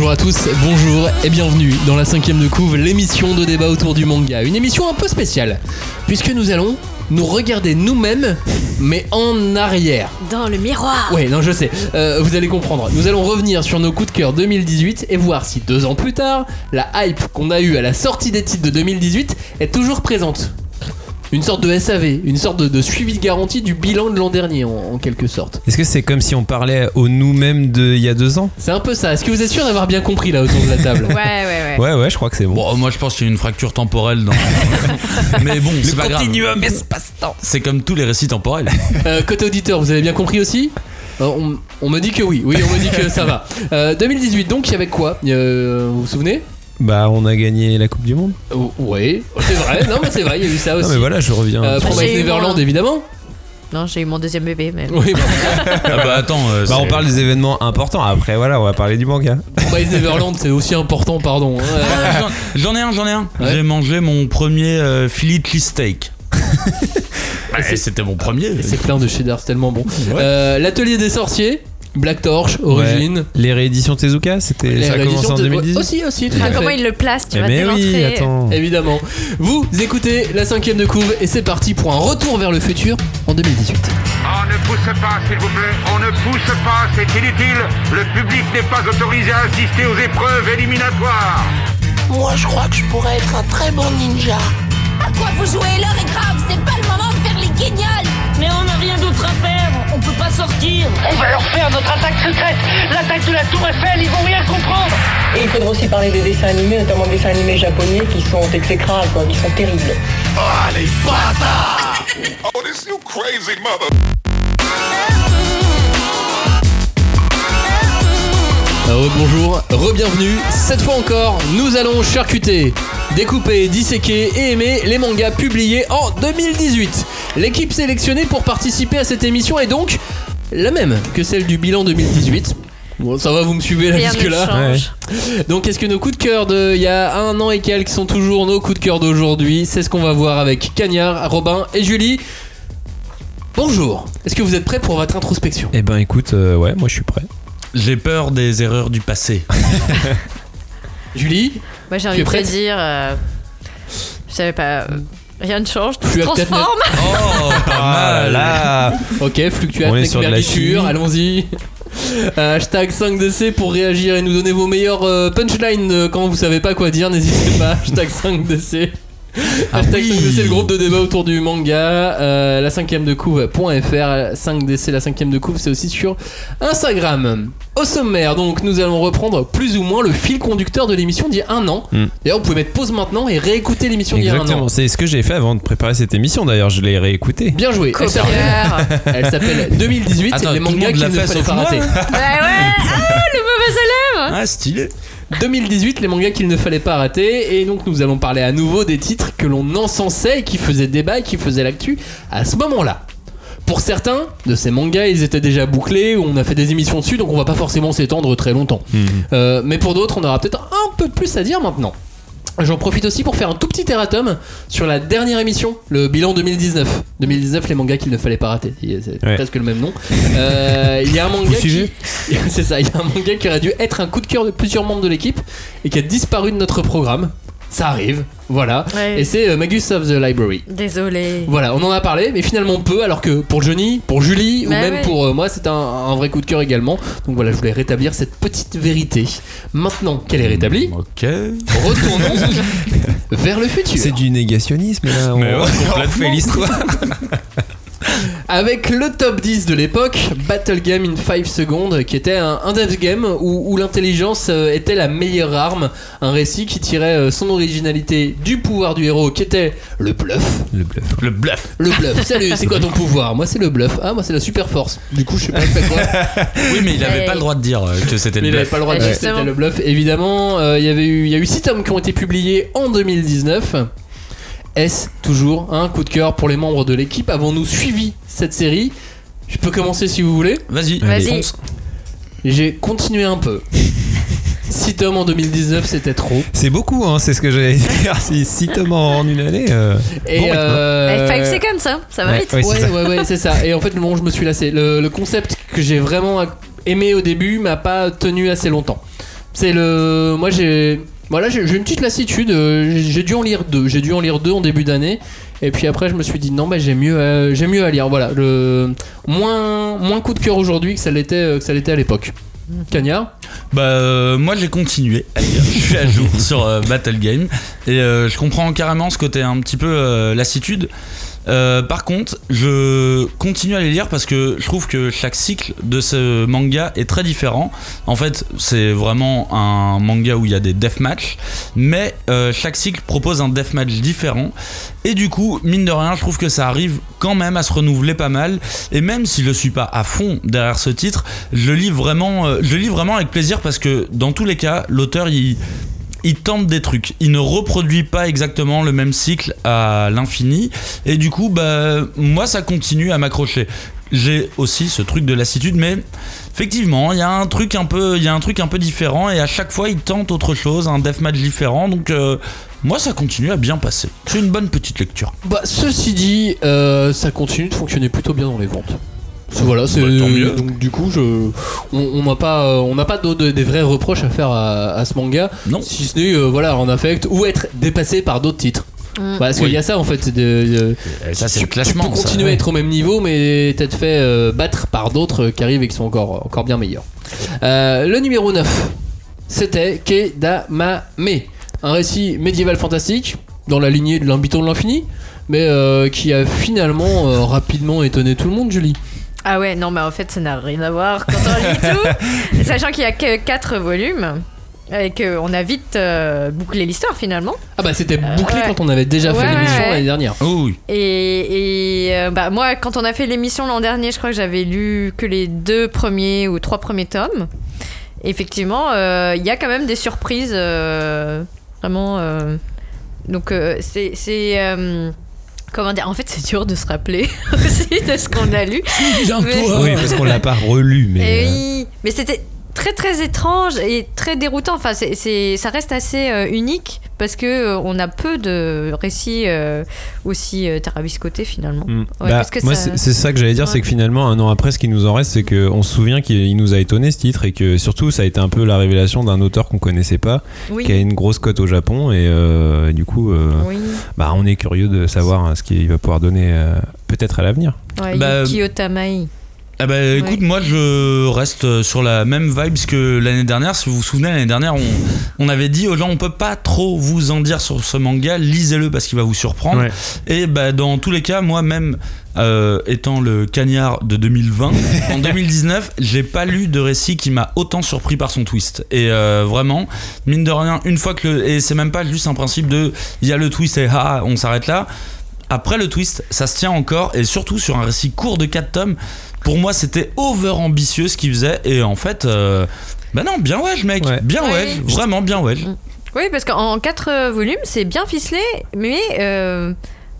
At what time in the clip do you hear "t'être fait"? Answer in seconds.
383.76-384.18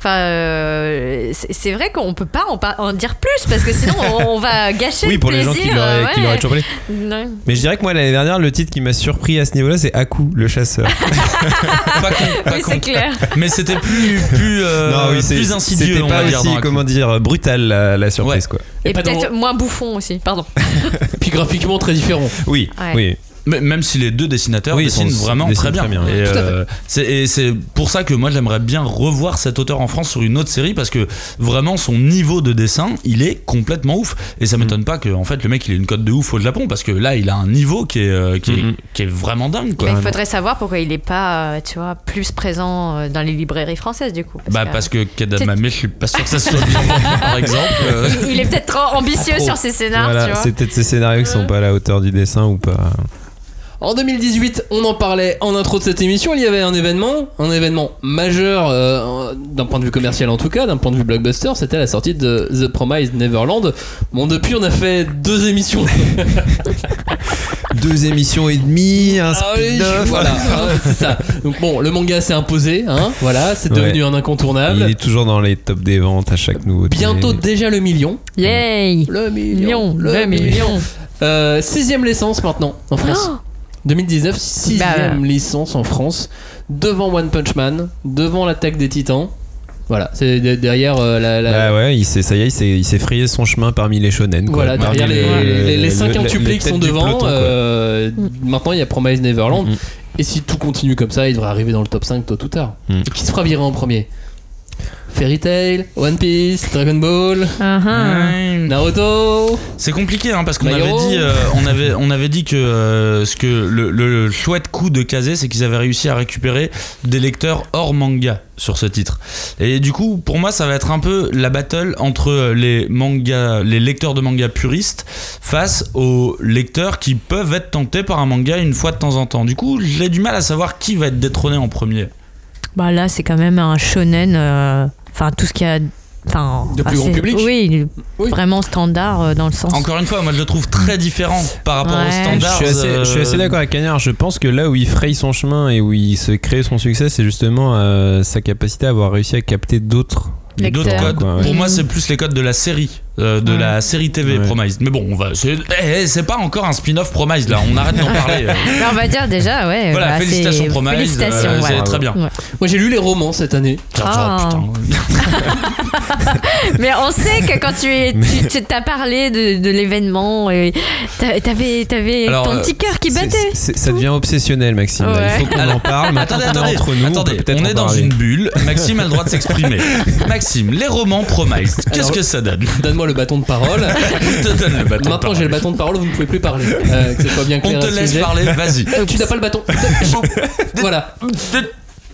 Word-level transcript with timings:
Enfin, 0.03 0.17
euh, 0.17 1.31
c'est 1.51 1.73
vrai 1.73 1.93
qu'on 1.93 2.15
peut 2.15 2.25
pas 2.25 2.45
en, 2.79 2.93
dire 2.95 3.17
plus 3.17 3.47
parce 3.51 3.63
que 3.63 3.71
sinon 3.71 3.93
on, 4.01 4.37
on 4.37 4.41
va 4.41 4.73
gâcher 4.73 5.07
Oui, 5.07 5.13
le 5.15 5.19
pour 5.21 5.31
les 5.31 5.43
gens 5.43 5.53
plaisir. 5.53 5.71
qui 5.73 5.77
l'auraient 5.77 6.07
qui 6.15 6.21
l'auraient 6.21 6.57
ouais. 6.57 6.65
Non. 6.89 7.31
Mais 7.47 7.55
je 7.55 7.61
dirais 7.61 7.77
que 7.77 7.83
moi, 7.83 7.93
l'année 7.93 8.11
dernière, 8.13 8.39
le 8.39 8.51
titre 8.51 8.71
qui 8.73 8.81
m'a 8.81 8.95
surpris 8.95 9.39
à 9.39 9.45
ce 9.45 9.53
niveau-là, 9.57 9.77
c'est 9.77 9.93
Aku, 9.95 10.31
le 10.35 10.49
chasseur. 10.49 10.87
Pas 12.01 12.11
con, 12.13 12.25
pas 12.45 12.53
Oui, 12.55 12.63
c'est 12.67 12.81
clair. 12.81 13.13
Mais 13.37 13.49
c'était 13.51 13.77
plus 13.77 14.19
plus 14.33 14.63
euh, 14.65 14.91
non, 14.91 15.13
oui, 15.13 15.23
c'est- 15.23 15.35
plus 15.35 15.53
insidieux, 15.53 15.97
C'était 15.97 16.09
pas 16.09 16.23
aussi, 16.25 16.57
comment 16.63 16.83
dire, 16.85 17.21
brutal 17.21 17.61
la, 17.61 17.99
la 17.99 18.11
surprise, 18.11 18.47
quoi. 18.47 18.59
Et, 18.87 18.95
peut-être 18.95 19.31
dans- 19.31 19.37
moins 19.37 19.53
bouffon 19.55 19.97
aussi, 19.97 20.19
pardon. 20.19 20.47
Puis 21.21 21.31
graphiquement 21.31 21.79
très 21.79 21.93
différent. 21.93 22.29
Oui, 22.47 22.71
Ouais. 22.81 22.93
oui. 22.95 23.17
Mais 23.47 23.61
même 23.61 23.83
si 23.83 23.99
les 23.99 24.11
deux 24.11 24.29
dessinateurs 24.29 24.77
Oui, 24.77 24.85
dessinent 24.85 25.09
vraiment 25.09 25.49
dessinent 25.49 25.63
très 25.63 25.71
bien. 25.73 25.83
très 25.83 25.91
bien. 25.91 26.03
Et, 26.07 26.25
euh, 26.27 26.65
c'est, 26.87 27.05
et 27.05 27.27
c'est 27.27 27.55
pour 27.75 27.91
ça 27.91 28.05
que 28.05 28.13
moi 28.15 28.31
j'aimerais 28.31 28.59
bien 28.59 28.83
revoir 28.83 29.39
cet 29.39 29.59
auteur 29.59 29.81
en 29.81 29.89
France 29.89 30.11
sur 30.11 30.23
une 30.23 30.37
autre 30.37 30.51
série 30.51 30.75
parce 30.75 30.91
que 30.91 31.07
vraiment 31.39 31.77
son 31.77 31.93
niveau 31.95 32.41
de 32.43 32.53
dessin 32.53 32.91
il 33.05 33.23
est 33.23 33.37
complètement 33.47 33.97
ouf. 33.97 34.15
Et 34.41 34.47
ça 34.47 34.57
m'étonne 34.59 34.85
pas 34.85 34.99
que 34.99 35.09
en 35.09 35.25
fait 35.25 35.43
le 35.43 35.49
mec 35.49 35.67
il 35.69 35.73
ait 35.75 35.77
une 35.77 35.87
cote 35.87 36.05
de 36.05 36.13
ouf 36.13 36.35
au 36.35 36.39
Japon 36.39 36.67
parce 36.69 36.83
que 36.83 36.93
là 36.93 37.17
il 37.17 37.31
a 37.31 37.35
un 37.37 37.47
niveau 37.47 37.87
qui 37.87 38.01
est, 38.01 38.09
euh, 38.11 38.39
qui 38.39 38.53
est, 38.53 38.63
Mhm. 38.63 38.75
qui 38.95 39.03
est 39.03 39.07
vraiment 39.11 39.49
dingue 39.49 39.75
quoi. 39.77 39.91
Mais 39.91 39.99
il 39.99 40.03
faudrait 40.03 40.25
savoir 40.27 40.59
pourquoi 40.59 40.79
il 40.79 40.93
est 40.93 40.99
pas, 40.99 41.53
euh, 41.55 41.61
tu 41.65 41.79
vois, 41.79 41.95
plus 41.95 42.33
présent 42.33 43.09
dans 43.09 43.23
les 43.23 43.33
librairies 43.33 43.77
françaises 43.77 44.13
du 44.13 44.25
coup. 44.25 44.39
bah 44.51 44.67
que- 44.67 44.73
parce 44.73 44.89
que 44.89 45.05
Kedamame 45.05 45.65
je 45.65 45.69
suis 45.69 45.89
pas 45.89 46.07
sûr 46.07 46.23
que 46.23 46.29
ça 46.31 46.39
soit 46.39 46.61
bien 46.67 46.81
par 47.21 47.37
exemple. 47.37 47.63
Il, 48.25 48.31
il 48.33 48.41
est 48.41 48.45
peut-être 48.45 48.67
trop 48.67 48.97
ambitieux 48.97 49.35
Trop. 49.37 49.45
sur 49.47 49.57
ses 49.57 49.71
scénars, 49.73 50.09
tu 50.11 50.17
Voilà, 50.17 50.35
c'est 50.37 50.53
peut-être 50.53 50.73
ces 50.73 50.83
scénarios 50.85 51.23
qui 51.25 51.31
sont 51.31 51.47
pas 51.47 51.59
à 51.59 51.61
la 51.61 51.73
hauteur 51.73 52.01
du 52.01 52.11
dessin 52.11 52.45
ou 52.45 52.59
pas. 52.59 52.91
En 53.83 53.95
2018, 53.95 54.67
on 54.71 54.85
en 54.85 54.93
parlait 54.93 55.39
en 55.41 55.55
intro 55.57 55.79
de 55.79 55.85
cette 55.85 56.03
émission, 56.03 56.35
il 56.35 56.43
y 56.43 56.47
avait 56.47 56.61
un 56.61 56.75
événement, 56.75 57.29
un 57.39 57.51
événement 57.51 57.93
majeur 58.03 58.69
euh, 58.69 59.33
d'un 59.35 59.65
point 59.65 59.79
de 59.79 59.87
vue 59.87 59.91
commercial 59.91 60.29
en 60.29 60.37
tout 60.37 60.51
cas, 60.51 60.67
d'un 60.67 60.77
point 60.77 60.93
de 60.93 60.97
vue 60.97 61.05
blockbuster, 61.05 61.53
c'était 61.55 61.79
la 61.79 61.87
sortie 61.87 62.13
de 62.13 62.47
The 62.53 62.69
Promised 62.69 63.15
Neverland. 63.15 63.73
Bon, 64.13 64.27
depuis 64.27 64.55
on 64.55 64.63
a 64.63 64.71
fait 64.71 65.05
deux 65.23 65.49
émissions. 65.49 65.85
Deux 67.81 68.05
émissions 68.07 68.49
et 68.49 68.57
demie, 68.57 69.21
un 69.21 69.33
Ah 69.33 69.55
oui, 69.57 69.81
voilà, 70.07 70.31
Ah 70.53 70.67
c'est 70.83 70.93
ça. 70.93 71.17
Donc 71.45 71.61
bon, 71.61 71.79
le 71.79 71.91
manga 71.93 72.21
s'est 72.21 72.33
imposé, 72.35 72.85
hein, 72.89 73.13
voilà, 73.21 73.55
c'est 73.55 73.73
devenu 73.73 74.03
Ouais. 74.03 74.09
un 74.09 74.13
incontournable. 74.15 74.81
Il 74.85 74.91
est 74.91 75.01
toujours 75.01 75.25
dans 75.25 75.41
les 75.41 75.55
tops 75.55 75.81
des 75.81 76.01
ventes 76.01 76.33
à 76.33 76.37
chaque 76.37 76.67
nouveau. 76.67 76.89
Bientôt 76.89 77.33
déjà 77.33 77.71
le 77.71 77.79
million. 77.79 78.19
Yay 78.37 79.07
Le 79.09 79.31
Million, 79.31 79.95
million. 79.95 79.97
le 79.97 80.27
million. 80.27 80.81
Euh, 81.23 81.63
sixième 81.63 82.05
licence 82.05 82.43
maintenant 82.43 82.75
en 82.91 82.97
France. 82.97 83.31
Oh 83.31 83.37
2019, 83.85 84.37
sixième 84.37 85.21
Bah. 85.21 85.27
licence 85.27 85.75
en 85.75 85.85
France, 85.85 86.29
devant 86.69 87.13
One 87.13 87.31
Punch 87.31 87.55
Man, 87.55 87.89
devant 88.05 88.45
l'attaque 88.47 88.77
des 88.77 88.89
Titans. 88.89 89.29
Voilà, 89.89 90.09
c'est 90.15 90.39
de- 90.39 90.55
derrière 90.55 90.99
euh, 90.99 91.19
la. 91.19 91.43
la- 91.43 91.51
Bah 91.71 91.75
ouais, 91.75 91.97
il 91.99 92.05
s'est, 92.05 92.23
ça 92.23 92.37
y 92.37 92.43
est, 92.43 92.61
il 92.61 92.85
s'est, 92.85 92.99
frayé 93.01 93.27
son 93.27 93.45
chemin 93.45 93.73
parmi 93.73 93.99
les 93.99 94.13
shonen. 94.13 94.45
quoi. 94.47 94.55
Voilà, 94.55 94.79
derrière 94.79 95.09
les, 95.09 95.23
le- 95.23 95.43
les, 95.65 95.77
les 95.79 95.85
le- 95.85 95.91
cinq 95.91 96.13
quintuplés 96.13 96.59
qui 96.59 96.69
sont 96.69 96.79
devant, 96.79 97.07
peloton, 97.07 97.27
euh, 97.27 98.11
maintenant 98.45 98.71
il 98.73 98.79
y 98.79 98.83
a 98.83 98.87
Promise 98.87 99.21
Neverland. 99.21 99.67
Mm. 99.67 99.75
Et 100.19 100.23
si 100.23 100.43
tout 100.43 100.59
continue 100.59 100.95
comme 100.95 101.11
ça, 101.11 101.29
il 101.29 101.35
devrait 101.35 101.49
arriver 101.51 101.73
dans 101.73 101.81
le 101.81 101.87
top 101.89 102.05
5 102.05 102.25
tôt 102.27 102.35
ou 102.41 102.49
tard. 102.49 102.75
Mm. 102.89 103.01
Et 103.07 103.11
qui 103.11 103.25
se 103.25 103.31
fera 103.33 103.43
virer 103.43 103.63
en 103.63 103.73
premier 103.73 104.07
Fairy 105.13 105.39
Tail, 105.39 105.87
One 105.97 106.17
Piece, 106.17 106.71
Dragon 106.73 106.95
Ball, 106.95 107.47
Ah, 107.61 107.81
ah. 107.85 108.57
Naruto. 108.57 109.59
C'est 109.77 109.93
compliqué 109.93 110.33
hein, 110.33 110.45
parce 110.45 110.57
qu'on 110.57 110.69
avait 110.69 110.85
dit, 110.85 111.17
euh, 111.19 111.33
on 111.55 111.67
avait, 111.67 111.93
on 111.95 112.11
avait 112.11 112.29
dit 112.29 112.45
que 112.45 112.57
euh, 112.57 113.25
ce 113.27 113.37
que 113.37 113.47
le, 113.47 113.91
le 113.91 114.31
chouette 114.31 114.69
coup 114.71 114.89
de 114.89 115.03
Kazé, 115.03 115.37
c'est 115.37 115.49
qu'ils 115.49 115.65
avaient 115.65 115.77
réussi 115.77 116.09
à 116.09 116.15
récupérer 116.15 116.71
des 117.05 117.19
lecteurs 117.19 117.65
hors 117.73 117.93
manga 117.93 118.41
sur 118.57 118.79
ce 118.79 118.87
titre. 118.87 119.19
Et 119.59 119.81
du 119.81 119.93
coup, 119.93 120.17
pour 120.25 120.39
moi, 120.39 120.53
ça 120.53 120.67
va 120.67 120.75
être 120.75 120.91
un 120.91 121.01
peu 121.01 121.29
la 121.33 121.51
battle 121.51 121.95
entre 121.99 122.53
les 122.55 122.87
mangas, 122.89 123.63
les 123.63 123.81
lecteurs 123.81 124.15
de 124.15 124.21
manga 124.21 124.49
puristes 124.49 125.05
face 125.09 125.91
aux 125.95 126.37
lecteurs 126.41 126.99
qui 126.99 127.15
peuvent 127.15 127.53
être 127.53 127.71
tentés 127.73 128.05
par 128.05 128.21
un 128.21 128.27
manga 128.27 128.59
une 128.59 128.75
fois 128.75 128.93
de 128.93 128.99
temps 128.99 129.17
en 129.17 129.27
temps. 129.27 129.45
Du 129.45 129.57
coup, 129.57 129.81
j'ai 129.83 130.09
du 130.09 130.21
mal 130.21 130.35
à 130.35 130.41
savoir 130.41 130.79
qui 130.79 130.97
va 130.97 131.09
être 131.09 131.19
détrôné 131.21 131.57
en 131.57 131.69
premier. 131.69 132.09
Bah 132.77 132.93
là, 132.93 133.09
c'est 133.09 133.23
quand 133.23 133.37
même 133.37 133.59
un 133.59 133.77
shonen. 133.79 134.35
euh, 134.37 134.87
Enfin, 135.13 135.31
tout 135.37 135.45
ce 135.47 135.53
qu'il 135.53 135.67
y 135.67 135.71
a. 135.71 135.79
Enfin, 136.27 136.67
De 136.77 136.83
plus 136.83 136.99
enfin, 136.99 137.07
grand 137.09 137.15
public. 137.15 137.37
Oui, 137.45 137.87
Oui. 138.19 138.29
vraiment 138.31 138.61
standard 138.61 139.21
euh, 139.23 139.35
dans 139.35 139.47
le 139.47 139.53
sens. 139.55 139.73
Encore 139.73 139.99
une 139.99 140.05
fois, 140.07 140.21
moi 140.21 140.33
je 140.35 140.39
le 140.39 140.45
trouve 140.45 140.69
très 140.69 140.99
différent 140.99 141.43
par 141.65 141.77
rapport 141.77 141.97
Ouais. 141.97 142.09
aux 142.09 142.11
Je 142.11 142.39
standards. 142.39 142.57
suis 142.57 142.67
assez, 142.67 142.95
je 142.99 143.05
suis 143.05 143.21
assez 143.23 143.35
euh, 143.35 143.39
d'accord 143.39 143.57
avec 143.59 143.71
Cagnard. 143.71 143.99
Je 143.99 144.11
pense 144.11 144.39
que 144.39 144.47
là 144.47 144.69
où 144.69 144.75
il 144.75 144.87
fraye 144.87 145.15
son 145.15 145.33
chemin 145.33 145.71
et 145.71 145.81
où 145.81 145.95
il 145.95 146.17
se 146.19 146.33
crée 146.33 146.63
son 146.63 146.77
succès, 146.77 147.09
c'est 147.09 147.25
justement 147.25 147.75
euh, 147.75 148.23
sa 148.23 148.43
capacité 148.43 148.85
à 148.87 148.91
avoir 148.91 149.13
réussi 149.13 149.35
à 149.37 149.41
capter 149.41 149.81
d'autres. 149.81 150.31
Codes. 150.61 151.17
Quoi, 151.17 151.37
ouais. 151.37 151.43
Pour 151.43 151.55
moi, 151.55 151.69
c'est 151.71 151.85
plus 151.85 152.07
les 152.11 152.19
codes 152.19 152.35
de 152.35 152.41
la 152.43 152.53
série, 152.53 153.01
euh, 153.19 153.41
de 153.41 153.53
Ouais. 153.53 153.59
la 153.59 153.81
série 153.81 154.11
TV 154.11 154.39
Ouais. 154.39 154.47
Promise. 154.47 154.79
Mais 154.81 154.91
bon, 154.91 155.07
on 155.11 155.15
va. 155.17 155.31
C'est 155.35 155.55
eh, 155.83 156.03
eh, 156.03 156.07
c'est 156.07 156.23
pas 156.23 156.37
encore 156.37 156.65
un 156.67 156.73
spin-off 156.73 157.13
Promise 157.13 157.49
là. 157.49 157.61
On 157.71 157.77
arrête 157.77 157.97
d'en 157.97 158.07
parler. 158.07 158.47
euh. 158.49 158.53
Mais 158.67 158.85
on 158.91 158.95
va 158.95 159.09
dire 159.09 159.29
déjà, 159.29 159.69
ouais. 159.69 159.91
Voilà, 159.93 160.09
bah, 160.09 160.19
félicitations 160.19 160.65
c'est- 160.65 160.71
Promise. 160.71 160.93
Félicitations, 160.95 161.51
euh, 161.51 161.61
ouais. 161.61 161.69
C'est 161.79 161.83
très 161.85 161.99
bien. 161.99 162.13
Ouais. 162.15 162.29
Moi 162.61 162.69
j'ai 162.69 162.79
lu 162.79 162.89
les 162.91 162.99
romans 162.99 163.33
cette 163.33 163.55
année. 163.55 163.79
Ah. 164.03 164.49
putain. 164.51 164.63
Mais 166.79 166.91
on 166.99 167.11
sait 167.11 167.41
que 167.47 167.59
quand 167.59 167.73
tu 167.79 167.87
es, 167.89 168.13
tu, 168.13 168.49
tu 168.49 168.63
t'as 168.65 168.83
parlé 168.83 169.31
de, 169.31 169.59
de 169.63 169.71
l'événement, 169.71 170.49
t'avais, 171.43 171.85
t'avais 171.85 172.29
Alors, 172.29 172.45
ton 172.45 172.53
euh, 172.53 172.61
petit 172.63 172.77
cœur 172.77 172.99
qui 173.01 173.11
battait. 173.11 173.51
c'est- 173.55 173.77
ça 173.77 173.93
devient 173.93 174.09
obsessionnel, 174.09 174.75
Maxime. 174.75 175.07
Il 175.11 175.41
faut 175.41 175.47
qu'on 175.47 175.69
en 175.69 175.81
parle. 175.81 176.13
Maintenant 176.15 176.39
Attendez, 176.39 176.45
qu'on 176.45 176.53
est 176.53 176.59
attendez, 176.59 176.77
entre 176.77 176.95
nous, 176.95 177.07
attendez, 177.07 177.41
on, 177.49 177.53
on 177.53 177.65
est 177.65 177.75
dans 177.75 177.87
parler. 177.87 178.01
une 178.03 178.09
bulle. 178.15 178.51
Maxime 178.65 179.01
a 179.01 179.05
le 179.05 179.11
droit 179.11 179.25
de 179.25 179.29
s'exprimer. 179.31 179.79
Maxime, 180.29 180.71
les 180.73 180.87
romans 180.87 181.25
Promise, 181.25 181.77
qu'est-ce 181.93 181.99
Alors- 182.01 182.13
que 182.13 182.23
ça 182.23 182.41
donne? 182.41 182.65
Donne-moi 183.01 183.07
le 183.07 183.13
bâton 183.15 183.39
de 183.39 183.45
parole. 183.45 183.81
Je 184.21 184.49
te 184.49 184.57
donne 184.59 184.79
le 184.79 184.85
bâton. 184.85 185.09
Maintenant 185.09 185.35
j'ai 185.35 185.45
le 185.45 185.49
parole. 185.49 185.61
bâton 185.63 185.71
de 185.73 185.77
parole, 185.77 185.97
vous 185.97 186.05
ne 186.07 186.11
pouvez 186.13 186.27
plus 186.27 186.41
parler. 186.41 186.65
Euh, 186.69 187.15
que 187.15 187.23
ce 187.23 187.29
soit 187.29 187.45
bien 187.45 187.61
On 187.65 187.69
clair. 187.69 187.81
te 187.81 187.87
à 187.87 187.91
ce 187.91 187.95
laisse 187.97 188.11
sujet. 188.11 188.21
parler, 188.21 188.43
vas-y. 188.45 188.85
Euh, 188.99 189.07
tu 189.07 189.17
n'as 189.17 189.27
pas 189.27 189.35
le 189.37 189.41
bâton. 189.41 189.63
voilà. 190.81 191.15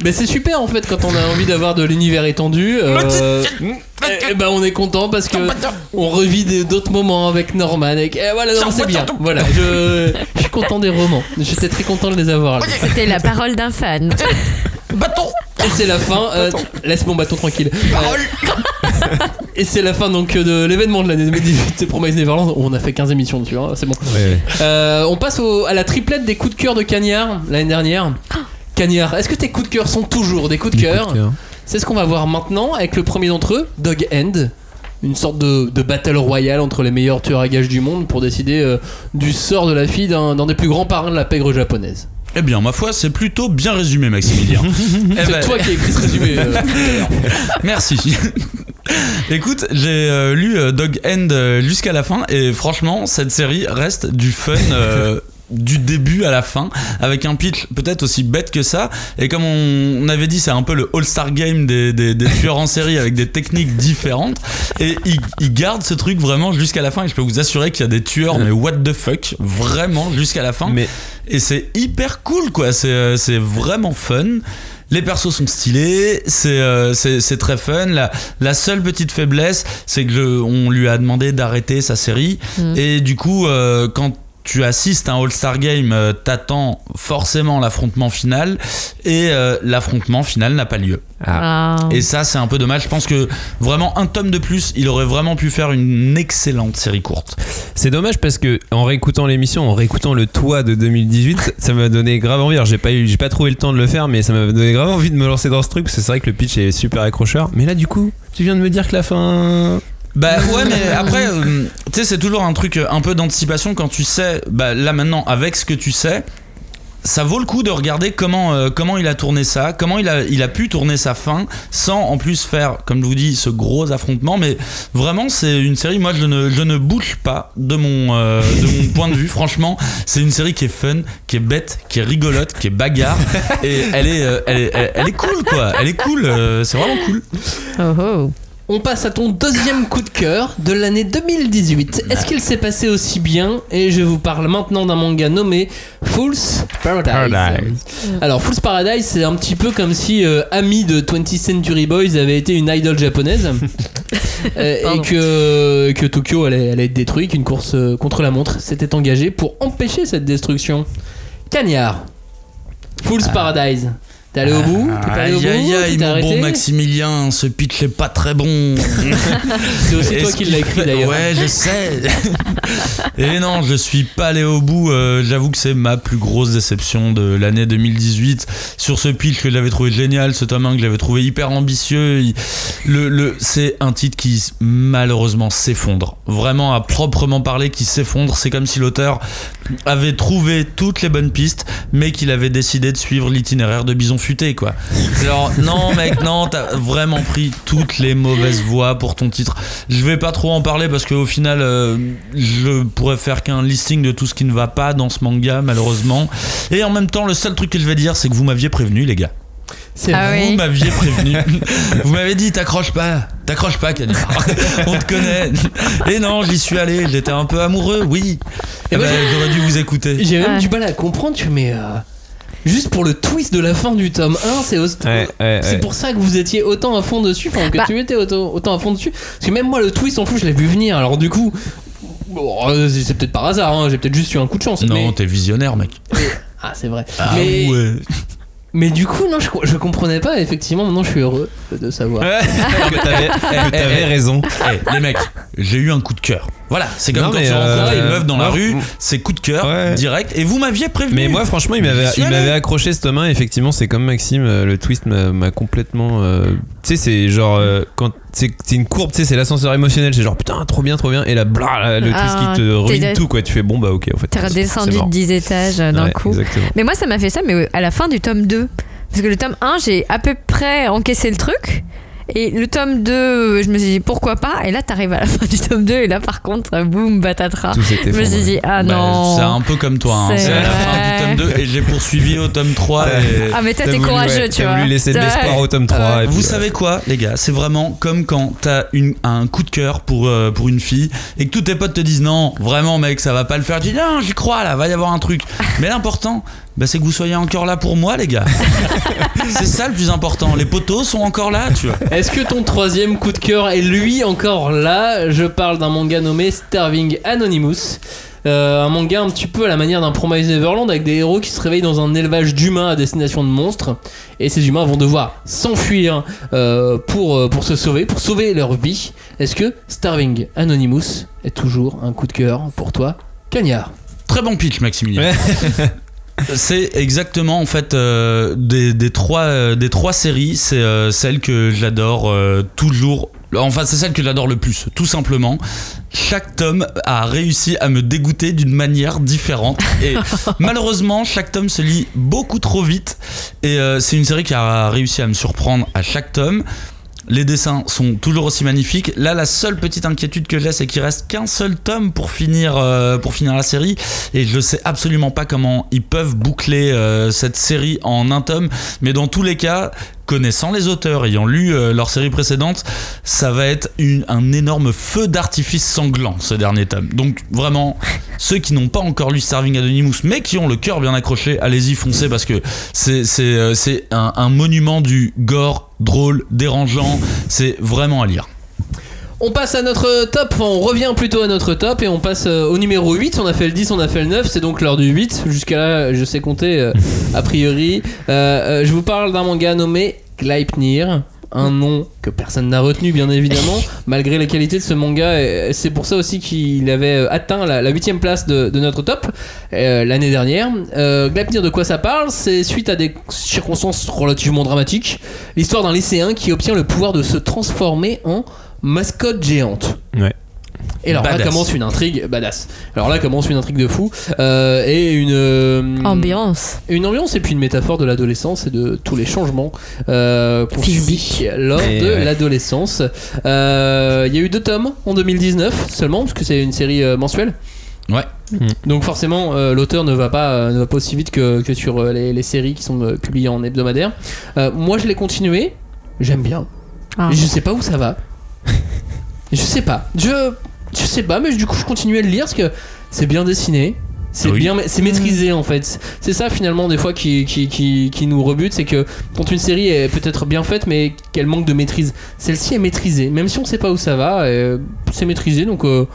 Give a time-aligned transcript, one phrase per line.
[0.05, 2.79] Mais c'est super en fait quand on a envie d'avoir de l'univers étendu.
[2.81, 5.39] euh, et, et ben on est content parce que
[5.95, 7.97] on revit d'autres moments avec Norman.
[7.97, 9.07] Et, et voilà, c'est bien.
[9.19, 11.23] Voilà, je, je suis content des romans.
[11.39, 12.63] J'étais très content de les avoir.
[12.81, 14.15] C'était la parole d'un fan.
[14.95, 15.27] Bâton
[15.65, 16.31] Et c'est la fin.
[16.35, 16.51] euh,
[16.85, 17.71] laisse mon bâton tranquille.
[17.75, 18.17] Euh,
[19.55, 21.75] et c'est la fin donc de l'événement de l'année 2018.
[21.77, 22.53] C'est Promise Neverland.
[22.57, 23.57] On a fait 15 émissions dessus.
[23.59, 23.95] hein, c'est bon.
[24.15, 24.39] Ouais, ouais.
[24.61, 28.13] Euh, on passe au- à la triplette des coups de cœur de Cagnard l'année dernière.
[28.75, 31.15] Cagnard, est-ce que tes coups de cœur sont toujours des coups de cœur.
[31.65, 34.33] C'est ce qu'on va voir maintenant avec le premier d'entre eux, Dog End.
[35.03, 38.21] Une sorte de, de battle royale entre les meilleurs tueurs à gages du monde pour
[38.23, 38.79] décider euh,
[39.15, 42.09] du sort de la fille d'un d'un des plus grands parrains de la pègre japonaise.
[42.35, 44.61] Eh bien, ma foi, c'est plutôt bien résumé, Maximilien.
[45.13, 46.35] Eh C'est ben, toi qui as écrit ce résumé.
[46.39, 46.53] euh.
[47.63, 47.99] Merci.
[49.31, 53.67] Écoute, j'ai euh, lu euh, Dog End euh, jusqu'à la fin et franchement, cette série
[53.69, 54.55] reste du fun.
[55.49, 58.91] du début à la fin avec un pitch peut-être aussi bête que ça.
[59.17, 62.25] Et comme on, on avait dit c'est un peu le all-star game des, des- des
[62.41, 64.39] tueurs en série avec des techniques différentes.
[64.81, 67.71] Et il, il garde ce truc vraiment jusqu'à la fin et je peux vous assurer
[67.71, 70.69] qu'il y a des tueurs mais what the fuck vraiment jusqu'à la fin.
[70.69, 70.89] Mais
[71.29, 72.73] et c'est hyper cool quoi.
[72.73, 74.25] C'est vraiment fun
[74.91, 77.87] les persos sont stylés, c'est euh, c'est très fun.
[77.87, 82.39] La, la seule petite faiblesse, c'est que je- on lui a demandé d'arrêter sa série.
[82.77, 84.13] Et du coup, euh, quand
[84.47, 88.59] tu assistes à un All-Star Game, euh, t'attends forcément l'affrontement final.
[89.05, 91.03] Et euh, l'affrontement final n'a pas lieu.
[91.25, 91.77] Ah.
[91.91, 92.83] Et ça, c'est un peu dommage.
[92.85, 93.29] Je pense que
[93.61, 97.37] vraiment un tome de plus, il aurait vraiment pu faire une excellente série courte.
[97.75, 101.75] c'est dommage parce que en réécoutant l'émission, en réécoutant le toit de 2018, ça- ça
[101.75, 102.57] m'a donné grave envie.
[102.57, 104.53] Alors, j'ai pas eu, j'ai pas trouvé le temps de le faire, mais ça m'a
[104.53, 106.33] donné grave envie de me lancer dans ce truc parce que c'est vrai que le
[106.35, 107.51] pitch est super accrocheur.
[107.55, 109.81] Mais là, du coup, tu viens de me dire que la fin.
[110.17, 113.75] Bah ouais, mais après, euh, tu sais, c'est toujours un truc euh, un peu d'anticipation
[113.75, 116.25] quand tu sais, bah là maintenant, avec ce que tu sais,
[117.05, 120.09] ça vaut le coup de regarder comment, euh, comment il a tourné ça, comment il
[120.09, 123.37] a, il a pu tourner sa fin sans en plus faire, comme je vous dis,
[123.37, 124.39] ce gros affrontement.
[124.39, 124.57] Mais
[124.95, 128.89] vraiment, c'est une série, moi je ne, je ne bouge pas de mon, de mon
[128.95, 129.29] point de vue.
[129.29, 132.71] Franchement, c'est une série qui est fun, qui est bête, qui est rigolote, qui est
[132.71, 133.19] bagarre.
[133.63, 135.75] Et elle est, elle est, elle- elle est cool quoi.
[135.79, 136.23] Elle est cool,
[136.65, 137.23] c'est vraiment cool.
[137.79, 138.33] Oh, oh.
[138.69, 142.07] On passe à ton deuxième coup de cœur de l'année 2018.
[142.11, 145.69] Est-ce qu'il s'est passé aussi bien Et je vous parle maintenant d'un manga nommé
[146.03, 147.13] Fool's Paradise.
[147.13, 147.85] Paradise.
[148.21, 152.17] Alors Fool's Paradise, c'est un petit peu comme si euh, Ami de 20th Century Boys
[152.17, 153.51] avait été une idole japonaise
[154.57, 158.61] Euh, et que, que Tokyo allait, allait être détruit, qu'une course euh, contre la montre
[158.61, 160.87] s'était engagée pour empêcher cette destruction.
[161.51, 162.05] Cagnard,
[163.03, 163.91] Fool's Paradise.
[164.37, 166.29] T'es allé au bout T'es pas allé au bout Aïe aïe aïe, t'es mon arrêté
[166.37, 168.45] bon Maximilien, ce pitch est pas très bon.
[169.89, 171.09] C'est aussi toi Est-ce qui qu'il l'as écrit fait- d'ailleurs.
[171.09, 172.03] Ouais, je sais.
[173.19, 174.91] Et non, je suis pas allé au bout.
[174.91, 179.51] euh, J'avoue que c'est ma plus grosse déception de l'année 2018 sur ce pitch que
[179.51, 182.21] j'avais trouvé génial, ce tome 1 que j'avais trouvé hyper ambitieux.
[182.21, 182.35] Il-
[182.85, 186.19] Le, le, c'est un titre qui malheureusement s'effondre.
[186.27, 188.37] Vraiment à proprement parler, qui s'effondre.
[188.37, 189.19] C'est comme si l'auteur
[189.87, 191.65] avait trouvé toutes les bonnes pistes,
[191.95, 194.75] mais qu'il avait décidé de suivre l'itinéraire de Bison futé quoi.
[195.25, 199.55] Genre non mec non t'as vraiment pris toutes les mauvaises voies pour ton titre.
[199.89, 201.97] Je vais pas trop en parler parce qu'au final euh,
[202.35, 205.63] je pourrais faire qu'un listing de tout ce qui ne va pas dans ce manga
[205.63, 206.29] malheureusement.
[206.73, 208.69] Et en même temps le seul truc que je vais dire c'est que vous m'aviez
[208.69, 209.31] prévenu les gars.
[209.95, 210.51] C'est Ah oui.
[210.51, 211.37] Vous m'aviez prévenu.
[212.05, 214.29] Vous m'avez dit t'accroches pas, t'accroches pas Cagnard.
[214.87, 215.51] On te connaît.
[216.13, 218.39] Et non, j'y suis allé, j'étais un peu amoureux, oui.
[218.91, 220.19] Et Eh ben, j'aurais dû vous écouter.
[220.23, 220.59] J'ai même Ouais.
[220.61, 221.79] du mal à comprendre, tu mais euh,
[222.67, 225.27] juste pour le twist de la fin du tome 1, c'est Ouais, ouais,
[225.63, 225.79] c'est ouais.
[225.79, 227.85] pour ça que vous étiez autant à fond dessus, enfin que Bah.
[227.87, 229.11] tu étais autant, autant à fond dessus.
[229.13, 230.97] Parce que même moi, le twist, en plus, je l'ai vu venir.
[230.99, 231.53] Alors du coup,
[232.29, 234.83] bon, euh, c'est peut-être par hasard, hein, j'ai peut-être juste eu un coup de chance.
[234.83, 235.91] Non, mais- t'es visionnaire, mec.
[236.63, 237.05] Ah, c'est vrai.
[237.19, 237.93] Ah mais, ouais.
[238.73, 240.41] mais du coup, non, je, je comprenais pas.
[240.41, 242.23] Effectivement, maintenant, je suis heureux de savoir.
[242.23, 242.41] Ouais,
[242.91, 243.29] que t'avais
[243.71, 244.41] t'avais raison.
[244.73, 245.19] Eh, les mecs,
[245.57, 246.49] j'ai eu un coup de cœur.
[246.69, 249.21] Voilà, c'est comme Non, quand tu rencontres euh, une meuf dans la rue, m- c'est
[249.21, 249.95] coup de cœur Ouais.
[249.95, 250.33] direct.
[250.37, 251.15] Et vous m'aviez prévenu.
[251.17, 253.29] Mais moi, franchement, il m'avait, il m'avait accroché ce tome 1.
[253.29, 256.23] Effectivement, c'est comme Maxime, euh, le twist m'a, m'a complètement.
[256.23, 256.47] euh,
[256.83, 257.57] tu sais, c'est genre.
[257.57, 260.13] euh, quand c'est, c'est une courbe, tu sais, c'est l'ascenseur émotionnel.
[260.15, 261.25] C'est genre putain, trop bien, trop bien.
[261.25, 263.41] Et là, blah, là, le Ah, twist qui te ruine tout, quoi.
[263.43, 264.27] Tu fais bon, bah ok, en fait.
[264.27, 265.09] T'es c'est- redescendu c'est de mort.
[265.09, 266.29] 10 étages d'un Ouais, coup.
[266.31, 266.67] Exactement.
[266.75, 268.69] Mais moi, ça m'a fait ça, mais à la fin du tome 2.
[269.11, 271.85] Parce que le tome 1, j'ai à peu près encaissé le truc.
[272.35, 274.55] Et le tome 2, je me suis dit pourquoi pas?
[274.65, 275.95] Et là, t'arrives à la fin du tome 2.
[275.95, 277.37] Et là, par contre, boum, s'est
[278.05, 279.37] Je me suis dit, ah Bah, non.
[279.37, 280.15] c'est un peu comme toi.
[280.17, 280.29] hein.
[280.37, 283.07] C'est C'est à la fin du tome 2 et j'ai poursuivi au tome 3.
[283.07, 283.11] et-
[283.55, 284.75] Ah, mais toi, T'as t'es courageux, ouais, tu vois.
[284.75, 285.99] voulu laisser de l'espoir au tome 3.
[286.17, 286.25] Ouais.
[286.25, 287.37] et puis, Vous savez quoi, les gars?
[287.37, 291.11] C'est vraiment comme quand t'as une, un coup de cœur pour, euh, pour une fille
[291.39, 293.79] et que tous tes potes te disent non, vraiment, mec, ça va pas le faire.
[293.79, 295.43] Tu dis non, j'y crois là, va y avoir un truc.
[295.81, 296.45] Mais l'important,
[296.77, 298.45] bah, c'est que vous soyez encore là pour moi, les gars.
[299.49, 300.55] c'est ça le plus important.
[300.57, 301.97] Les potos sont encore là, tu vois.
[302.11, 305.31] Est-ce que ton troisième coup de cœur est lui encore là?
[305.31, 307.99] Je parle d'un manga nommé Starving Anonymous.
[308.47, 311.41] Euh, un manga un petit peu à la manière d'un Promise Neverland avec des héros
[311.41, 313.97] qui se réveillent dans un élevage d'humains à destination de monstres.
[314.39, 318.75] Et ces humains vont devoir s'enfuir euh, pour, euh, pour se sauver, pour sauver leur
[318.75, 319.13] vie.
[319.41, 323.17] Est-ce que Starving Anonymous est toujours un coup de cœur pour toi,
[323.51, 323.93] Cagnard?
[324.29, 325.33] Très bon pitch, Maximilien.
[326.55, 331.41] C'est exactement en fait euh, des, des trois, euh, des trois séries, c'est euh, celle
[331.41, 333.31] que j'adore euh, toujours.
[333.55, 335.57] Enfin, c'est celle que j'adore le plus, tout simplement.
[336.13, 339.81] Chaque tome a réussi à me dégoûter d'une manière différente.
[340.03, 340.15] Et
[340.59, 343.19] malheureusement, chaque tome se lit beaucoup trop vite.
[343.63, 346.65] Et euh, c'est une série qui a réussi à me surprendre à chaque tome.
[347.29, 349.13] Les dessins sont toujours aussi magnifiques.
[349.17, 352.77] Là, la seule petite inquiétude que j'ai, c'est qu'il reste qu'un seul tome pour finir,
[352.77, 353.97] euh, pour finir la série.
[354.35, 358.69] Et je sais absolument pas comment ils peuvent boucler euh, cette série en un tome.
[359.03, 359.91] Mais dans tous les cas,
[360.27, 362.85] connaissant les auteurs, ayant lu euh, leur série précédente,
[363.25, 363.89] ça va être
[364.29, 367.09] un énorme feu d'artifice sanglant, ce dernier tome.
[367.09, 367.97] Donc vraiment,
[368.39, 371.59] ceux qui n'ont pas encore lu Starving Anonymous, mais qui ont le cœur bien accroché,
[371.61, 372.61] allez-y, foncez, parce que
[372.93, 373.75] c'est euh,
[374.11, 377.19] un monument du gore, drôle, dérangeant.
[377.49, 378.47] C'est vraiment à lire.
[379.39, 382.45] On passe à notre top, enfin on revient plutôt à notre top et on passe
[382.47, 383.39] euh, au numéro 8.
[383.39, 385.45] On a fait le 10, on a fait le 9, c'est donc l'heure du 8.
[385.49, 386.95] Jusqu'à là, je sais compter euh,
[387.35, 388.03] a priori.
[388.31, 391.23] Euh, euh, je vous parle d'un manga nommé Gleipnir.
[391.53, 395.73] Un nom que personne n'a retenu, bien évidemment, malgré la qualité de ce manga.
[395.73, 399.27] C'est pour ça aussi qu'il avait atteint la, 8 place de, de notre top
[399.71, 400.71] l'année dernière.
[400.93, 402.31] Gleipnir, de quoi ça parle?
[402.31, 405.21] C'est suite à des circonstances relativement dramatiques.
[405.57, 408.45] L'histoire d'un lycéen qui obtient le pouvoir de se transformer en
[408.87, 409.99] mascotte géante.
[410.17, 410.33] Ouais.
[411.05, 412.69] Et alors là commence une intrigue badass.
[412.95, 416.79] Alors là commence une intrigue de fou euh, et une euh, Ambiance.
[416.89, 419.73] une ambiance et puis une métaphore de l'adolescence et de tous les changements
[420.09, 422.25] euh, qu'on subit lors Et de ouais.
[422.25, 423.03] l'adolescence.
[423.45, 427.03] Euh, Il y a eu deux tomes en 2019 seulement parce que c'est une série
[427.03, 427.55] euh, mensuelle.
[428.09, 428.25] Ouais.
[428.87, 431.75] Donc forcément, euh, l'auteur ne va pas euh, ne va pas aussi vite que, que
[431.75, 434.13] sur euh, les, les séries qui sont euh, publiées en hebdomadaire.
[434.59, 435.73] Euh, moi, je l'ai continué.
[436.21, 436.67] J'aime bien.
[437.19, 437.29] Ah.
[437.31, 438.17] Mais je sais pas où ça va.
[439.53, 440.09] Je sais pas.
[440.17, 440.53] Je
[440.93, 442.71] je sais pas, mais du coup, je continue à le lire parce que
[443.11, 443.97] c'est bien dessiné.
[444.33, 444.61] C'est Oui.
[444.61, 445.99] bien, c'est maîtrisé en fait.
[446.21, 449.59] C'est ça finalement des fois qui, qui, qui, qui nous rebute, c'est que quand une
[449.59, 452.13] série est peut-être bien faite, mais qu'elle manque de maîtrise.
[452.39, 454.79] Celle-ci est maîtrisée, même si on sait pas où ça va, euh,
[455.13, 455.65] c'est maîtrisé.
[455.65, 456.07] Donc euh,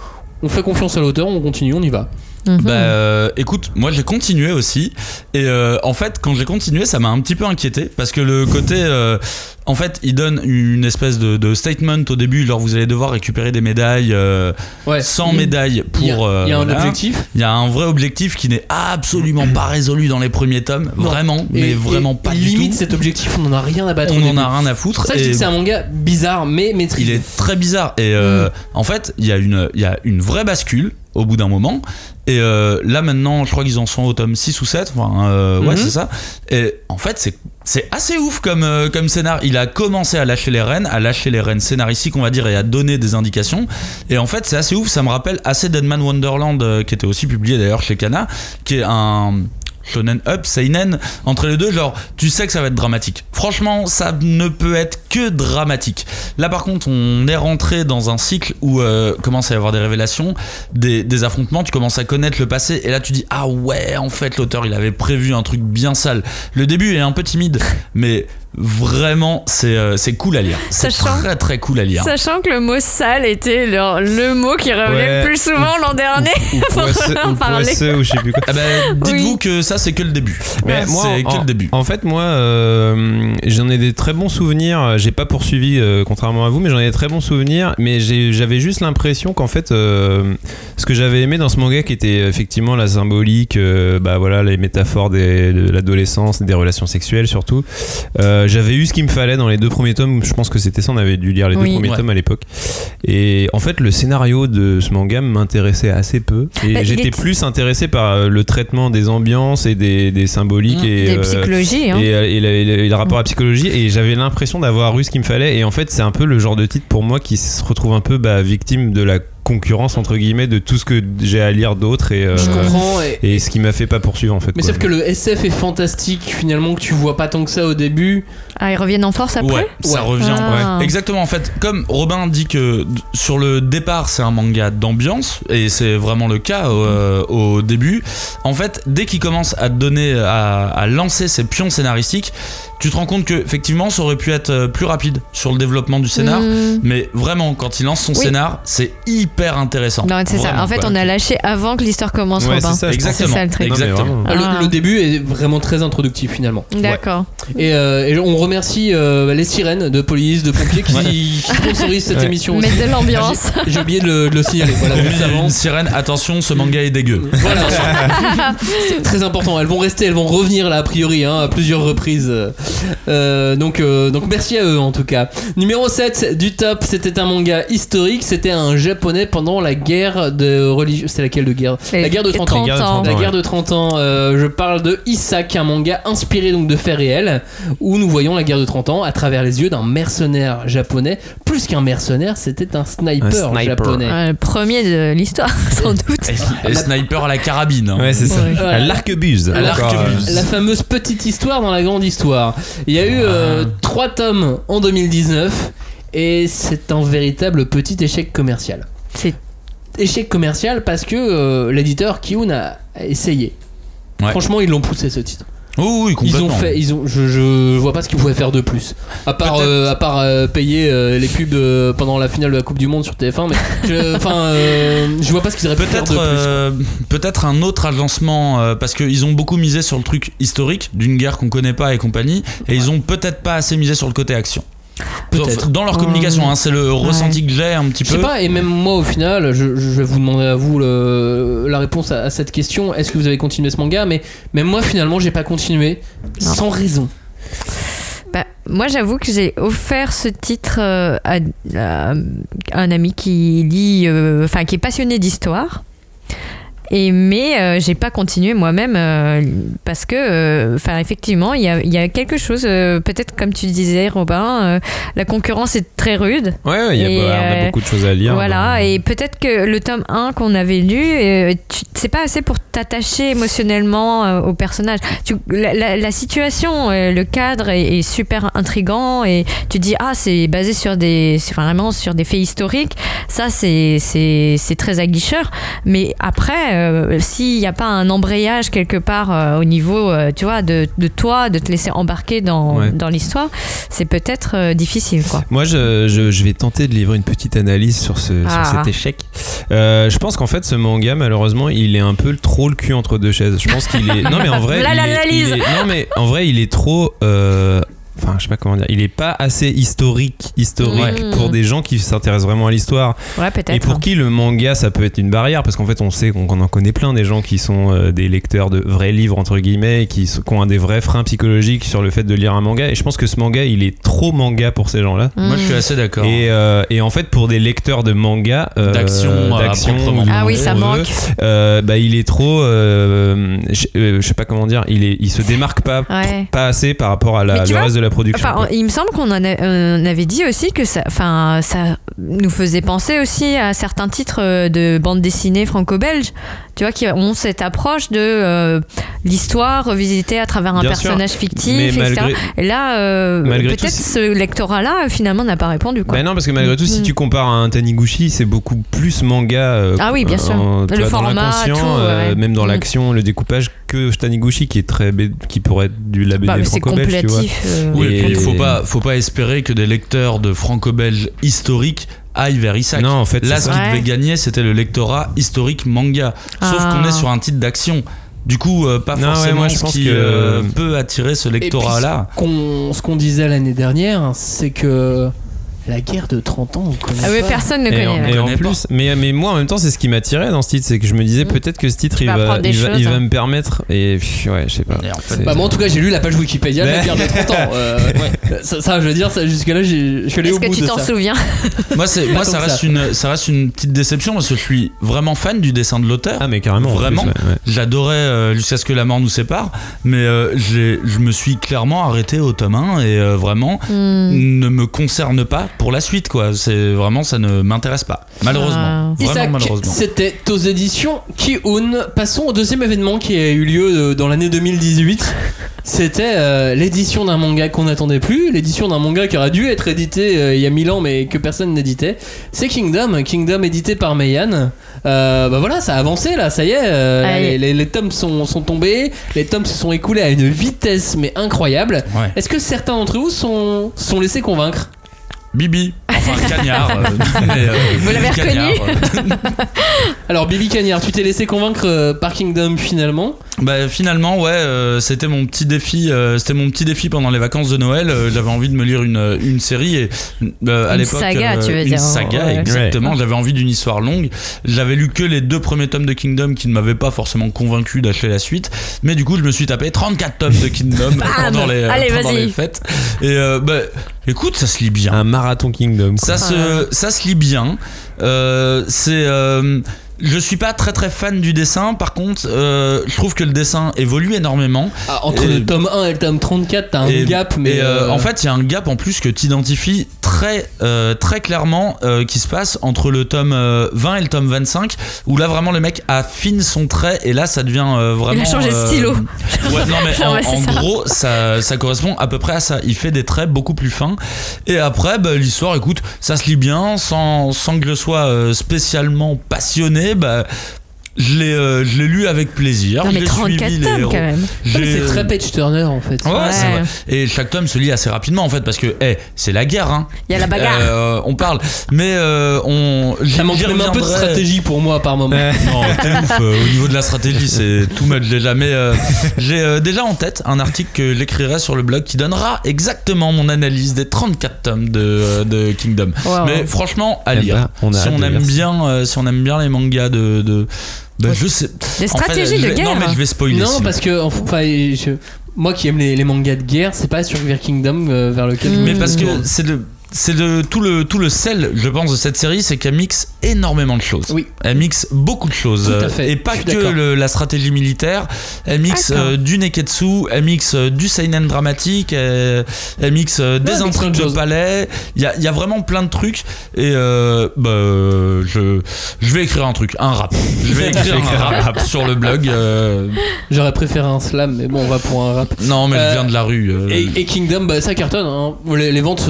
[0.44, 2.10] on fait confiance à l'auteur, on continue, on y va.
[2.47, 2.62] Mhm.
[2.63, 4.93] Bah euh, écoute, moi j'ai continué aussi
[5.36, 8.19] et euh, en fait quand j'ai continué ça m'a un petit peu inquiété parce que
[8.21, 9.19] le côté euh,
[9.67, 13.12] en fait il donne une espèce de, de statement au début genre vous allez devoir
[13.12, 14.54] récupérer des médailles euh,
[14.88, 15.01] Ouais.
[15.01, 16.80] 100 Il- médailles Il y a, pour il y a un voilà.
[16.80, 17.23] objectif.
[17.36, 20.91] Il y a un vrai objectif qui n'est absolument pas résolu dans les premiers tomes
[20.97, 21.04] Non.
[21.04, 23.88] vraiment Et- mais vraiment et pas du limite tout cet objectif, on en a rien
[23.88, 24.13] à battre.
[24.17, 26.47] on en a rien à foutre ça je dis et que c'est un manga bizarre
[26.47, 27.12] mais maîtrisé.
[27.12, 28.51] il est très bizarre et euh, Mm.
[28.73, 31.47] en fait il y a une il y a une vraie bascule au bout d'un
[31.50, 31.82] moment
[32.26, 35.26] et euh, là maintenant je crois qu'ils en sont au tome 6 ou 7 enfin
[35.30, 35.78] euh, ouais Mhm.
[35.78, 36.10] c'est ça
[36.50, 39.39] et en fait c'est c'est assez ouf comme, euh, comme scénar.
[39.43, 42.47] Il a commencé à lâcher les rênes, à lâcher les rênes scénaristiques, on va dire,
[42.47, 43.67] et à donner des indications.
[44.10, 44.88] Et en fait, c'est assez ouf.
[44.88, 48.26] Ça me rappelle assez Deadman Wonderland, euh, qui était aussi publié d'ailleurs chez Kana,
[48.65, 49.41] qui est un
[49.84, 53.26] shonen up, seinen, entre les deux, genre, tu sais que ça va être dramatique.
[53.32, 56.06] Franchement, ça ne peut être que dramatique.
[56.38, 59.72] Là, par contre, on est rentré dans un cycle où euh, commence à y avoir
[59.72, 60.34] des révélations,
[60.74, 63.98] des, des affrontements, tu commences à connaître le passé, et là, tu dis, ah ouais,
[63.98, 66.24] en fait, l'auteur, il avait prévu un truc bien sale.
[66.54, 67.60] Le début est un peu timide,
[67.94, 70.58] mais vraiment, c'est euh, c'est cool à lire.
[70.70, 72.04] C'est Sachant- très très cool à lire.
[72.04, 75.20] Sachant que le mot sale était le, le mot qui revenait Ouais.
[75.22, 76.32] le plus souvent l'an dernier.
[76.54, 76.84] Ou Pour
[77.26, 77.66] en ou parler.
[77.66, 78.44] poisseux, ou je sais plus quoi.
[78.48, 78.60] Ah bah,
[78.96, 79.38] dites-vous Oui.
[79.40, 80.40] que ça, c'est que le début.
[80.66, 81.70] Mais moi, c'est que en, le début.
[81.72, 84.96] En fait, moi, euh, j'en ai des très bons souvenirs.
[84.98, 87.74] J'ai pas poursuivi, euh, contrairement à vous, mais j'en ai des très bons souvenirs.
[87.78, 90.34] Mais j'avais juste l'impression qu'en fait, euh,
[90.78, 94.44] ce que j'avais aimé dans ce manga, qui était effectivement la symbolique, euh, bah voilà,
[94.44, 97.64] les métaphores des- de l'adolescence, des relations sexuelles surtout.
[98.20, 100.23] euh, j'avais eu ce qu'il me fallait dans les deux premiers tomes.
[100.23, 100.91] Je pense que c'était ça.
[100.91, 101.69] On avait dû lire les Oui.
[101.69, 101.97] deux premiers Ouais.
[101.97, 102.41] tomes à l'époque.
[103.06, 106.47] Et en fait, le scénario de ce manga m'intéressait assez peu.
[106.67, 110.27] Et Bah, j'étais est- plus intéressé par euh, le traitement des ambiances et des, des
[110.27, 110.86] symboliques Mmh.
[110.86, 111.91] et, Des euh, psychologies.
[111.91, 111.99] Hein.
[111.99, 114.60] et, euh, et le, et le- et le rapport à la psychologie et j'avais l'impression
[114.60, 116.65] d'avoir eu ce qu'il me fallait et en fait c'est un peu le genre de
[116.65, 120.47] titre pour moi qui se retrouve un peu bah, victime de la concurrence entre guillemets
[120.47, 123.01] de tout ce que j'ai à lire d'autres et, euh, Je comprends.
[123.01, 124.71] Et, et ce qui m'a fait pas poursuivre en fait mais quoi.
[124.71, 127.73] sauf que le SF est fantastique finalement que tu vois pas tant que ça au
[127.73, 128.25] début.
[128.60, 130.08] Ah, ils reviennent en force après Ouais, ça Ouais.
[130.10, 130.36] revient.
[130.38, 130.80] Ah.
[130.82, 135.69] Exactement, en fait, comme Robin dit que sur le départ c'est un manga d'ambiance, et
[135.69, 138.04] c'est vraiment le cas euh, au début,
[138.43, 142.32] en fait, dès qu'il commence à te donner, à, à lancer ses pions scénaristiques,
[142.80, 145.58] tu te rends compte que effectivement ça aurait pu être euh, plus rapide sur le
[145.58, 146.80] développement du scénar, Hmm.
[146.84, 148.19] mais vraiment, quand il lance son Oui.
[148.19, 150.06] scénar, c'est hyper intéressant.
[150.08, 150.62] Non, c'est ça.
[150.62, 152.74] En fait, on a lâché avant que l'histoire commence, Ouais, Robin.
[152.74, 153.67] c'est ça, ça le truc.
[153.70, 154.24] Mais Exactement.
[154.28, 154.58] Ah, le- Ah.
[154.62, 156.65] Le, début est vraiment très introductif finalement.
[156.72, 157.26] D'accord.
[157.58, 162.06] Et, euh, et on remercie euh, les sirènes de police, de pompiers qui, qui sponsorisent
[162.06, 162.26] cette Ouais.
[162.26, 162.70] émission aussi.
[162.70, 163.44] Mettre de l'ambiance.
[163.67, 164.74] J'ai oublié de le, de le signaler.
[164.78, 167.30] Voilà, Une- sirène, attention, ce manga est dégueu.
[167.34, 167.62] Voilà.
[168.88, 169.60] C'est très important.
[169.60, 172.32] Elles vont rester, elles vont revenir là a priori hein, à plusieurs reprises.
[173.08, 175.30] Euh, donc, euh, donc merci à eux en tout cas.
[175.58, 178.24] Numéro 7 du top, c'était un manga historique.
[178.24, 181.07] C'était un japonais pendant la guerre de religion.
[181.10, 181.77] C'est laquelle de guerre?
[181.93, 182.65] La guerre de 30 ans.
[182.65, 183.38] La guerre de 30 La ans, guerre ouais.
[183.38, 187.41] de 30 ans, euh, je parle de Isaac, un manga inspiré donc de faits réels,
[187.79, 191.19] où nous voyons la guerre de 30 ans à travers les yeux d'un mercenaire japonais.
[191.45, 193.63] Plus qu'un mercenaire, c'était un sniper, Un sniper.
[193.65, 194.27] japonais.
[194.27, 196.29] Le premier de l'histoire, sans doute.
[196.65, 197.89] Et, et sniper à la carabine.
[197.89, 197.99] hein.
[197.99, 198.57] ouais c'est ça Ouais.
[198.60, 199.49] à l'arquebuse.
[199.49, 202.55] euh, La fameuse petite histoire dans la grande histoire.
[202.88, 205.71] Il y a eu euh, trois tomes en 2019
[206.13, 208.86] et c'est un véritable petit échec commercial.
[209.13, 209.36] C'est
[209.97, 213.54] Échec commercial parce que euh, l'éditeur Kiun a essayé.
[214.21, 214.32] Ouais.
[214.32, 215.45] Franchement, ils l'ont poussé ce titre.
[215.78, 216.47] Oh, oui, Ils complètement.
[216.47, 218.93] ont fait, ils ont, je, je vois pas ce qu'ils pouvaient faire de plus.
[219.26, 222.62] À part, euh, à part euh, payer euh, les pubs pendant la finale de la
[222.62, 223.56] Coupe du Monde sur TF1, mais
[223.88, 224.54] je- enfin,
[225.21, 226.86] je vois pas ce qu'ils auraient pu faire de plus.
[227.08, 231.38] peut-être un autre agencement parce qu'ils ont beaucoup misé sur le truc historique d'une guerre
[231.38, 234.36] qu'on connaît pas et compagnie et ils ont peut-être pas assez misé sur le côté
[234.36, 234.63] action.
[235.32, 235.70] Peut-être.
[235.70, 237.00] Dans leur communication, hein, c'est le Ouais.
[237.08, 238.22] ressenti que j'ai un petit Je sais peu.
[238.22, 241.80] pas, et même moi au final, je, je vais vous demander à vous le- la
[241.80, 242.94] réponse à, à cette question.
[242.94, 244.06] Est-ce que vous avez continué ce manga?
[244.06, 244.22] Mais
[244.54, 246.02] même moi finalement, j'ai pas continué
[246.42, 246.54] Non.
[246.54, 247.08] sans raison.
[248.34, 251.40] Bah, moi, j'avoue que j'ai offert ce titre euh, à,
[251.76, 252.14] à
[252.74, 255.84] un ami qui lit, euh, enfin, qui est passionné d'histoire.
[256.93, 259.41] Et mais euh, j'ai pas continué moi-même euh,
[259.86, 262.63] parce que, euh, enfin, effectivement, il y a, il y a quelque chose.
[262.65, 264.80] euh, Peut-être comme tu disais, Robin,
[265.15, 266.54] la concurrence est très rude.
[266.65, 268.86] ouais il y a, Et, on a beaucoup de choses à lire Voilà, donc.
[268.86, 271.58] et peut-être que le tome 1 qu'on avait lu,
[271.95, 274.99] c'est pas assez pour t'attacher émotionnellement au personnage.
[275.23, 280.12] Tu- la, la- la situation, le cadre est, est super intrigant et tu dis ah
[280.13, 282.97] c'est basé sur des, vraiment sur des faits historiques.
[283.27, 285.51] Ça c'est très aguicheur.
[285.86, 290.32] Mais après, euh, s'il n'y a pas un embrayage quelque part euh, au niveau, euh,
[290.36, 292.91] tu vois, de, de toi, de te laisser embarquer dans Ouais.
[292.91, 293.50] dans l'histoire,
[293.89, 295.44] c'est peut-être difficile quoi.
[295.50, 298.63] Moi, je, je- je vais tenter de livrer une petite analyse sur, ce, Ah.
[298.65, 299.17] sur cet échec.
[299.70, 303.17] Je pense qu'en fait, ce manga, malheureusement, il est un peu trop le cul entre
[303.17, 303.58] deux chaises.
[303.60, 304.22] Je pense qu'il est.
[304.32, 304.78] Non, mais en vrai.
[304.82, 305.48] Voilà il est- l'analyse.
[305.50, 307.13] il est- Non, mais en vrai, il est trop.
[308.17, 308.86] Euh, Enfin, je sais pas comment dire.
[308.89, 311.32] Il est pas assez historique, historique Ouais.
[311.32, 313.15] pour des gens qui s'intéressent vraiment à l'histoire.
[313.38, 313.69] Ouais, peut-être.
[313.74, 316.32] Et pour qui le manga, ça peut être une barrière Parce qu'en fait, on sait
[316.32, 319.58] qu'on en connaît plein des gens qui sont euh, des lecteurs de vrais livres, entre
[319.60, 322.62] guillemets, et qui, ont un des vrais freins psychologiques sur le fait de lire un
[322.62, 322.89] manga.
[322.89, 325.32] Et je pense que ce manga, il est trop manga pour ces gens-là.
[325.38, 326.26] Moi, je suis assez d'accord.
[326.26, 329.95] Et, euh, et en fait, pour des lecteurs de manga, euh, D'action, à d'action,
[330.32, 331.08] Ah oui, ça manque.
[331.41, 332.62] euh, bah, il est trop.
[332.62, 334.84] euh, je, euh, je sais pas comment dire.
[334.88, 336.47] Il, est, il se démarque pas, Ouais.
[336.52, 338.48] pas assez par rapport à la, le reste de la production.
[338.48, 341.98] Enfin, il me semble qu'on en a- on avait dit aussi que ça, enfin, ça
[342.18, 346.34] nous faisait penser aussi à certains titres euh, de bande dessinée franco-belge,
[346.76, 348.80] tu vois, qui ont cette approche de euh,
[349.24, 351.04] l'histoire revisitée à travers un Bien sûr.
[351.04, 352.14] personnage fictif, Mais etc.
[352.22, 356.04] malgré- Et là, euh, peut-être ce lectorat-là, finalement, n'a pas répondu.
[356.04, 356.18] Quoi.
[356.18, 357.04] Bah non, parce que malgré tout, si Mm.
[357.04, 359.58] tu compares à un Taniguchi, c'est beaucoup plus manga.
[359.60, 360.56] euh, Ah oui, bien sûr.
[360.56, 362.36] en- Le vois, format, l'inconscient, tout, ouais.
[362.36, 362.70] même dans Mm.
[362.70, 365.12] l'action, le découpage, que Taniguchi qui est très,
[365.49, 367.41] qui pourrait être du la BD Bah, c'est franco-belge, tu vois.
[367.65, 372.08] euh, Oui, et il faut pas, faut pas espérer que des lecteurs de franco-belge historiques
[372.34, 373.01] aillent vers Isaac.
[373.01, 376.34] Non, en fait, Là, ce qui devait gagner, c'était le lectorat historique manga.
[376.62, 376.93] Sauf Ah.
[377.01, 378.04] qu'on est sur un titre d'action.
[378.45, 380.95] Du coup, euh, pas Non, ouais, forcément moi, je ce pense qui que- euh, peut
[380.97, 382.30] attirer ce lectorat-là.
[382.34, 385.30] ce qu'on- ce qu'on disait l'année dernière, c'est que
[385.88, 387.48] la guerre de 30 ans, on connaît Ah oui, pas.
[387.48, 388.08] personne ne Et, connaît.
[388.08, 388.34] en, ouais.
[388.34, 388.63] et en connaît pas.
[388.70, 391.00] plus, mais, mais moi en même temps, c'est ce qui m'attirait dans ce titre, c'est
[391.00, 391.48] que je me disais Mm.
[391.48, 393.20] peut-être que ce titre Tu il va, il va hein.
[393.20, 393.84] me permettre.
[393.89, 394.98] Et pff, ouais, je sais pas.
[395.04, 397.04] Et en fait, Bah, moi en tout cas j'ai lu la page Wikipédia de la
[397.04, 397.56] guerre de 30 ans.
[397.74, 398.60] Euh, ouais.
[398.63, 400.82] ça, ça, je veux dire, ça, jusque-là je suis allé Est-ce au que bout tu
[400.82, 401.06] de t'en ça.
[401.06, 401.34] souviens?
[401.96, 402.86] Moi, c'est, ça, que reste ça.
[402.88, 406.06] Une, ça reste une petite déception parce que je suis vraiment fan du dessin de
[406.08, 406.38] l'auteur.
[406.41, 406.89] Ah, mais carrément.
[406.89, 407.56] en plus, Vraiment ouais, ouais.
[407.65, 409.72] J'adorais euh, jusqu'à ce que la mort nous sépare,
[410.04, 414.32] mais euh, je me suis clairement arrêté au tome 1 et euh, vraiment Hmm.
[414.60, 416.51] ne me concerne pas pour la suite quoi.
[416.53, 418.25] C'est vraiment ça ne m'intéresse pas.
[418.43, 419.13] Malheureusement, Ah.
[419.17, 419.91] vraiment Isaac, malheureusement.
[419.91, 422.07] c'était aux éditions Ki-Un.
[422.15, 425.34] Passons au deuxième événement qui a eu lieu euh, dans l'année 2018.
[425.84, 429.88] C'était euh, l'édition d'un manga qu'on n'attendait plus, l'édition d'un manga qui aurait dû être
[429.88, 432.17] édité euh, il y a 1000 ans mais que personne n'éditait.
[432.51, 434.69] C'est Kingdom, Kingdom édité par Meian.
[435.07, 436.79] Euh, bah voilà, ça a avancé là, ça y est.
[436.84, 440.47] euh, les, les- les tomes sont, sont tombés, les tomes se sont écoulés à une
[440.47, 442.03] vitesse mais incroyable.
[442.15, 442.31] Ouais.
[442.36, 444.89] Est-ce que certains d'entre vous sont, sont laissés convaincre?
[445.54, 446.90] Bibi, enfin Cagnard.
[446.92, 447.04] euh,
[447.46, 449.36] mais, euh, Vous l'avez reconnu euh.
[450.30, 453.36] Alors Bibi Cagnard, tu t'es laissé convaincre euh, par Kingdom finalement?
[453.62, 456.10] Bah finalement ouais, euh, c'était mon petit défi.
[456.10, 458.10] euh, c'était mon petit défi pendant les vacances de Noël.
[458.10, 460.10] euh, J'avais envie de me lire une, une série et
[460.68, 462.56] euh, à Une l'époque saga, tu veux une dire, saga ouais.
[462.56, 463.16] exactement.
[463.16, 464.30] J'avais envie d'une histoire longue.
[464.64, 468.02] J'avais lu que les deux premiers tomes de Kingdom qui ne m'avaient pas forcément convaincu
[468.02, 468.72] d'acheter la suite.
[469.04, 472.30] Mais du coup je me suis tapé 34 tomes de Kingdom pendant les, Allez, pendant
[472.32, 472.46] vas-y.
[472.46, 472.82] les fêtes.
[473.22, 473.80] Et euh, bah
[474.28, 475.12] écoute ça se lit bien.
[475.14, 476.15] Un marathon Kingdom.
[476.15, 476.38] quoi.
[476.38, 477.77] Ça se, ça se lit bien.
[478.21, 479.25] Euh, c'est.
[479.25, 479.80] euh,
[480.21, 483.51] je suis pas très très fan du dessin, par contre, euh, je trouve que le
[483.53, 484.89] dessin évolue énormément.
[485.07, 487.75] Ah, Entre Et- le tome 1 et le tome 34, t'as un et, gap, mais.
[487.77, 490.07] et, euh, euh, en fait, il y a un gap en plus que tu identifies
[490.21, 494.27] très, euh, très clairement euh, qui se passe entre le tome euh, 20 et le
[494.27, 494.93] tome 25,
[495.27, 498.41] où là vraiment le mec affine son trait et là ça devient euh, vraiment.
[498.43, 499.12] Il a changé de euh, stylo.
[499.13, 500.71] Ouais, non, mais en, ouais, c'est en ça.
[500.71, 502.79] gros, ça, ça correspond à peu près à ça.
[502.84, 504.15] Il fait des traits beaucoup plus fins.
[504.67, 508.53] Et après, bah, l'histoire, écoute, ça se lit bien, sans, sans que je sois euh,
[508.53, 510.11] spécialement passionné.
[510.15, 510.47] Bah,
[511.17, 513.04] je l'ai euh, je l'ai lu avec plaisir.
[513.06, 514.47] Non, mais J'ai 34 suivi les tomes quand même.
[514.65, 516.24] J'ai- c'est très page turner en fait.
[516.26, 516.39] Ouais, Ouais.
[516.52, 516.84] c'est vrai.
[517.10, 519.89] Et chaque tome se lit assez rapidement en fait parce que eh, c'est la guerre
[519.91, 520.08] hein.
[520.30, 520.78] Il y a la bagarre.
[520.82, 521.60] Euh, on parle
[521.91, 525.36] mais euh, on Ça manque même un peu de stratégie pour moi par moment.
[525.65, 526.32] Non, t'es ouf.
[526.39, 528.54] euh, au niveau de la stratégie, c'est tout much déjà.
[528.56, 528.93] Mais euh,
[529.38, 533.32] j'ai euh, déjà en tête un article que j'écrirai sur le blog qui donnera exactement
[533.34, 536.12] mon analyse des 34 tomes de, de Kingdom.
[536.26, 536.45] Wow.
[536.45, 537.56] Mais franchement, à Eh lire.
[537.56, 540.41] ben, on a si on aime bien, euh, si on aime bien les mangas de,
[540.41, 540.67] de
[541.21, 541.67] bah, je sais.
[541.67, 542.86] Des En fait, stratégies de guerre.
[542.86, 543.57] Non, mais je vais spoiler.
[543.60, 543.81] Non, sinon.
[543.81, 545.15] parce que enfin, je-
[545.55, 548.71] moi qui aime les, les mangas de guerre, c'est pas sur Kingdom euh, vers lequel.
[548.73, 549.41] je me Mais parce que tourne.
[549.43, 552.78] c'est le c'est le tout le tout le sel, je pense, de cette série, c'est
[552.78, 554.26] qu'elle mixe énormément de choses.
[554.32, 554.47] Oui.
[554.63, 558.28] Elle mixe beaucoup de choses Tout à fait, et pas que le- la stratégie militaire.
[558.65, 562.65] Elle mixe euh, du neketsu, elle mixe euh, du seinen dramatique, elle,
[563.02, 564.88] elle mixe euh, des plein intrigues de de palais.
[565.15, 566.43] Il y a, il y a vraiment plein de trucs
[566.76, 567.69] et euh, bah,
[568.45, 568.82] je
[569.21, 570.36] je vais écrire un truc, un rap.
[570.65, 572.47] Je vais écrire un rap sur le blog.
[572.50, 573.08] euh,
[573.50, 575.54] J'aurais préféré un slam, mais bon, on va pour un rap.
[575.62, 576.69] non, mais Euh, je viens de la rue.
[576.71, 578.26] euh, Et, et Kingdom, bah, ça cartonne.
[578.28, 578.56] hein.
[578.76, 579.26] Les, les ventes.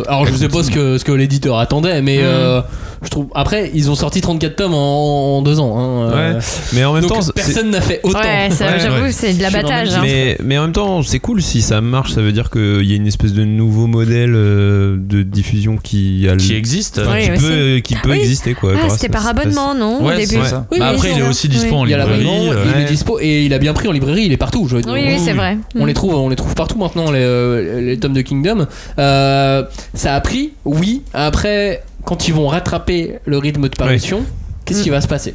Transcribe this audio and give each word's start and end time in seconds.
Euh, 0.00 0.02
alors, 0.08 0.26
je 0.26 0.34
sais 0.34 0.48
pas 0.48 0.62
ce 0.62 0.70
que, 0.70 0.98
ce 0.98 1.04
que 1.04 1.12
l'éditeur 1.12 1.58
attendait, 1.58 2.02
mais 2.02 2.18
Mm. 2.22 2.62
Euh, 3.02 3.04
je 3.04 3.10
trouve. 3.10 3.26
Après, 3.34 3.70
ils 3.74 3.90
ont 3.90 3.94
sorti 3.94 4.20
34 4.20 4.56
tomes 4.56 4.74
en, 4.74 5.38
en 5.38 5.42
deux 5.42 5.60
ans. 5.60 5.78
hein, 5.78 6.10
euh, 6.12 6.32
Ouais, 6.34 6.38
mais 6.74 6.84
en 6.84 6.92
même 6.94 7.02
donc 7.02 7.12
temps, 7.12 7.32
personne 7.34 7.70
n'a 7.70 7.80
fait 7.80 8.00
autant. 8.02 8.18
Ouais, 8.20 8.50
ça, 8.50 8.66
Ouais, 8.66 8.80
j'avoue, 8.80 9.02
ouais. 9.04 9.12
c'est 9.12 9.34
de 9.34 9.42
l'abattage. 9.42 9.94
hein. 9.94 10.00
Mais, 10.02 10.36
mais 10.42 10.58
en 10.58 10.62
même 10.62 10.72
temps, 10.72 11.02
c'est 11.02 11.18
cool 11.18 11.42
si 11.42 11.62
ça 11.62 11.80
marche. 11.80 12.12
Ça 12.12 12.20
veut 12.22 12.32
dire 12.32 12.50
qu'il 12.50 12.84
y 12.84 12.92
a 12.92 12.96
une 12.96 13.06
espèce 13.06 13.32
de 13.32 13.44
nouveau 13.44 13.86
modèle 13.86 14.32
euh, 14.34 14.96
de 14.98 15.22
diffusion 15.22 15.76
qui, 15.82 16.26
a 16.28 16.32
le- 16.32 16.36
Qui 16.38 16.54
existe. 16.54 16.98
enfin, 16.98 17.12
Oui, 17.14 17.22
qui, 17.24 17.30
peut, 17.46 17.80
qui 17.84 17.94
peut 17.96 18.10
Oui. 18.10 18.18
exister. 18.18 18.54
Quoi, 18.54 18.72
Ah, 18.82 18.88
c'était 18.90 19.08
par 19.08 19.26
abonnement, 19.26 19.74
non 19.74 20.02
Ouais, 20.04 20.14
au 20.14 20.18
c'est 20.20 20.26
début 20.36 20.44
ça. 20.46 20.66
Oui, 20.70 20.78
Bah 20.78 20.88
après, 20.88 21.10
il 21.12 21.18
est 21.18 21.28
aussi 21.28 21.48
dispo 21.48 21.74
en 21.76 21.84
Il 21.86 21.90
y 21.90 21.94
a 21.94 21.98
librairie. 21.98 22.26
euh, 22.50 22.64
il 22.66 22.70
est 22.80 22.84
ouais. 22.84 22.90
dispo 22.90 23.18
et 23.20 23.44
il 23.44 23.54
a 23.54 23.58
bien 23.58 23.72
pris 23.72 23.88
en 23.88 23.92
librairie, 23.92 24.24
il 24.26 24.32
est 24.32 24.36
partout. 24.36 24.66
Je 24.68 24.76
veux 24.76 24.82
dire. 24.82 24.92
Oui, 24.92 25.00
oui, 25.06 25.18
c'est 25.18 25.32
vrai. 25.32 25.56
On 25.78 25.84
Mm. 25.84 25.86
les 25.86 25.94
trouve, 25.94 26.14
on 26.14 26.28
les 26.28 26.36
trouve 26.36 26.54
partout 26.54 26.78
maintenant 26.78 27.10
les, 27.10 27.20
euh, 27.20 27.80
les 27.80 27.98
tomes 27.98 28.12
de 28.12 28.20
Kingdom. 28.22 28.66
Euh, 28.98 29.62
ça 29.94 30.14
a 30.14 30.20
pris, 30.20 30.52
oui. 30.64 31.02
Après, 31.14 31.82
quand 32.04 32.28
ils 32.28 32.34
vont 32.34 32.48
rattraper 32.48 33.18
le 33.24 33.38
rythme 33.38 33.68
de 33.68 33.76
parution, 33.76 34.24
qu'est-ce 34.64 34.82
qui 34.82 34.90
va 34.90 35.00
se 35.00 35.08
passer? 35.08 35.34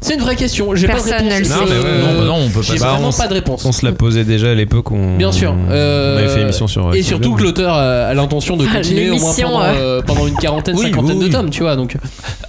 C'est 0.00 0.14
une 0.16 0.20
vraie 0.20 0.36
question. 0.36 0.74
J'ai 0.74 0.86
pas 0.86 1.00
de 1.00 1.00
réponse. 1.00 1.48
Non, 1.48 1.66
sait. 1.66 1.72
mais 1.72 1.78
ouais, 1.78 1.98
Non, 2.02 2.18
bah 2.20 2.24
non, 2.26 2.34
on 2.44 2.50
peut 2.50 2.60
pas. 2.60 2.74
Bah, 2.78 2.90
vraiment 2.92 3.08
on 3.08 3.12
pas 3.12 3.26
de 3.26 3.32
réponse. 3.32 3.64
On 3.64 3.72
se 3.72 3.86
la 3.86 3.92
posait 3.92 4.24
déjà 4.24 4.50
à 4.50 4.54
l'époque. 4.54 4.90
On, 4.90 5.16
Bien 5.16 5.32
sûr. 5.32 5.54
On, 5.56 5.70
Euh, 5.72 6.18
avait 6.18 6.28
fait 6.28 6.42
émission 6.42 6.66
sur. 6.66 6.94
Et 6.94 7.02
surtout 7.02 7.32
que 7.34 7.42
l'auteur 7.42 7.72
a 7.74 8.12
l'intention 8.12 8.58
de 8.58 8.66
Ah, 8.70 8.74
continuer 8.76 9.08
au 9.08 9.14
moins 9.16 9.22
l'émission, 9.22 9.48
pendant, 9.48 9.62
euh. 9.62 9.72
euh, 9.76 10.02
pendant 10.02 10.26
une 10.26 10.36
quarantaine, 10.36 10.76
Oui, 10.76 10.82
cinquantaine 10.90 11.16
oui, 11.18 11.28
de 11.28 11.32
tomes, 11.32 11.48
tu 11.48 11.62
vois. 11.62 11.74
Donc, 11.76 11.96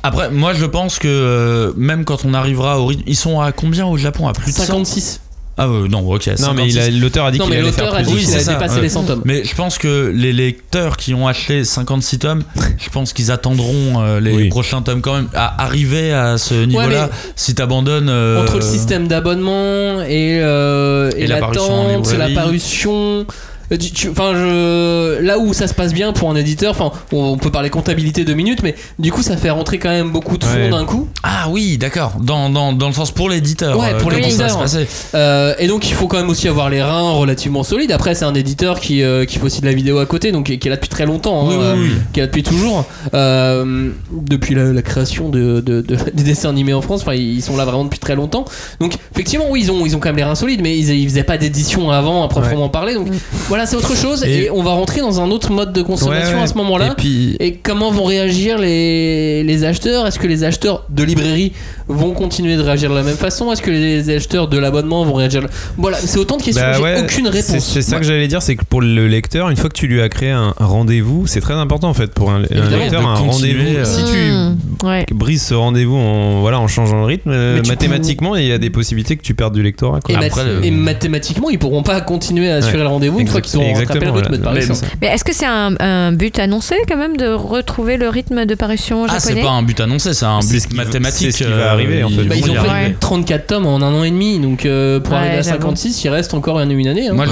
Après, 0.04 0.30
moi, 0.32 0.54
je 0.54 0.66
pense 0.66 1.00
que 1.00 1.08
euh, 1.08 1.72
même 1.78 2.04
quand 2.04 2.26
on 2.26 2.34
arrivera 2.34 2.82
au 2.82 2.88
rythme, 2.88 3.04
ils 3.08 3.16
sont 3.16 3.40
à 3.40 3.54
combien 3.54 3.86
au 3.86 3.96
Japon? 3.96 4.28
À 4.28 4.34
plus 4.34 4.52
de 4.52 4.58
100 4.58 4.66
56. 4.66 5.22
Ah 5.58 5.70
ouais, 5.70 5.88
non, 5.88 6.00
ok. 6.12 6.28
Non, 6.40 6.54
mais 6.54 6.68
il 6.68 6.78
a- 6.78 6.84
56. 6.84 7.00
l'auteur 7.00 7.26
a 7.26 7.32
dit 7.32 7.40
qu'il 7.40 7.54
allait 7.54 7.72
faire 7.72 7.90
plus. 7.96 8.08
Oui, 8.14 8.26
c'est 8.26 8.46
dépassé 8.52 8.76
ouais. 8.76 8.82
les 8.82 8.90
100 8.90 9.04
tomes. 9.06 9.22
Mais 9.24 9.46
je 9.46 9.56
pense 9.56 9.78
que 9.78 10.12
les 10.14 10.34
lecteurs 10.34 10.98
qui 10.98 11.14
ont 11.14 11.28
acheté 11.28 11.64
56 11.64 12.20
tomes, 12.20 12.44
je 12.78 12.90
pense 12.90 13.14
qu'ils 13.14 13.32
attendront 13.32 14.02
euh, 14.02 14.20
les 14.20 14.34
Oui. 14.34 14.50
prochains 14.50 14.82
tomes 14.82 15.00
quand 15.02 15.14
même. 15.16 15.30
À 15.34 15.64
arriver 15.64 16.12
à 16.12 16.38
ce 16.38 16.66
niveau-là, 16.66 17.10
si 17.38 17.56
t'abandonnes. 17.56 18.10
euh, 18.10 18.42
Entre 18.42 18.56
le 18.56 18.62
système 18.62 19.08
d'abonnement 19.08 20.02
et, 20.02 20.40
euh, 20.42 21.12
et, 21.16 21.24
Et 21.24 21.28
la 21.28 21.40
l'attente, 21.40 22.04
parution. 22.36 23.26
Euh, 23.72 23.78
Enfin, 24.12 24.32
je... 24.34 25.22
là 25.22 25.40
où 25.40 25.54
ça 25.54 25.68
se 25.68 25.74
passe 25.74 25.94
bien 25.94 26.14
pour 26.14 26.30
un 26.30 26.36
éditeur, 26.36 26.72
enfin, 26.72 26.92
on 27.12 27.38
peut 27.38 27.52
parler 27.52 27.70
comptabilité 27.70 28.24
deux 28.26 28.34
minutes, 28.34 28.62
mais 28.64 28.76
du 29.00 29.12
coup, 29.12 29.22
ça 29.22 29.38
fait 29.38 29.50
rentrer 29.50 29.80
quand 29.80 29.90
même 29.90 30.12
beaucoup 30.12 30.38
de 30.38 30.44
fonds 30.44 30.56
Ouais. 30.56 30.70
d'un 30.70 30.86
coup. 30.86 31.08
Ah 31.24 31.48
oui, 31.50 31.78
d'accord. 31.78 32.14
Dans, 32.22 32.50
dans, 32.50 32.72
dans 32.74 32.88
le 32.88 32.94
sens 32.94 33.12
pour 33.12 33.30
l'éditeur. 33.30 33.78
Ouais, 33.78 33.94
euh, 33.94 34.00
pour 34.00 34.12
l'éditeur. 34.12 34.64
Euh, 35.16 35.54
et 35.60 35.68
donc, 35.68 35.88
il 35.90 35.94
faut 35.94 36.08
quand 36.08 36.18
même 36.18 36.30
aussi 36.30 36.48
avoir 36.48 36.70
les 36.70 36.82
reins 36.82 37.12
relativement 37.12 37.64
solides. 37.64 37.92
Après, 37.92 38.16
c'est 38.16 38.26
un 38.26 38.34
éditeur 38.36 38.80
qui, 38.80 39.02
euh, 39.04 39.26
qui 39.26 39.38
fait 39.40 39.46
aussi 39.46 39.62
de 39.62 39.66
la 39.66 39.74
vidéo 39.74 39.98
à 40.00 40.06
côté, 40.06 40.32
donc 40.32 40.46
qui 40.46 40.68
est 40.68 40.70
là 40.70 40.76
depuis 40.76 40.90
très 40.90 41.06
longtemps, 41.06 41.42
hein, 41.42 41.48
Oui, 41.50 41.56
oui, 41.58 41.64
euh, 41.66 41.76
oui. 41.78 41.90
qui 42.14 42.20
est 42.20 42.24
là 42.24 42.28
depuis 42.28 42.44
toujours, 42.44 42.86
euh, 43.14 43.90
depuis 44.12 44.56
la, 44.56 44.72
la 44.74 44.82
création 44.82 45.30
de, 45.30 45.62
de- 45.62 45.82
de- 45.82 45.98
des 46.14 46.24
dessins 46.24 46.50
animés 46.50 46.74
en 46.74 46.82
France. 46.82 47.02
Enfin, 47.02 47.14
ils 47.16 47.42
sont 47.42 47.58
là 47.58 47.66
vraiment 47.66 47.86
depuis 47.86 48.00
très 48.00 48.16
longtemps. 48.16 48.46
Donc, 48.80 48.96
effectivement, 49.14 49.46
oui, 49.50 49.62
ils 49.64 49.72
ont, 49.72 49.86
ils 49.86 49.96
ont 49.96 50.00
quand 50.00 50.10
même 50.10 50.18
les 50.18 50.24
reins 50.24 50.36
solides, 50.36 50.62
mais 50.62 50.78
ils, 50.78 50.90
ils 50.90 51.08
faisaient 51.08 51.24
pas 51.24 51.38
d'édition 51.38 51.90
avant, 51.92 52.24
à 52.24 52.28
proprement 52.28 52.70
parler. 52.70 52.94
Donc, 52.94 53.08
voilà, 53.48 53.55
c'est 53.66 53.76
autre 53.76 53.96
chose. 53.96 54.24
Et, 54.24 54.46
Et- 54.46 54.52
on 54.52 54.62
va 54.64 54.72
rentrer 54.72 55.02
dans 55.02 55.22
un 55.22 55.32
autre 55.32 55.52
mode 55.52 55.72
de 55.72 55.82
consommation 55.82 56.32
Ouais, 56.32 56.36
ouais. 56.38 56.44
à 56.44 56.48
ce 56.48 56.56
moment-là. 56.56 56.88
Et 56.88 56.96
puis, 56.98 57.36
Et 57.40 57.54
comment 57.56 57.92
vont 57.92 58.04
réagir 58.04 58.58
les, 58.58 59.44
les 59.44 59.64
acheteurs? 59.64 60.06
Est-ce 60.08 60.20
que 60.20 60.28
les 60.28 60.44
acheteurs 60.44 60.84
de 60.90 61.04
librairie 61.04 61.54
vont 61.88 62.12
continuer 62.12 62.56
de 62.58 62.62
réagir 62.62 62.90
de 62.90 62.96
la 62.96 63.04
même 63.04 63.16
façon? 63.18 63.52
Est-ce 63.52 63.62
que 63.62 63.72
les 63.72 64.10
acheteurs 64.16 64.48
de 64.48 64.58
l'abonnement 64.58 65.04
vont 65.06 65.14
réagir 65.14 65.42
de- 65.44 65.48
Voilà, 65.78 65.98
c'est 65.98 66.18
autant 66.20 66.38
de 66.38 66.44
questions. 66.44 66.64
Bah 66.66 66.74
J'ai 66.78 66.82
ouais, 66.84 67.02
aucune 67.02 67.28
réponse. 67.28 67.64
c'est 67.64 67.82
ça 67.82 67.98
que 67.98 68.04
j'allais 68.04 68.28
dire, 68.28 68.42
c'est 68.42 68.56
que 68.56 68.66
pour 68.66 68.82
le 68.82 69.08
lecteur, 69.08 69.50
une 69.50 69.58
fois 69.58 69.70
que 69.70 69.76
tu 69.76 69.88
lui 69.88 70.02
as 70.02 70.10
créé 70.10 70.32
un, 70.32 70.54
rendez-vous, 70.60 71.28
c'est 71.28 71.42
très 71.42 71.54
important 71.54 71.90
en 71.90 71.94
fait 71.94 72.14
pour 72.14 72.32
un, 72.32 72.40
lecteur, 72.40 73.08
un 73.08 73.16
rendez-vous. 73.16 73.78
euh, 73.78 73.86
Si. 73.86 74.86
Ouais. 74.86 75.06
tu 75.08 75.14
brises 75.14 75.42
ce 75.44 75.54
rendez-vous 75.54 75.96
en, 75.96 76.42
voilà, 76.42 76.60
en 76.60 76.68
changeant 76.68 77.00
le 77.00 77.06
rythme, 77.06 77.30
euh, 77.32 77.62
mathématiquement, 77.68 78.36
il 78.36 78.46
y 78.46 78.52
a 78.52 78.58
des 78.58 78.70
possibilités 78.70 79.16
que 79.18 79.24
tu 79.24 79.34
perdes 79.34 79.54
du 79.54 79.64
lectorat. 79.64 80.00
quoi. 80.02 80.14
Et, 80.16 80.18
mat- 80.18 80.26
Après, 80.26 80.44
le- 80.46 80.66
et 80.66 80.72
mathématiquement, 80.72 81.50
ils 81.50 81.60
pourront 81.60 81.84
pas 81.84 82.02
continuer 82.02 82.50
à 82.52 82.56
assurer 82.56 82.78
Ouais. 82.78 82.84
le 82.84 82.90
rendez-vous 82.90 83.20
une 83.20 83.28
fois 83.28 83.42
qu'ils 83.42 83.58
auront 83.60 83.74
rattrapé 83.74 84.06
le 84.06 84.12
rythme 84.12 84.38
de 84.38 84.42
parution. 84.44 84.76
Mais 85.02 85.08
est-ce 85.08 85.24
que 85.24 85.34
c'est 85.34 85.46
un, 85.46 85.76
un 85.80 86.12
but 86.12 86.38
annoncé 86.40 86.76
quand 86.88 86.98
même 86.98 87.18
de 87.18 87.28
retrouver 87.28 87.98
le 87.98 88.10
rythme 88.10 88.46
de 88.46 88.56
parution 88.56 89.06
Ah, 89.08 89.20
c'est 89.20 89.30
japonais? 89.30 89.46
pas 89.46 89.52
un 89.54 89.64
but 89.64 89.80
annoncé, 89.80 90.14
c'est 90.14 90.26
un 90.26 90.42
C'est 90.42 90.60
ce 90.60 90.64
but 90.68 90.72
qui 90.72 90.78
va- 90.78 90.84
mathématique. 90.86 91.44
Arriver, 91.76 92.04
en 92.04 92.10
fait. 92.10 92.24
Bah, 92.24 92.36
ils 92.36 92.50
ont 92.50 92.54
fait 92.56 92.68
arriver. 92.68 92.96
34 93.00 93.48
tomes 93.48 93.66
en 93.68 93.76
un 93.78 93.94
an 93.94 94.04
et 94.04 94.10
demi, 94.12 94.40
donc 94.40 94.66
euh, 94.66 95.00
pour 95.00 95.14
Ouais, 95.14 95.20
arriver 95.20 95.36
à 95.38 95.42
j'avoue. 95.44 95.58
56, 95.58 96.04
il 96.04 96.10
reste 96.10 96.34
encore 96.34 96.60
une, 96.60 96.72
une 96.72 96.88
année. 96.88 97.08
hein. 97.08 97.14
Moi, 97.14 97.26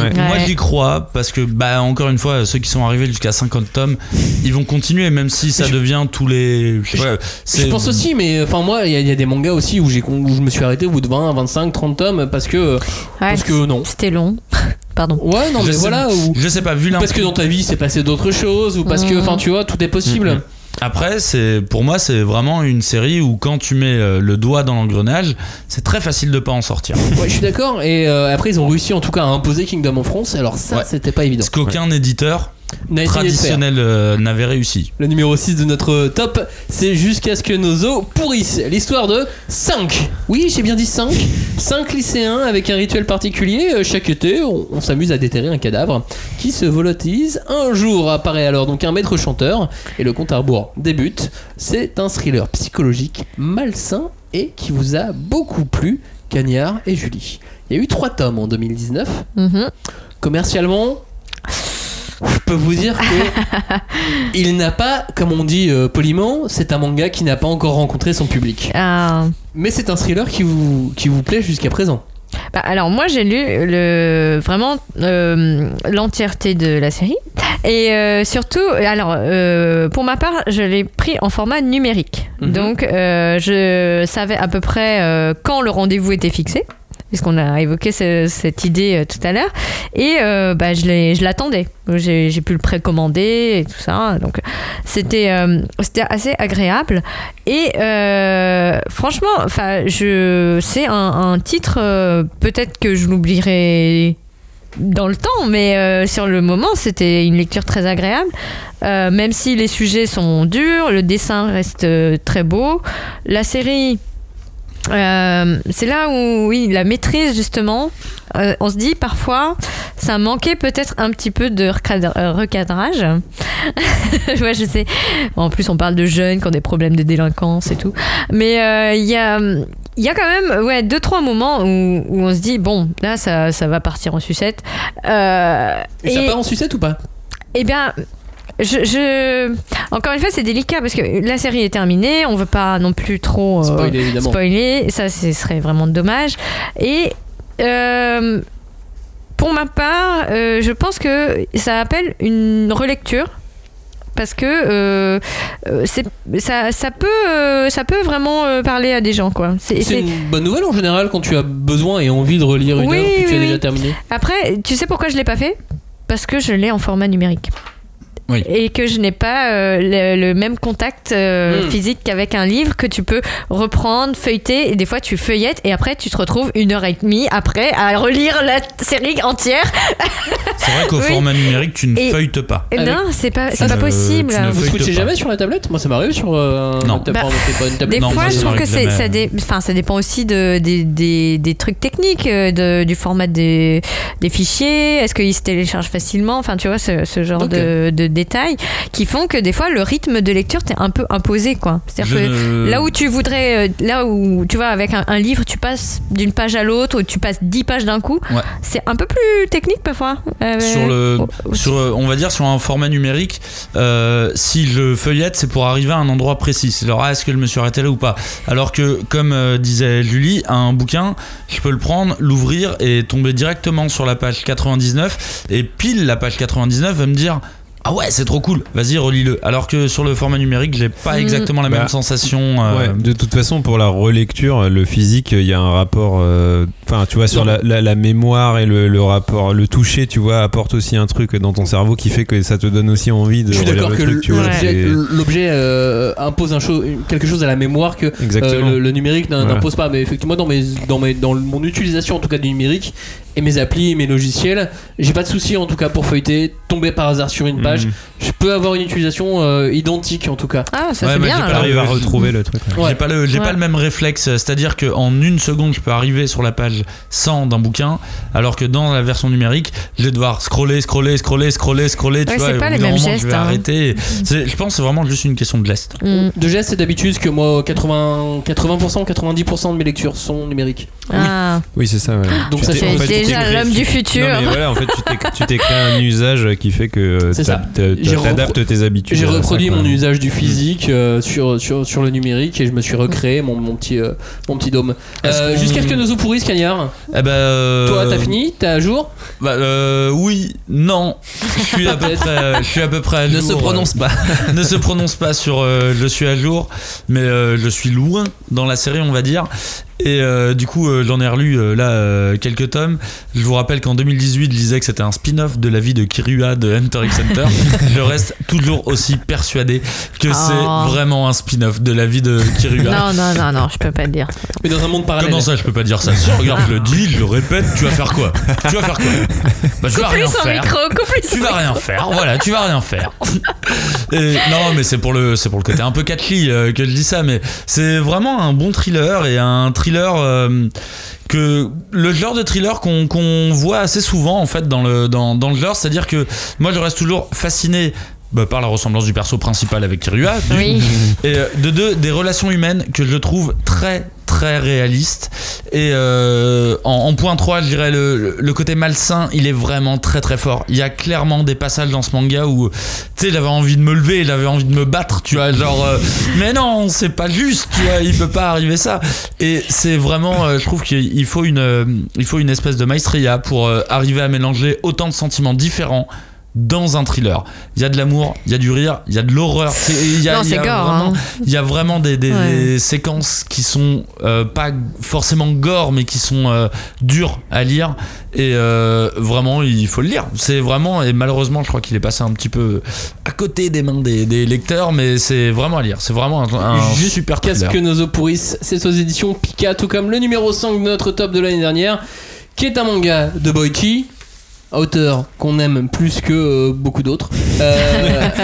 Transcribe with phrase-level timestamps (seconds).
[0.46, 3.98] j'y crois parce que, bah, encore une fois, ceux qui sont arrivés jusqu'à 50 tomes,
[4.44, 6.82] ils vont continuer, même si ça Je- devient tous les.
[6.84, 9.80] Je, pense aussi, mais enfin moi, il y, a- il y a des mangas aussi
[9.80, 12.48] où, j'ai, où je me suis arrêté au bout de 20, 25, 30 tomes parce
[12.48, 12.80] que, Ouais,
[13.20, 13.84] parce que non.
[13.86, 14.38] C'était long.
[14.96, 15.18] Pardon.
[15.24, 16.08] Ouais, non, Je mais sais- voilà.
[16.10, 18.84] Ou, Je sais pas, vu parce que dans ta vie, c'est passé d'autres choses, ou
[18.84, 19.22] parce que, Mhm.
[19.22, 20.30] enfin, tu vois, tout est possible.
[20.30, 20.42] Mhm.
[20.82, 24.64] Après, c'est pour moi, c'est vraiment une série où quand tu mets euh, le doigt
[24.64, 25.36] dans l'engrenage,
[25.68, 26.96] c'est très facile de pas en sortir.
[27.20, 27.82] Ouais, je suis d'accord.
[27.82, 30.36] Et euh, après, ils ont réussi en tout cas à imposer Kingdom en France.
[30.36, 30.84] Alors ça, Ouais.
[30.86, 31.40] c'était pas évident.
[31.42, 32.52] Parce qu'aucun éditeur
[33.06, 34.92] Traditionnel euh, n'avait réussi.
[34.98, 38.62] Le numéro 6 de notre top, c'est jusqu'à ce que nos os pourrissent.
[38.70, 40.10] L'histoire de 5.
[40.30, 41.10] Oui, j'ai bien dit 5.
[41.58, 43.74] 5 lycéens avec un rituel particulier.
[43.76, 46.06] Euh, Chaque été, on, on s'amuse à déterrer un cadavre
[46.40, 47.42] qui se volatilise.
[47.48, 51.32] Un jour apparaît alors donc un maître chanteur et le compte à rebours débute.
[51.58, 57.40] C'est un thriller psychologique malsain et qui vous a beaucoup plu, Cagnard et Julie.
[57.70, 59.08] Il y a eu 3 tomes en 2019.
[59.36, 59.70] Mhm.
[60.20, 61.02] Commercialement,
[62.26, 63.76] je peux vous dire que
[64.34, 67.74] il n'a pas, comme on dit euh, poliment, c'est un manga qui n'a pas encore
[67.74, 68.72] rencontré son public.
[68.74, 69.26] Ah.
[69.56, 72.04] Mais c'est un thriller qui vous, qui vous plaît jusqu'à présent.
[72.52, 77.16] Bah, alors moi j'ai lu le vraiment euh, l'entièreté de la série
[77.64, 82.52] et euh, surtout alors euh, pour ma part je l'ai pris en format numérique Mhm.
[82.52, 86.66] donc euh, je savais à peu près euh, quand le rendez-vous était fixé
[87.14, 89.54] puisqu'on a évoqué ce- cette idée euh, tout à l'heure
[89.94, 94.40] et euh, bah, je l'attendais j'ai pu le précommander et tout ça donc
[94.84, 95.62] c'était euh,
[96.10, 97.04] assez agréable
[97.46, 97.70] et
[98.90, 101.76] franchement, c'est un, titre
[102.40, 104.16] peut-être que je l'oublierai
[104.78, 108.30] dans le temps, mais sur le moment, c'était une lecture très agréable.
[108.82, 111.86] Même si les sujets sont durs, le dessin reste
[112.24, 112.82] très beau.
[113.26, 114.00] La série,
[114.92, 117.92] euh, c'est là où, oui, la maîtrise justement.
[118.36, 119.56] euh, on se dit parfois,
[119.96, 123.02] ça manquait peut-être un petit peu de euh, recadrage.
[124.42, 124.86] ouais, je sais.
[125.36, 127.94] En plus, on parle de jeunes qui ont des problèmes de délinquance et tout.
[128.32, 129.40] Mais euh, il y a.
[129.96, 132.90] Il y a quand même ouais, deux, trois moments où, où on se dit, bon,
[133.04, 134.64] là, ça, ça va partir en sucette.
[135.06, 136.98] Euh, Et, ça part en sucette ou pas?
[137.54, 137.94] Eh bien,
[138.60, 139.56] je, je-
[139.92, 142.94] encore une fois, c'est délicat parce que la série est terminée, on veut pas non
[142.94, 144.30] plus trop euh, Spoiler, évidemment.
[144.30, 144.86] spoiler.
[144.90, 146.36] ça ce serait vraiment dommage.
[146.80, 147.12] Et
[147.62, 148.42] euh,
[149.38, 153.26] pour ma part, euh, je pense que ça appelle une relecture
[154.16, 155.20] parce que
[156.40, 159.56] ça, ça peut ça peut vraiment parler à des gens quoi.
[159.60, 162.90] C'est- une bonne nouvelle en général quand tu as besoin et envie de relire une
[162.90, 163.96] Oui, œuvre que tu oui, as déjà terminée.
[164.12, 165.58] Après, tu sais pourquoi je l'ai pas fait?
[166.08, 167.50] Parce que je l'ai en format numérique.
[168.30, 168.42] Oui.
[168.48, 171.70] Et que je n'ai pas euh, le, le même contact euh, Hmm.
[171.70, 175.74] physique qu'avec un livre que tu peux reprendre, feuilleter, et des fois tu feuillettes, et
[175.74, 179.64] après tu te retrouves une heure et demie après à relire la série entière.
[180.58, 181.04] C'est vrai qu'au Oui.
[181.10, 182.68] format numérique, tu ne Et- feuillettes pas.
[182.72, 184.34] Et Avec- non, c'est pas, c'est pas ne- possible.
[184.34, 185.70] tu ne Vous feuilletes switchez jamais sur la tablette?
[185.70, 187.02] Moi ça m'arrive sur euh, Non.
[187.06, 188.02] Bah, pas une Des tablette.
[188.02, 188.90] Non, fois, je trouve que jamais.
[188.92, 192.96] ça, dé- enfin, ça dépend aussi de, des, des, des trucs techniques, euh, de- du
[192.96, 193.82] format des,
[194.22, 194.98] des fichiers.
[194.98, 196.38] Est-ce qu'ils se téléchargent facilement?
[196.38, 198.56] Enfin, tu vois, ce, ce genre de détails
[198.92, 201.82] qui font que des fois, le rythme de lecture t'est un peu imposé, quoi.
[201.88, 202.20] C'est-à-dire que
[202.66, 205.58] ne- là où tu voudrais, euh, là où tu vois, avec un, un livre, tu
[205.58, 208.42] passes d'une page à l'autre, ou tu passes 10 pages d'un coup, Ouais.
[208.62, 210.18] c'est un peu plus technique parfois.
[210.42, 213.42] Euh, sur le oh, sur euh, on va dire sur un format numérique
[213.76, 217.26] euh, si je feuillette c'est pour arriver à un endroit précis c'est genre ah, est-ce
[217.26, 218.16] que je me suis arrêté là ou pas?
[218.48, 221.16] Alors que comme euh, disait Julie un bouquin
[221.48, 226.16] je peux le prendre l'ouvrir et tomber directement sur la page 99 et pile la
[226.16, 227.40] page 99 va me dire
[227.86, 231.16] ah ouais c'est trop cool vas-y relis-le alors que sur le format numérique j'ai pas
[231.18, 231.20] Mm.
[231.20, 235.32] exactement la Bah, même sensation euh, Ouais, de toute façon, pour la relecture, le physique,
[235.34, 236.18] il y a un rapport.
[236.22, 240.06] euh, Enfin, tu vois, sur la, la- la mémoire et le, le rapport, le toucher,
[240.06, 242.90] tu vois, apporte aussi un truc dans ton cerveau qui fait que ça te donne
[242.90, 247.48] aussi envie de Je suis d'accord que l'objet- euh, impose un cho- quelque chose à
[247.48, 248.08] la mémoire que.
[248.08, 249.46] Euh, le, le numérique Voilà.
[249.46, 249.90] n'impose pas.
[249.90, 252.94] Mais effectivement, dans, mes, dans, mes, dans mon utilisation en tout cas du numérique
[253.36, 254.70] et mes applis et mes logiciels,
[255.00, 257.73] j'ai pas de souci en tout cas pour feuilleter, tomber par hasard sur une page.
[257.78, 257.92] Mhm.
[258.20, 260.64] Je peux avoir une utilisation euh, identique en tout cas.
[260.72, 261.36] Ah, ça Ouais, c'est mais bien.
[261.38, 261.50] j'ai pas.
[261.52, 262.62] T'arrives à retrouver le truc.
[262.78, 262.90] ouais.
[262.90, 263.46] J'ai pas le j'ai Ouais.
[263.46, 266.84] pas le même réflexe, c'est-à-dire que en une seconde je peux arriver sur la page
[267.10, 268.00] 100 d'un bouquin,
[268.34, 272.26] alors que dans la version numérique, je vais devoir scroller, scroller, scroller, scroller, scroller.
[272.26, 273.34] Tu Ouais, vois, c'est et au pas bout les d'un mêmes moment, gestes, Je vais
[273.34, 273.40] hein.
[273.42, 273.96] arrêter.
[274.24, 275.96] C'est- Je pense que c'est vraiment juste une question de geste.
[276.02, 276.30] Mm.
[276.36, 280.88] De geste, c'est d'habitude que moi 80, 80% 90% de mes lectures sont numériques.
[281.12, 282.18] Ah, Oui, c'est ça.
[282.18, 282.28] ouais.
[282.50, 284.26] Donc Tu ça tu déjà l'homme du Non, futur.
[284.26, 284.86] mais voilà, en fait,
[285.36, 289.18] tu t'es- créé un usage qui fait que euh, C'est t'adaptes tes habitudes.
[289.18, 292.72] J'ai ça, reproduit mon usage du physique euh, sur, sur, sur le numérique et je
[292.72, 294.14] me suis recréé mon, mon, petit, euh,
[294.48, 294.96] mon petit dôme.
[295.26, 296.90] Euh, Jusqu'à ce que nos eaux pourrissent, Cagnard.
[297.10, 301.16] Eh ben, euh, Toi, t'as fini T'es à jour bah, euh, Oui, non.
[301.58, 303.50] Je suis à peu près, je suis à peu près à Ne jour.
[303.52, 304.10] se prononce pas.
[304.54, 306.70] ne se prononce pas sur euh, je suis à jour,
[307.10, 309.46] mais euh, je suis loin dans la série, on va dire.
[310.06, 312.98] Et euh, du coup, euh, j'en ai relu euh, là euh, quelques tomes.
[313.36, 316.04] Je vous rappelle qu'en 2018, je disais que c'était un spin-off de la vie de
[316.04, 317.46] Kirua de Hunter x Hunter.
[317.96, 319.82] je reste toujours aussi persuadé
[320.20, 320.36] que Oh.
[320.36, 322.92] c'est vraiment un spin-off de la vie de Kirua.
[322.92, 324.28] Non, non, non, non, je peux pas le dire.
[324.64, 325.30] Mais dans un monde parallèle.
[325.30, 327.66] Comment ça, je peux pas dire ça Si regarde, je le dis, je le répète,
[327.78, 328.34] tu vas faire quoi
[328.68, 329.06] Tu vas faire quoi
[329.82, 330.64] Bah, tu vas rien son faire.
[330.64, 330.78] micro,
[331.32, 333.12] Tu vas rien faire, voilà, tu vas rien faire.
[334.12, 336.84] Et non, mais c'est pour le, c'est pour le côté un peu catchy euh, que
[336.86, 340.70] je dis ça, mais c'est vraiment un bon thriller et un thriller euh,
[341.28, 345.50] que le genre de thriller qu'on voit assez souvent en fait dans le dans, dans
[345.50, 346.26] le genre, c'est-à-dire que
[346.60, 347.94] moi je reste toujours fasciné.
[348.34, 350.82] Bah, par la ressemblance du perso principal avec Kirua, Oui.
[351.24, 355.30] et euh, de deux des relations humaines que je trouve très très réalistes.
[355.72, 359.98] Et euh, en, en point 3 je dirais le, le côté malsain il est vraiment
[360.00, 360.66] très très fort.
[360.70, 362.76] Il y a clairement des passages dans ce manga où tu
[363.28, 365.98] sais j'avais envie de me lever j'avais envie de me battre tu vois genre euh,
[366.40, 369.00] mais non c'est pas juste tu vois il peut pas arriver ça.
[369.40, 373.38] Et c'est vraiment euh, je trouve qu'il faut une il faut une espèce de maestria
[373.38, 376.08] pour arriver à mélanger autant de sentiments différents
[376.56, 377.44] dans un thriller.
[377.76, 379.72] Il y a de l'amour, il y a du rire, il y a de l'horreur.
[379.72, 381.20] C'est- il y a- Non, y a gore, vraiment- hein.
[381.46, 382.56] il y a vraiment des, des- Ouais.
[382.56, 384.70] des séquences qui sont euh, pas
[385.02, 386.68] forcément gore, mais qui sont euh,
[387.02, 387.96] dures à lire.
[388.36, 390.26] Et euh, vraiment, il faut le lire.
[390.36, 392.82] C'est vraiment, et malheureusement, je crois qu'il est passé un petit peu
[393.26, 395.98] à côté des mains des, des lecteurs, mais c'est vraiment à lire.
[396.02, 397.74] C'est vraiment un, un Juste super Qu'est-ce thriller.
[397.74, 401.12] que nos eaux pourrissent C'est aux éditions Pika, tout comme le numéro 5 de notre
[401.12, 402.04] top de l'année dernière,
[402.56, 404.06] qui est un manga de Boichi,
[404.74, 407.30] auteur qu'on aime plus que euh, beaucoup d'autres.
[407.62, 408.30] Euh,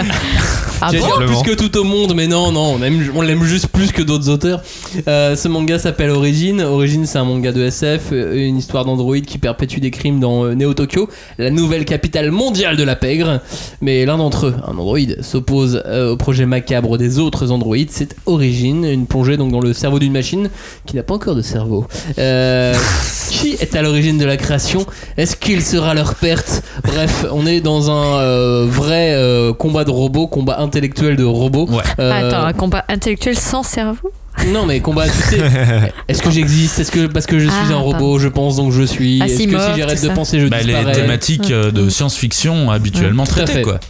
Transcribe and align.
Ah 0.82 0.88
J'allais 0.92 1.00
bon 1.04 1.18
dire 1.18 1.26
plus 1.42 1.42
que 1.54 1.56
tout 1.62 1.76
au 1.78 1.84
monde, 1.84 2.14
mais 2.16 2.26
non, 2.26 2.52
non, 2.52 2.76
on 2.78 2.82
aime- 2.82 3.12
on 3.14 3.20
l'aime 3.20 3.44
juste 3.44 3.66
plus 3.66 3.92
que 3.92 4.00
d'autres 4.00 4.30
auteurs. 4.30 4.62
Euh, 5.08 5.36
ce 5.36 5.46
manga 5.46 5.78
s'appelle 5.78 6.08
Origin. 6.08 6.62
Origin, 6.62 7.04
c'est 7.04 7.18
un 7.18 7.24
manga 7.24 7.52
de 7.52 7.62
SF, 7.62 8.04
euh, 8.12 8.34
une 8.48 8.56
histoire 8.56 8.86
d'androïde 8.86 9.26
qui 9.26 9.36
perpétue 9.36 9.80
des 9.80 9.90
crimes 9.90 10.20
dans 10.20 10.46
euh, 10.46 10.54
Neo 10.54 10.72
Tokyo, 10.72 11.10
la 11.36 11.50
nouvelle 11.50 11.84
capitale 11.84 12.30
mondiale 12.30 12.78
de 12.78 12.82
la 12.82 12.96
pègre. 12.96 13.42
Mais 13.82 14.06
l'un 14.06 14.16
d'entre 14.16 14.46
eux, 14.46 14.54
un 14.66 14.72
androïde, 14.78 15.18
s'oppose 15.20 15.82
euh, 15.84 16.12
au 16.12 16.16
projet 16.16 16.46
macabre 16.46 16.96
des 16.96 17.18
autres 17.18 17.50
androïdes. 17.50 17.90
C'est 17.90 18.16
Origin, 18.24 18.82
une 18.86 19.06
plongée 19.06 19.36
donc 19.36 19.52
dans 19.52 19.60
le 19.60 19.74
cerveau 19.74 19.98
d'une 19.98 20.14
machine 20.14 20.48
qui 20.86 20.96
n'a 20.96 21.02
pas 21.02 21.12
encore 21.12 21.34
de 21.34 21.42
cerveau. 21.42 21.86
Euh, 22.18 22.74
qui 23.30 23.50
est 23.60 23.76
à 23.76 23.82
l'origine 23.82 24.16
de 24.16 24.24
la 24.24 24.38
création? 24.38 24.86
Est-ce 25.18 25.36
qu'il 25.36 25.60
sera 25.62 25.92
leur 25.92 26.14
perte 26.20 26.62
Bref, 26.84 27.26
on 27.32 27.46
est 27.46 27.60
dans 27.60 27.90
un 27.90 28.18
euh, 28.20 28.66
vrai 28.68 29.12
euh, 29.14 29.52
combat 29.52 29.84
de 29.84 29.90
robots, 29.90 30.26
combat 30.26 30.60
intellectuel 30.60 31.16
de 31.16 31.24
robots. 31.24 31.66
Ouais. 31.68 31.82
Euh, 31.98 32.12
Attends, 32.12 32.44
un 32.44 32.52
combat 32.52 32.84
intellectuel 32.88 33.36
sans 33.36 33.62
cerveau? 33.62 34.10
Non, 34.52 34.64
mais 34.64 34.80
combat, 34.80 35.06
tu 35.06 35.36
sais. 35.36 35.40
Est-ce 36.08 36.22
que 36.22 36.30
j'existe? 36.30 36.78
Est-ce 36.78 36.90
que 36.92 37.06
parce 37.06 37.26
que 37.26 37.38
je 37.38 37.48
suis 37.48 37.58
Ah, 37.70 37.74
un 37.74 37.78
robot, 37.78 38.18
je 38.18 38.28
pense 38.28 38.56
donc 38.56 38.72
je 38.72 38.82
suis 38.82 39.20
Est-ce 39.20 39.44
que 39.44 39.58
si 39.58 39.78
j'arrête 39.78 40.02
de 40.02 40.08
penser, 40.10 40.40
je 40.40 40.46
Bah, 40.46 40.58
les 40.60 40.72
disparais? 40.72 40.92
thématiques 40.92 41.50
euh, 41.50 41.70
de 41.70 41.90
science-fiction 41.90 42.70
habituellement 42.70 43.24
traitées 43.24 43.62
quoi. 43.62 43.80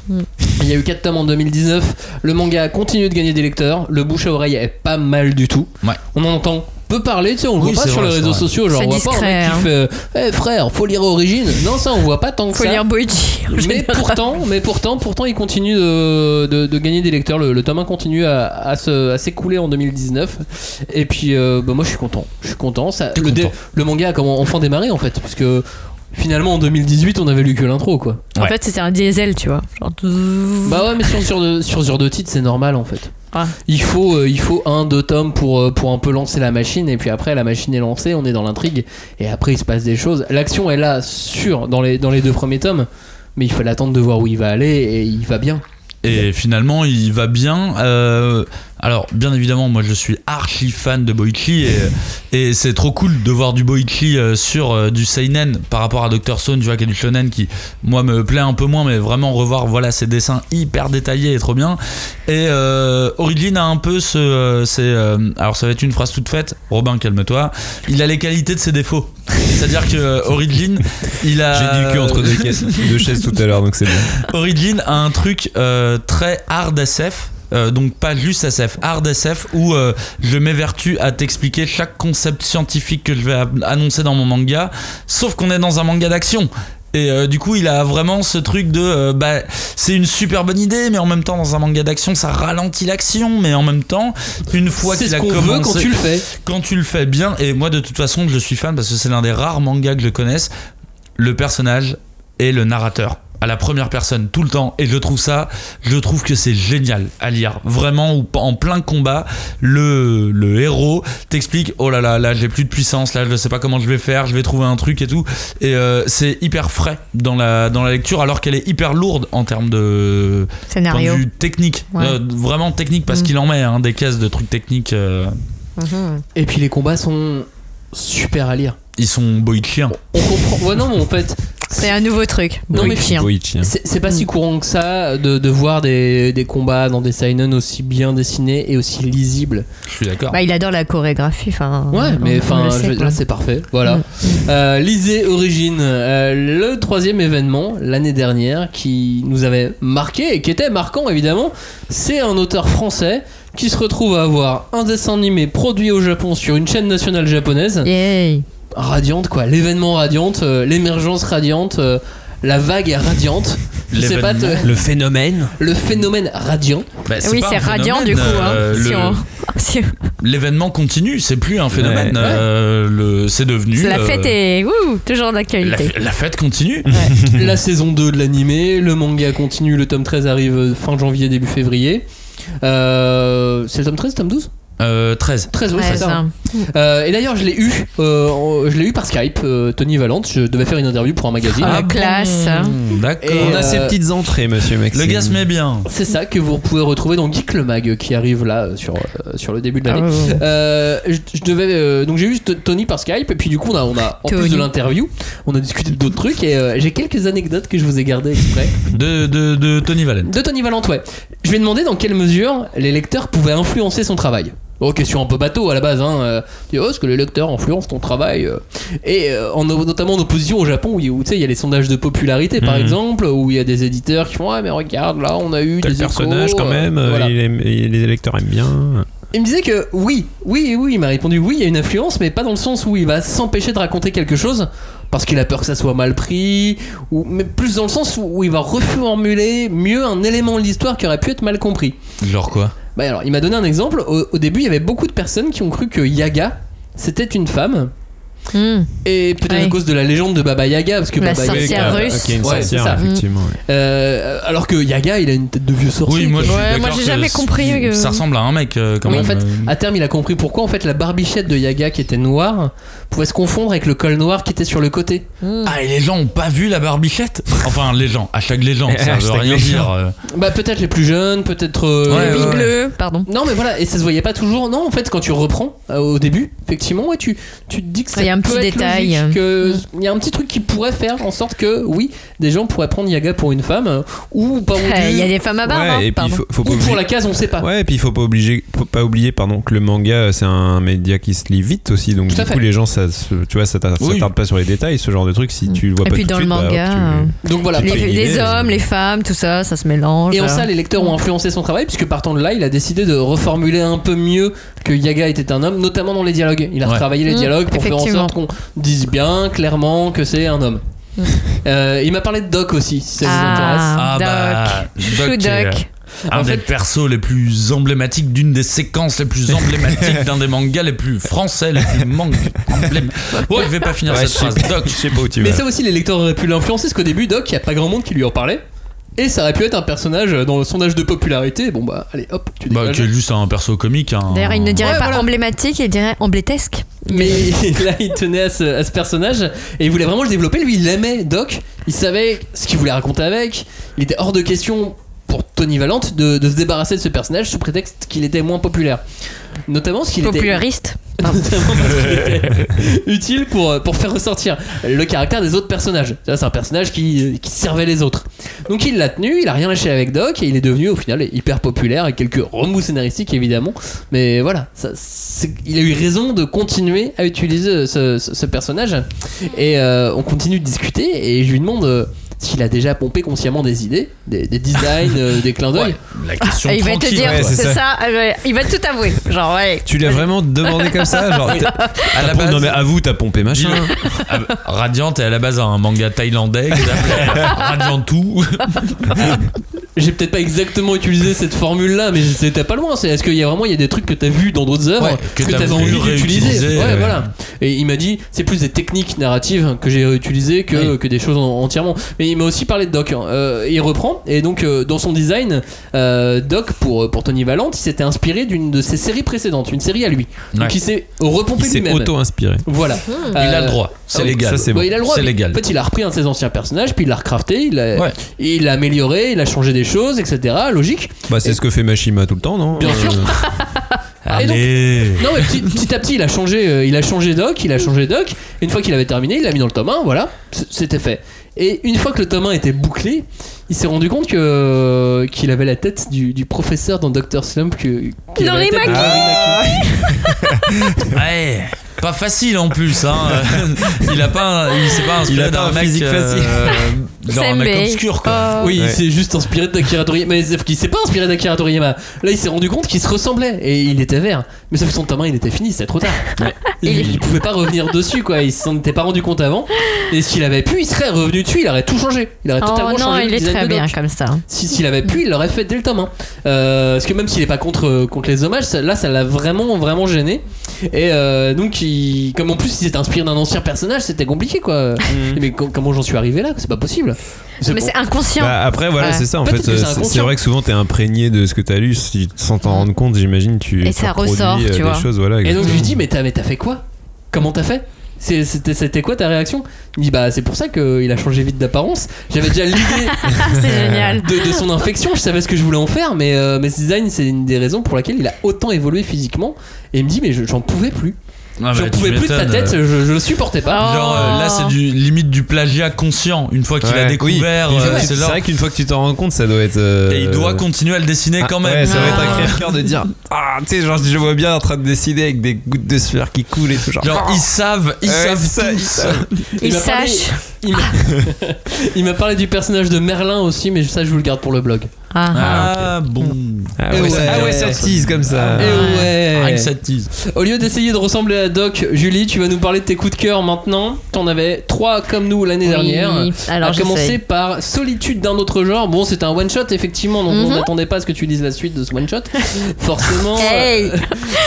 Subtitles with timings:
[0.62, 2.18] Il y a eu 4 tomes en 2019.
[2.22, 3.86] Le manga a continué de gagner des lecteurs.
[3.90, 5.68] Le bouche à oreille est pas mal du tout.
[5.84, 5.94] Ouais.
[6.16, 8.14] On en entend peu parler, tu sais, on le Oui, voit pas sur vrai, les
[8.16, 8.38] réseaux vrai.
[8.38, 8.68] sociaux.
[8.68, 9.88] Genre, on voit pas un mec discret, qui hein.
[10.12, 11.46] fait Eh frère, faut lire Origine.
[11.64, 12.70] Non, ça, on voit pas tant que Faut ça.
[12.70, 13.40] lire Boichi.
[13.68, 17.38] Mais pourtant, mais pourtant, pourtant, il continue de, de- de gagner des lecteurs.
[17.38, 20.38] Le, le tome 1 continue à, à se- à s'écouler en 2019.
[20.92, 22.26] Et puis, euh, bah, moi, je suis content.
[22.42, 22.90] Je suis content.
[22.90, 23.52] Ça, le, content.
[23.74, 25.62] le manga a comment enfin démarré en fait, parce que
[26.12, 28.16] finalement en 2018, on avait lu que l'intro, quoi.
[28.36, 28.48] En Ouais.
[28.48, 29.60] fait, c'était un diesel, tu vois.
[29.80, 29.90] Genre.
[30.68, 33.12] Bah ouais, mais sur, sur, de, sur ce genre de titre, c'est normal en fait.
[33.32, 33.46] Ah.
[33.68, 36.50] Il faut, euh, il faut un, deux tomes pour, euh, pour un peu lancer la
[36.50, 38.84] machine, et puis après, la machine est lancée, on est dans l'intrigue,
[39.18, 40.26] et après, il se passe des choses.
[40.30, 42.86] L'action est là, sûr, dans les, dans les deux premiers tomes,
[43.36, 45.60] mais il fallait attendre de voir où il va aller, et il va bien.
[46.02, 47.76] Et finalement, il va bien.
[47.78, 48.44] Euh,
[48.82, 51.78] alors, bien évidemment, moi je suis archi fan de Boichi et,
[52.32, 56.02] et c'est trop cool de voir du Boichi euh, sur euh, du Seinen par rapport
[56.02, 56.40] à Dr.
[56.40, 57.46] Stone, tu vois, qui est du Shonen qui,
[57.82, 61.38] moi, me plaît un peu moins, mais vraiment revoir, voilà, ces dessins hyper détaillés et
[61.38, 61.76] trop bien.
[62.26, 64.16] Et euh, Origin a un peu ce.
[64.16, 67.50] euh, c'est, euh, alors, ça va être une phrase toute faite, Robin, calme-toi.
[67.88, 69.10] Il a les qualités de ses défauts.
[69.28, 70.78] C'est-à-dire que Origin,
[71.22, 71.52] il a.
[71.54, 74.38] J'ai dit le cul entre deux, caisses, deux chaises tout à l'heure, donc c'est bon.
[74.38, 75.50] Origin a un truc
[76.06, 77.30] très hard SF.
[77.52, 82.42] Euh, donc pas juste SF, hard SF où euh, je m'évertue à t'expliquer chaque concept
[82.42, 84.70] scientifique que je vais annoncer dans mon manga,
[85.06, 86.48] sauf qu'on est dans un manga d'action.
[86.92, 89.42] Et euh, du coup, il a vraiment ce truc de euh, bah,
[89.76, 92.84] c'est une super bonne idée, mais en même temps, dans un manga d'action, ça ralentit
[92.84, 94.12] l'action, mais en même temps,
[94.52, 96.20] une fois qu'il ce a commencé, veut quand tu le fais.
[96.44, 98.94] quand tu le fais bien, et moi de toute façon je suis fan parce que
[98.96, 100.50] c'est l'un des rares mangas que je connaisse,
[101.16, 101.96] le personnage
[102.40, 105.48] et le narrateur à la première personne tout le temps et je trouve ça
[105.82, 109.24] je trouve que c'est génial à lire vraiment ou en plein combat
[109.60, 113.48] le, le héros t'explique oh là là là j'ai plus de puissance là je sais
[113.48, 115.24] pas comment je vais faire je vais trouver un truc et tout
[115.60, 119.26] et euh, c'est hyper frais dans la dans la lecture alors qu'elle est hyper lourde
[119.32, 121.12] en termes de point Scénario.
[121.12, 122.04] de vue technique Ouais.
[122.06, 123.24] Euh, vraiment technique parce Mm.
[123.24, 125.26] qu'il en met hein, des caisses de trucs techniques euh,
[125.76, 126.20] Mhm.
[126.36, 127.44] Et puis les combats sont
[127.92, 128.76] super à lire.
[128.98, 130.66] ils sont boïchiens On comprend.
[130.68, 131.34] Ouais, non, mais en fait,
[131.72, 132.62] C'est un nouveau truc.
[132.68, 133.16] Non, mais Boichi.
[133.18, 137.00] Boichi, c'est c'est pas si courant que ça de, de voir des, des combats dans
[137.00, 139.64] des seinen aussi bien dessinés et aussi lisibles.
[139.86, 141.50] je suis d'accord Bah, il adore la chorégraphie.
[141.50, 141.86] Enfin.
[141.92, 142.68] Ouais, mais enfin,
[142.98, 143.62] là c'est parfait.
[143.70, 143.98] Voilà.
[143.98, 144.02] Mm.
[144.48, 146.34] Euh, lisez Origine, euh,
[146.72, 151.52] le troisième événement l'année dernière qui nous avait marqué et qui était marquant évidemment.
[151.88, 153.22] C'est un auteur français
[153.56, 157.26] qui se retrouve à avoir un dessin animé produit au Japon sur une chaîne nationale
[157.26, 157.82] japonaise.
[157.86, 158.42] Yay.
[158.76, 161.78] Radiante quoi, l'événement radiante, euh, l'émergence radiante.
[161.78, 161.98] euh,
[162.42, 163.58] la vague est radiante.
[163.92, 164.64] Je sais pas, te-.
[164.64, 166.84] Le phénomène le phénomène radiant.
[167.08, 168.38] Bah, Oui, pas c'est un radiant phénomène, du coup.
[168.40, 168.50] hein.
[168.54, 169.14] euh, Si le- on-
[169.56, 169.80] si-
[170.22, 172.16] L'événement continue, c'est plus un phénomène.
[172.16, 172.22] Ouais.
[172.24, 173.82] euh, le- c'est devenu.
[173.82, 175.88] La euh, fête est ouh, toujours la, d'actualité.
[175.88, 176.84] f- la fête continue.
[177.38, 181.28] la saison 2 de l'animé, le manga continue, le tome 13 arrive euh, fin janvier,
[181.28, 182.06] début février.
[182.62, 184.50] Euh, c'est le tome 13, tome 12
[184.80, 185.50] Euh, 13.
[185.52, 186.06] 13, oui, Ouais, c'est ça.
[186.06, 186.24] ça.
[186.76, 189.96] Euh, et d'ailleurs, je l'ai eu, euh, en- je l'ai eu par Skype, euh, Tony
[189.98, 190.26] Valente.
[190.32, 191.64] Je devais faire une interview pour un magazine.
[191.68, 192.46] Ah, classe.
[193.00, 193.30] D'accord.
[193.30, 195.00] Et, On a euh, ces petites entrées, monsieur Maxime.
[195.00, 195.80] Le gars se met bien.
[195.90, 199.32] C'est ça que vous pouvez retrouver dans Geek le Mag qui arrive là sur, euh,
[199.36, 200.08] sur le début de l'année.
[200.42, 203.70] Euh, je, je devais euh, donc j'ai eu Tony par Skype et puis du coup
[203.72, 205.08] on a, on a en plus de l'interview
[205.46, 208.32] on a discuté d'autres trucs et euh, j'ai quelques anecdotes que je vous ai gardées
[208.32, 210.28] exprès De, de, de Tony Valent.
[210.30, 211.02] de Tony Valente ouais
[211.44, 214.52] je lui ai demandé dans quelle mesure les lecteurs pouvaient influencer son travail
[214.82, 216.20] Oh, question un peu bateau à la base, hein.
[216.22, 216.40] euh,
[216.72, 218.56] dit, oh, est-ce que les lecteurs influencent ton travail euh
[219.04, 221.44] Et euh, en, notamment en opposition au Japon, où, il- où, tu sais, il y
[221.44, 222.80] a les sondages de popularité par Mhm.
[222.82, 225.62] exemple, où il y a des éditeurs qui font, ouais, mais regarde, là, on a
[225.62, 227.28] eu Tel des personnage, échos, quand même, euh, voilà.
[227.28, 229.04] aime- les électeurs aiment bien.
[229.32, 231.76] Il me disait que oui, oui, oui, il m'a répondu oui, il y a une
[231.76, 234.68] influence, mais pas dans le sens où il va s'empêcher de raconter quelque chose
[235.12, 236.78] parce qu'il a peur que ça soit mal pris,
[237.12, 240.62] ou, mais plus dans le sens où, où il va reformuler mieux un élément de
[240.64, 241.94] l'histoire qui aurait pu être mal compris.
[242.24, 242.72] Genre quoi?
[242.96, 244.00] Bah alors, il m'a donné un exemple.
[244.06, 246.60] Au, au début, il y avait beaucoup de personnes qui ont cru que Yaga
[246.96, 247.90] c'était une femme,
[248.52, 248.82] Hmm.
[249.06, 249.62] et peut-être Ouais.
[249.64, 252.00] à cause de la légende de Baba Yaga, parce que La Baba Yaga- sorcière Ok,
[252.00, 252.14] russe.
[252.24, 252.96] ok, une Ouais, c'est sorcière, ça.
[253.00, 253.40] effectivement.
[253.40, 253.60] ouais.
[253.70, 256.26] Euh, alors que Yaga, il a une tête de vieux sorcier.
[256.26, 256.42] Oui, moi
[256.96, 259.24] j'ai jamais compris que- Ça ressemble à un mec euh, quand Oui, même.
[259.24, 262.00] en fait, à terme, il a compris pourquoi en fait la barbichette de Yaga qui
[262.00, 262.70] était noire
[263.10, 265.26] pouvait se confondre avec le col noir qui était sur le côté.
[265.66, 267.42] Ah, et les gens ont pas vu la barbichette?
[267.66, 269.90] Enfin, les gens, hashtag les gens, ça veut rien dire.
[269.90, 270.10] euh.
[270.36, 271.86] Bah peut-être les plus jeunes, peut-être.
[271.86, 273.24] euh, Ouais, Le bleu, pardon.
[273.28, 274.68] Non mais voilà, et ça se voyait pas toujours.
[274.68, 277.36] Non, en fait, quand tu reprends euh, au début, effectivement, ouais, tu,
[277.68, 279.16] tu te dis que a un petit détail.
[279.34, 279.80] que Mm.
[279.98, 282.10] Il y a un petit truc qui pourrait faire en sorte que, oui,
[282.40, 284.02] des gens pourraient prendre Yaga pour une femme euh,
[284.32, 284.74] ou pas
[285.10, 285.82] Il y a des femmes à barbe.
[285.82, 286.34] Ouais, hein, et puis il pardon.
[286.36, 286.96] faut, faut pas Ou pour oublier.
[286.96, 287.60] la case, on sait pas.
[287.62, 290.32] Ouais, et puis il faut pas obliger, faut pas oublier, pardon, que le manga euh,
[290.32, 292.58] c'est un média qui se lit vite aussi, donc Tout du coup fait.
[292.60, 293.02] les gens, ça,
[293.48, 294.18] tu vois, ça t'a- ça Oui.
[294.18, 295.50] tarde pas sur les détails, ce genre de truc.
[295.50, 296.96] Si tu le vois Et pas puis tout dans le suite, bah, manga, tu-
[297.48, 297.80] euh, Donc voilà.
[297.80, 300.34] Les, les hommes, les femmes, tout ça, ça se mélange.
[300.34, 302.68] Et en ça, les lecteurs ont influencé son travail, puisque partant de là, il a
[302.68, 304.52] décidé de reformuler un peu mieux
[304.84, 306.68] que Yaga était un homme, notamment dans les dialogues.
[306.72, 306.92] Il a Ouais.
[306.94, 308.19] retravaillé les Mmh, dialogues pour faire en effectivement.
[308.28, 310.80] Sorte qu'on dise bien, clairement, que c'est un homme.
[311.66, 313.80] Euh, il m'a parlé de Doc aussi, si ça vous intéresse.
[313.82, 314.64] Ah, bah,
[314.96, 315.04] Doc.
[315.04, 315.74] Chou Doc, est, Doc.
[316.24, 320.24] euh, un En des fait- persos les plus emblématiques d'une des séquences les plus emblématiques
[320.24, 322.38] d'un des mangas les plus français, les plus manga
[322.72, 323.12] emblématiques.
[323.50, 324.54] Bon, je vais pas finir Ouais, cette phrase.
[324.68, 325.56] Doc, je sais pas où tu Mais vas.
[325.58, 327.74] ça aussi, les lecteurs auraient pu l'influencer, parce qu'au début, Doc, il n'y a pas
[327.74, 328.60] grand monde qui lui en parlait.
[329.18, 331.70] Et ça aurait pu être un personnage dans le sondage de popularité.
[331.70, 332.96] Bon, bah, allez, hop, tu bah, dégages.
[332.96, 334.12] qui est juste un perso comique.
[334.12, 335.20] un- D'ailleurs, il ne dirait Ouais, pas voilà.
[335.20, 336.84] emblématique, il dirait emblétesque.
[337.10, 337.28] Mais
[337.84, 339.42] là, il tenait à ce, à ce personnage
[339.78, 340.62] et il voulait vraiment le développer.
[340.64, 341.60] Lui, il aimait Doc.
[341.86, 343.66] Il savait ce qu'il voulait raconter avec.
[343.98, 344.94] Il était hors de question
[345.26, 348.58] pour Tony Valente de, de se débarrasser de ce personnage sous prétexte qu'il était moins
[348.58, 349.00] populaire.
[349.68, 350.96] Notamment parce qu'il était Populariste.
[351.32, 352.66] notamment parce qu'il était
[353.06, 356.14] utile pour, pour faire ressortir le caractère des autres personnages.
[356.24, 358.24] C'est un personnage qui, qui servait les autres.
[358.68, 360.96] Donc il l'a tenu, il a rien lâché avec Doc et il est devenu au
[360.96, 363.72] final hyper populaire avec quelques remous scénaristiques évidemment.
[364.12, 364.90] Mais voilà, ça,
[365.66, 368.96] il a eu raison de continuer à utiliser ce, ce- ce personnage.
[369.56, 372.06] Et euh, on continue de discuter et je lui demande euh,
[372.42, 375.90] s'il a déjà pompé consciemment des idées, des, des designs, euh, des clins d'œil.
[375.92, 377.74] Ouais, la question Et il va te dire, ouais, c'est ça.
[377.74, 379.12] ça, euh, ouais, il va tout avouer.
[379.28, 379.82] Genre, ouais.
[379.84, 383.00] Tu l'as vraiment demandé comme ça genre, À la t'as pompé- base, Non mais avoue,
[383.02, 383.68] t'as pompé machin.
[384.30, 388.42] Ah Radiant est à la base un manga thaïlandais qui s'appelait Radiant tout.
[390.00, 392.96] J'ai peut-être pas exactement utilisé cette formule là, mais c'était pas loin.
[392.96, 394.64] C'est est-ce qu'il y a vraiment il y a des trucs que t'as vu dans
[394.64, 396.10] d'autres œuvres Ouais, que que, t'as t'avais envie d'utiliser
[396.48, 397.32] réutiliser, Ouais, voilà.
[397.60, 400.98] Et il m'a dit c'est plus des techniques narratives que j'ai réutilisées que, Oui.
[400.98, 401.94] que des choses en- entièrement.
[402.18, 403.12] Mais il m'a aussi parlé de Doc.
[403.12, 405.62] Euh, il reprend et donc euh, dans son design,
[405.94, 409.80] euh, Doc pour pour Tony Valente, il s'était inspiré d'une de ses séries précédentes, une
[409.80, 410.26] série à lui.
[410.54, 410.60] Ouais.
[410.60, 411.94] Donc il s'est repompé Il s'est lui-même.
[411.96, 412.56] auto-inspiré.
[412.66, 412.96] Voilà.
[413.32, 414.58] Il a le droit, c'est ah légal.
[414.58, 415.14] ça, il a le droit.
[415.16, 415.50] C'est légal.
[415.50, 417.74] En fait, il a repris un de ses anciens personnages, puis il l'a recrafté, il
[417.74, 418.12] l'a Ouais.
[418.38, 420.54] il l'a amélioré, il a changé des choses, etc.
[420.72, 421.10] Logique.
[421.30, 423.12] Bah c'est Et- ce que fait Mashima tout le temps, non Bien sûr.
[423.12, 423.16] Euh,
[424.40, 425.10] Et donc- Allez.
[425.22, 427.72] Non, mais petit, petit à petit, il a changé, euh, il a changé Doc, il
[427.72, 428.30] a changé Doc.
[428.60, 430.28] Et une fois qu'il avait terminé, il l'a mis dans le tome 1, voilà,
[430.70, 431.20] c'était fait.
[431.56, 433.24] Et une fois que le tome 1 était bouclé,
[433.70, 437.74] il s'est rendu compte que qu'il avait la tête du, du professeur dans Dr Slump
[437.76, 437.88] que
[438.40, 438.88] Norimaki.
[438.88, 439.70] Norimaki.
[441.16, 441.64] Ouais.
[442.00, 443.14] Pas facile en plus, hein.
[444.12, 446.42] il a pas, un- il s'est pas inspiré Il d'un un mec, physique facile.
[446.46, 446.68] euh,
[447.28, 448.60] genre un mec obscur quoi.
[448.62, 448.66] Oh.
[448.66, 448.88] Oui, il Ouais.
[448.88, 450.34] s'est juste inspiré d'Akira Toriyama.
[450.34, 451.96] Mais qu'il s'est pas inspiré d'Akira Toriyama.
[452.22, 454.44] Là, il s'est rendu compte qu'il se ressemblait et il était vert.
[454.72, 456.10] Mais sauf que son 1, il était fini, c'était trop tard.
[456.82, 458.40] Il, il pouvait pas revenir dessus, quoi.
[458.40, 459.66] Il s'en était pas rendu compte avant.
[460.12, 462.30] Et s'il avait pu, il serait revenu dessus, il aurait tout changé.
[462.42, 464.24] Il aurait Oh totalement non, changé il le est très bien comme ça.
[464.46, 466.08] Si s'il avait pu, il l'aurait fait dès le tome 1.
[466.46, 469.10] Euh, parce que même s'il est pas contre, euh, contre les hommages, ça- là ça
[469.10, 470.40] l'a vraiment vraiment gêné.
[470.84, 471.88] Et euh, donc, il,
[472.36, 474.94] comme en plus il s'était inspiré d'un ancien personnage, c'était compliqué quoi.
[475.40, 476.50] Mais co- comment j'en suis arrivé là?
[476.56, 477.16] C'est pas possible.
[477.66, 477.80] Mais bon.
[477.80, 478.42] c'est inconscient.
[478.44, 479.14] Bah, après voilà Ouais.
[479.14, 480.24] c'est ça en Peut-être fait que c'est euh, c'est- c'est inconscient.
[480.24, 483.16] vrai que souvent t'es imprégné de ce que t'as lu si, sans t'en rendre compte
[483.16, 484.94] j'imagine tu Et tu ça reproduis, ressort, euh, tu des vois.
[484.94, 486.84] choses voilà Et donc je lui dis mais t'as mais t'as fait quoi?
[487.30, 487.86] Comment t'as fait?
[488.22, 489.64] C'est- C'était c'était quoi ta réaction?
[489.96, 492.06] Il me dit bah c'est pour ça qu'il a changé vite d'apparence.
[492.34, 492.78] J'avais déjà l'idée
[493.54, 494.20] c'est génial.
[494.22, 496.68] de, de son infection, je savais ce que je voulais en faire, mais, euh, mais
[496.70, 499.54] ce design c'est une des raisons pour laquelle il a autant évolué physiquement.
[499.94, 501.14] Et il me dit mais je- j'en pouvais plus.
[501.62, 503.92] Ah bah, j'en tu pouvais plus de sa tête, je, je le supportais pas.
[503.94, 506.48] Genre euh, là c'est du limite du plagiat conscient.
[506.52, 507.78] Une fois qu'il a découvert, oui.
[507.80, 510.22] euh, c'est vrai qu'une fois que tu t'en rends compte ça doit être euh, Et
[510.24, 511.72] il doit continuer à le dessiner ah, quand même.
[511.72, 512.22] ouais, ça va être Ah.
[512.32, 515.24] un crève-cœur de dire ah tu sais genre je vois bien en train de dessiner
[515.24, 518.14] avec des gouttes de sueur qui coulent et tout genre, Genre ils savent, ils Ouais,
[518.26, 518.72] savent ça, tous.
[518.72, 519.26] ils savent.
[519.62, 520.30] Il m'a parlé- sache.
[520.62, 520.78] Il m'a-
[521.96, 524.52] il m'a parlé du personnage de Merlin aussi, mais ça je vous le garde pour
[524.52, 524.80] le blog.
[525.12, 525.96] Ah.
[525.96, 526.24] Ah bon.
[526.78, 527.28] ah, Eh ouais, ça, ouais.
[527.40, 529.56] ah ouais ça tease comme ça Et Rien ouais.
[529.56, 530.08] ça tease.
[530.36, 533.10] Au lieu d'essayer de ressembler à Doc, Julie, tu vas nous parler de tes coups
[533.12, 533.96] de cœur maintenant.
[534.12, 535.70] T'en avais trois comme nous l'année Oui.
[535.70, 536.12] dernière.
[536.48, 538.86] Alors, à commencer par Solitude d'un autre genre.
[538.88, 540.54] Bon, c'est un one shot effectivement, donc on Mhm.
[540.54, 542.18] n'attendait pas à ce que tu lises la suite de ce one shot.
[542.78, 543.36] Forcément.
[543.38, 543.86] Hey.
[543.90, 543.96] euh,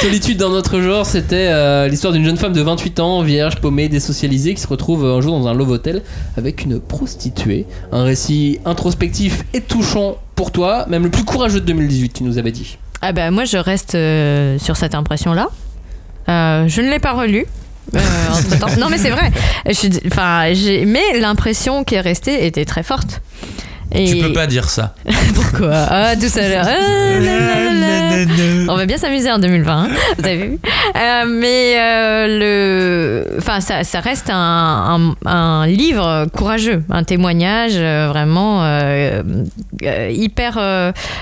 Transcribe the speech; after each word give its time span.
Solitude 0.02 0.38
d'un 0.38 0.48
autre 0.48 0.80
genre, 0.80 1.06
c'était 1.06 1.48
euh, 1.50 1.88
l'histoire 1.90 2.14
d'une 2.14 2.24
jeune 2.26 2.38
femme 2.38 2.54
de 2.54 2.62
28 2.62 3.00
ans, 3.02 3.22
vierge, 3.22 3.58
paumée, 3.58 3.90
désocialisée, 3.90 4.54
qui 4.54 4.62
se 4.62 4.68
retrouve 4.68 5.06
un 5.06 5.20
jour 5.20 5.38
dans 5.38 5.48
un 5.48 5.54
love 5.54 5.72
hotel 5.72 6.02
avec 6.38 6.64
une 6.64 6.80
prostituée. 6.80 7.66
Un 7.92 8.04
récit 8.04 8.60
introspectif 8.66 9.44
et 9.54 9.60
touchant 9.62 10.16
pour 10.36 10.52
toi, 10.52 10.86
même 10.88 11.04
le 11.04 11.12
plus 11.12 11.24
courageux 11.24 11.60
de 11.60 11.66
2018, 11.66 12.14
tu 12.14 12.24
nous 12.24 12.38
avais 12.38 12.52
dit. 12.52 12.78
Ah 13.02 13.12
bah 13.12 13.32
moi 13.32 13.46
je 13.46 13.58
reste 13.58 13.96
euh, 13.96 14.58
sur 14.60 14.78
cette 14.78 14.96
impression-là. 14.96 15.50
Euh, 16.30 16.68
je 16.68 16.82
ne 16.82 16.90
l'ai 16.90 17.00
pas 17.00 17.12
relu. 17.12 17.46
euh, 17.94 18.00
non 18.80 18.88
mais 18.90 18.98
c'est 18.98 19.10
vrai. 19.10 19.32
Je 19.66 20.86
mais 20.86 21.20
l'impression 21.20 21.84
qui 21.84 21.96
est 21.96 22.02
restée 22.02 22.46
était 22.46 22.66
très 22.66 22.84
forte. 22.84 23.22
Et 23.94 24.06
Tu 24.06 24.18
peux 24.18 24.34
pas 24.34 24.48
dire 24.48 24.70
ça. 24.70 24.96
pourquoi? 25.36 25.72
Ah, 25.90 26.14
tout 26.16 26.40
à 26.40 26.48
l'heure. 26.50 26.66
Ah. 26.68 28.20
On 28.70 28.76
va 28.76 28.86
bien 28.86 28.98
s'amuser 28.98 29.32
en 29.32 29.40
2020, 29.40 29.84
hein, 29.84 29.88
vous 30.18 30.26
avez 30.26 30.38
vu. 30.38 30.60
Euh, 30.96 31.26
mais 31.28 31.76
euh, 31.78 32.28
le, 32.40 33.38
enfin, 33.38 33.60
ça, 33.60 33.84
ça 33.84 34.00
reste 34.00 34.30
un, 34.30 35.14
un- 35.26 35.30
un 35.30 35.68
livre 35.68 36.26
courageux, 36.36 36.84
un 36.90 37.04
témoignage 37.04 37.74
euh, 37.76 38.08
vraiment 38.10 38.64
euh, 38.64 39.22
hyper. 40.12 40.58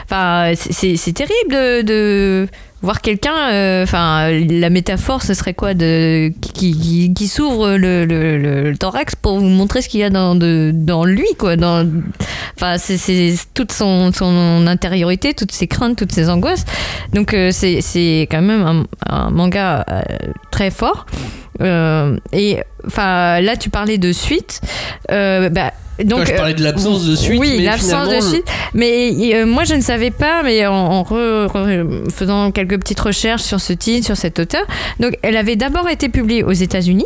Enfin, 0.06 0.52
c'est 0.56 0.96
c'est 0.98 1.14
terrible 1.14 1.54
de. 1.54 1.82
de 1.82 2.48
voir 2.82 3.02
quelqu'un, 3.02 3.52
euh, 3.52 3.84
enfin, 3.84 4.32
la 4.32 4.70
métaphore, 4.70 5.22
ce 5.22 5.34
serait 5.34 5.54
quoi 5.54 5.74
de 5.74 6.32
qui, 6.42 6.78
qui, 6.78 7.14
qui 7.14 7.28
s'ouvre 7.28 7.76
le, 7.78 8.06
le, 8.06 8.76
thorax 8.78 9.16
pour 9.16 9.40
vous 9.40 9.48
montrer 9.48 9.82
ce 9.82 9.90
qu'il 9.90 10.00
y 10.00 10.04
a 10.04 10.10
dans, 10.10 10.36
de, 10.36 10.72
dans 10.74 11.06
lui, 11.06 11.28
quoi. 11.38 11.56
Enfin, 12.56 12.78
c'est- 12.78 13.00
toute 13.54 13.72
son, 13.72 14.12
son 14.14 14.66
intériorité, 14.68 15.34
toutes 15.34 15.52
ses 15.52 15.68
craintes, 15.68 15.98
toutes 15.98 16.12
ses 16.12 16.30
angoisses. 16.30 16.66
Donc, 17.14 17.34
euh, 17.34 17.52
c'est 17.52 18.22
quand 18.32 18.42
même 18.42 18.66
un, 18.66 18.84
un 19.10 19.30
manga 19.30 19.86
euh, 19.90 20.02
très 20.52 20.72
fort. 20.72 21.06
Euh, 21.62 22.18
et 22.34 22.58
enfin, 22.88 23.40
là, 23.42 23.56
tu 23.56 23.70
parlais 23.70 23.98
de 23.98 24.12
suite. 24.12 24.62
Euh, 25.12 25.50
bah, 25.50 25.72
donc, 26.04 26.26
je 26.26 26.34
parlais 26.34 26.54
de 26.56 26.64
l'absence 26.64 27.06
de 27.06 27.16
suite, 27.16 27.40
oui, 27.40 27.58
l'absence 27.64 28.08
de 28.10 28.20
suite. 28.22 28.46
Mais 28.74 29.12
euh, 29.36 29.46
moi, 29.46 29.66
je 29.66 29.76
ne 29.76 29.82
savais 29.82 30.10
pas, 30.10 30.42
mais 30.44 30.66
en, 30.66 30.74
en 30.74 31.04
re- 31.04 31.46
re- 31.48 32.10
faisant 32.12 32.50
quelques 32.52 32.80
petites 32.80 33.00
recherches 33.00 33.44
sur 33.44 33.60
ce 33.62 33.74
titre, 33.74 34.06
sur 34.08 34.18
cet 34.18 34.40
auteur, 34.40 34.64
donc 35.00 35.18
elle 35.22 35.38
avait 35.38 35.56
d'abord 35.58 35.88
été 35.90 36.10
publiée 36.10 36.44
aux 36.44 36.52
États-Unis. 36.54 37.06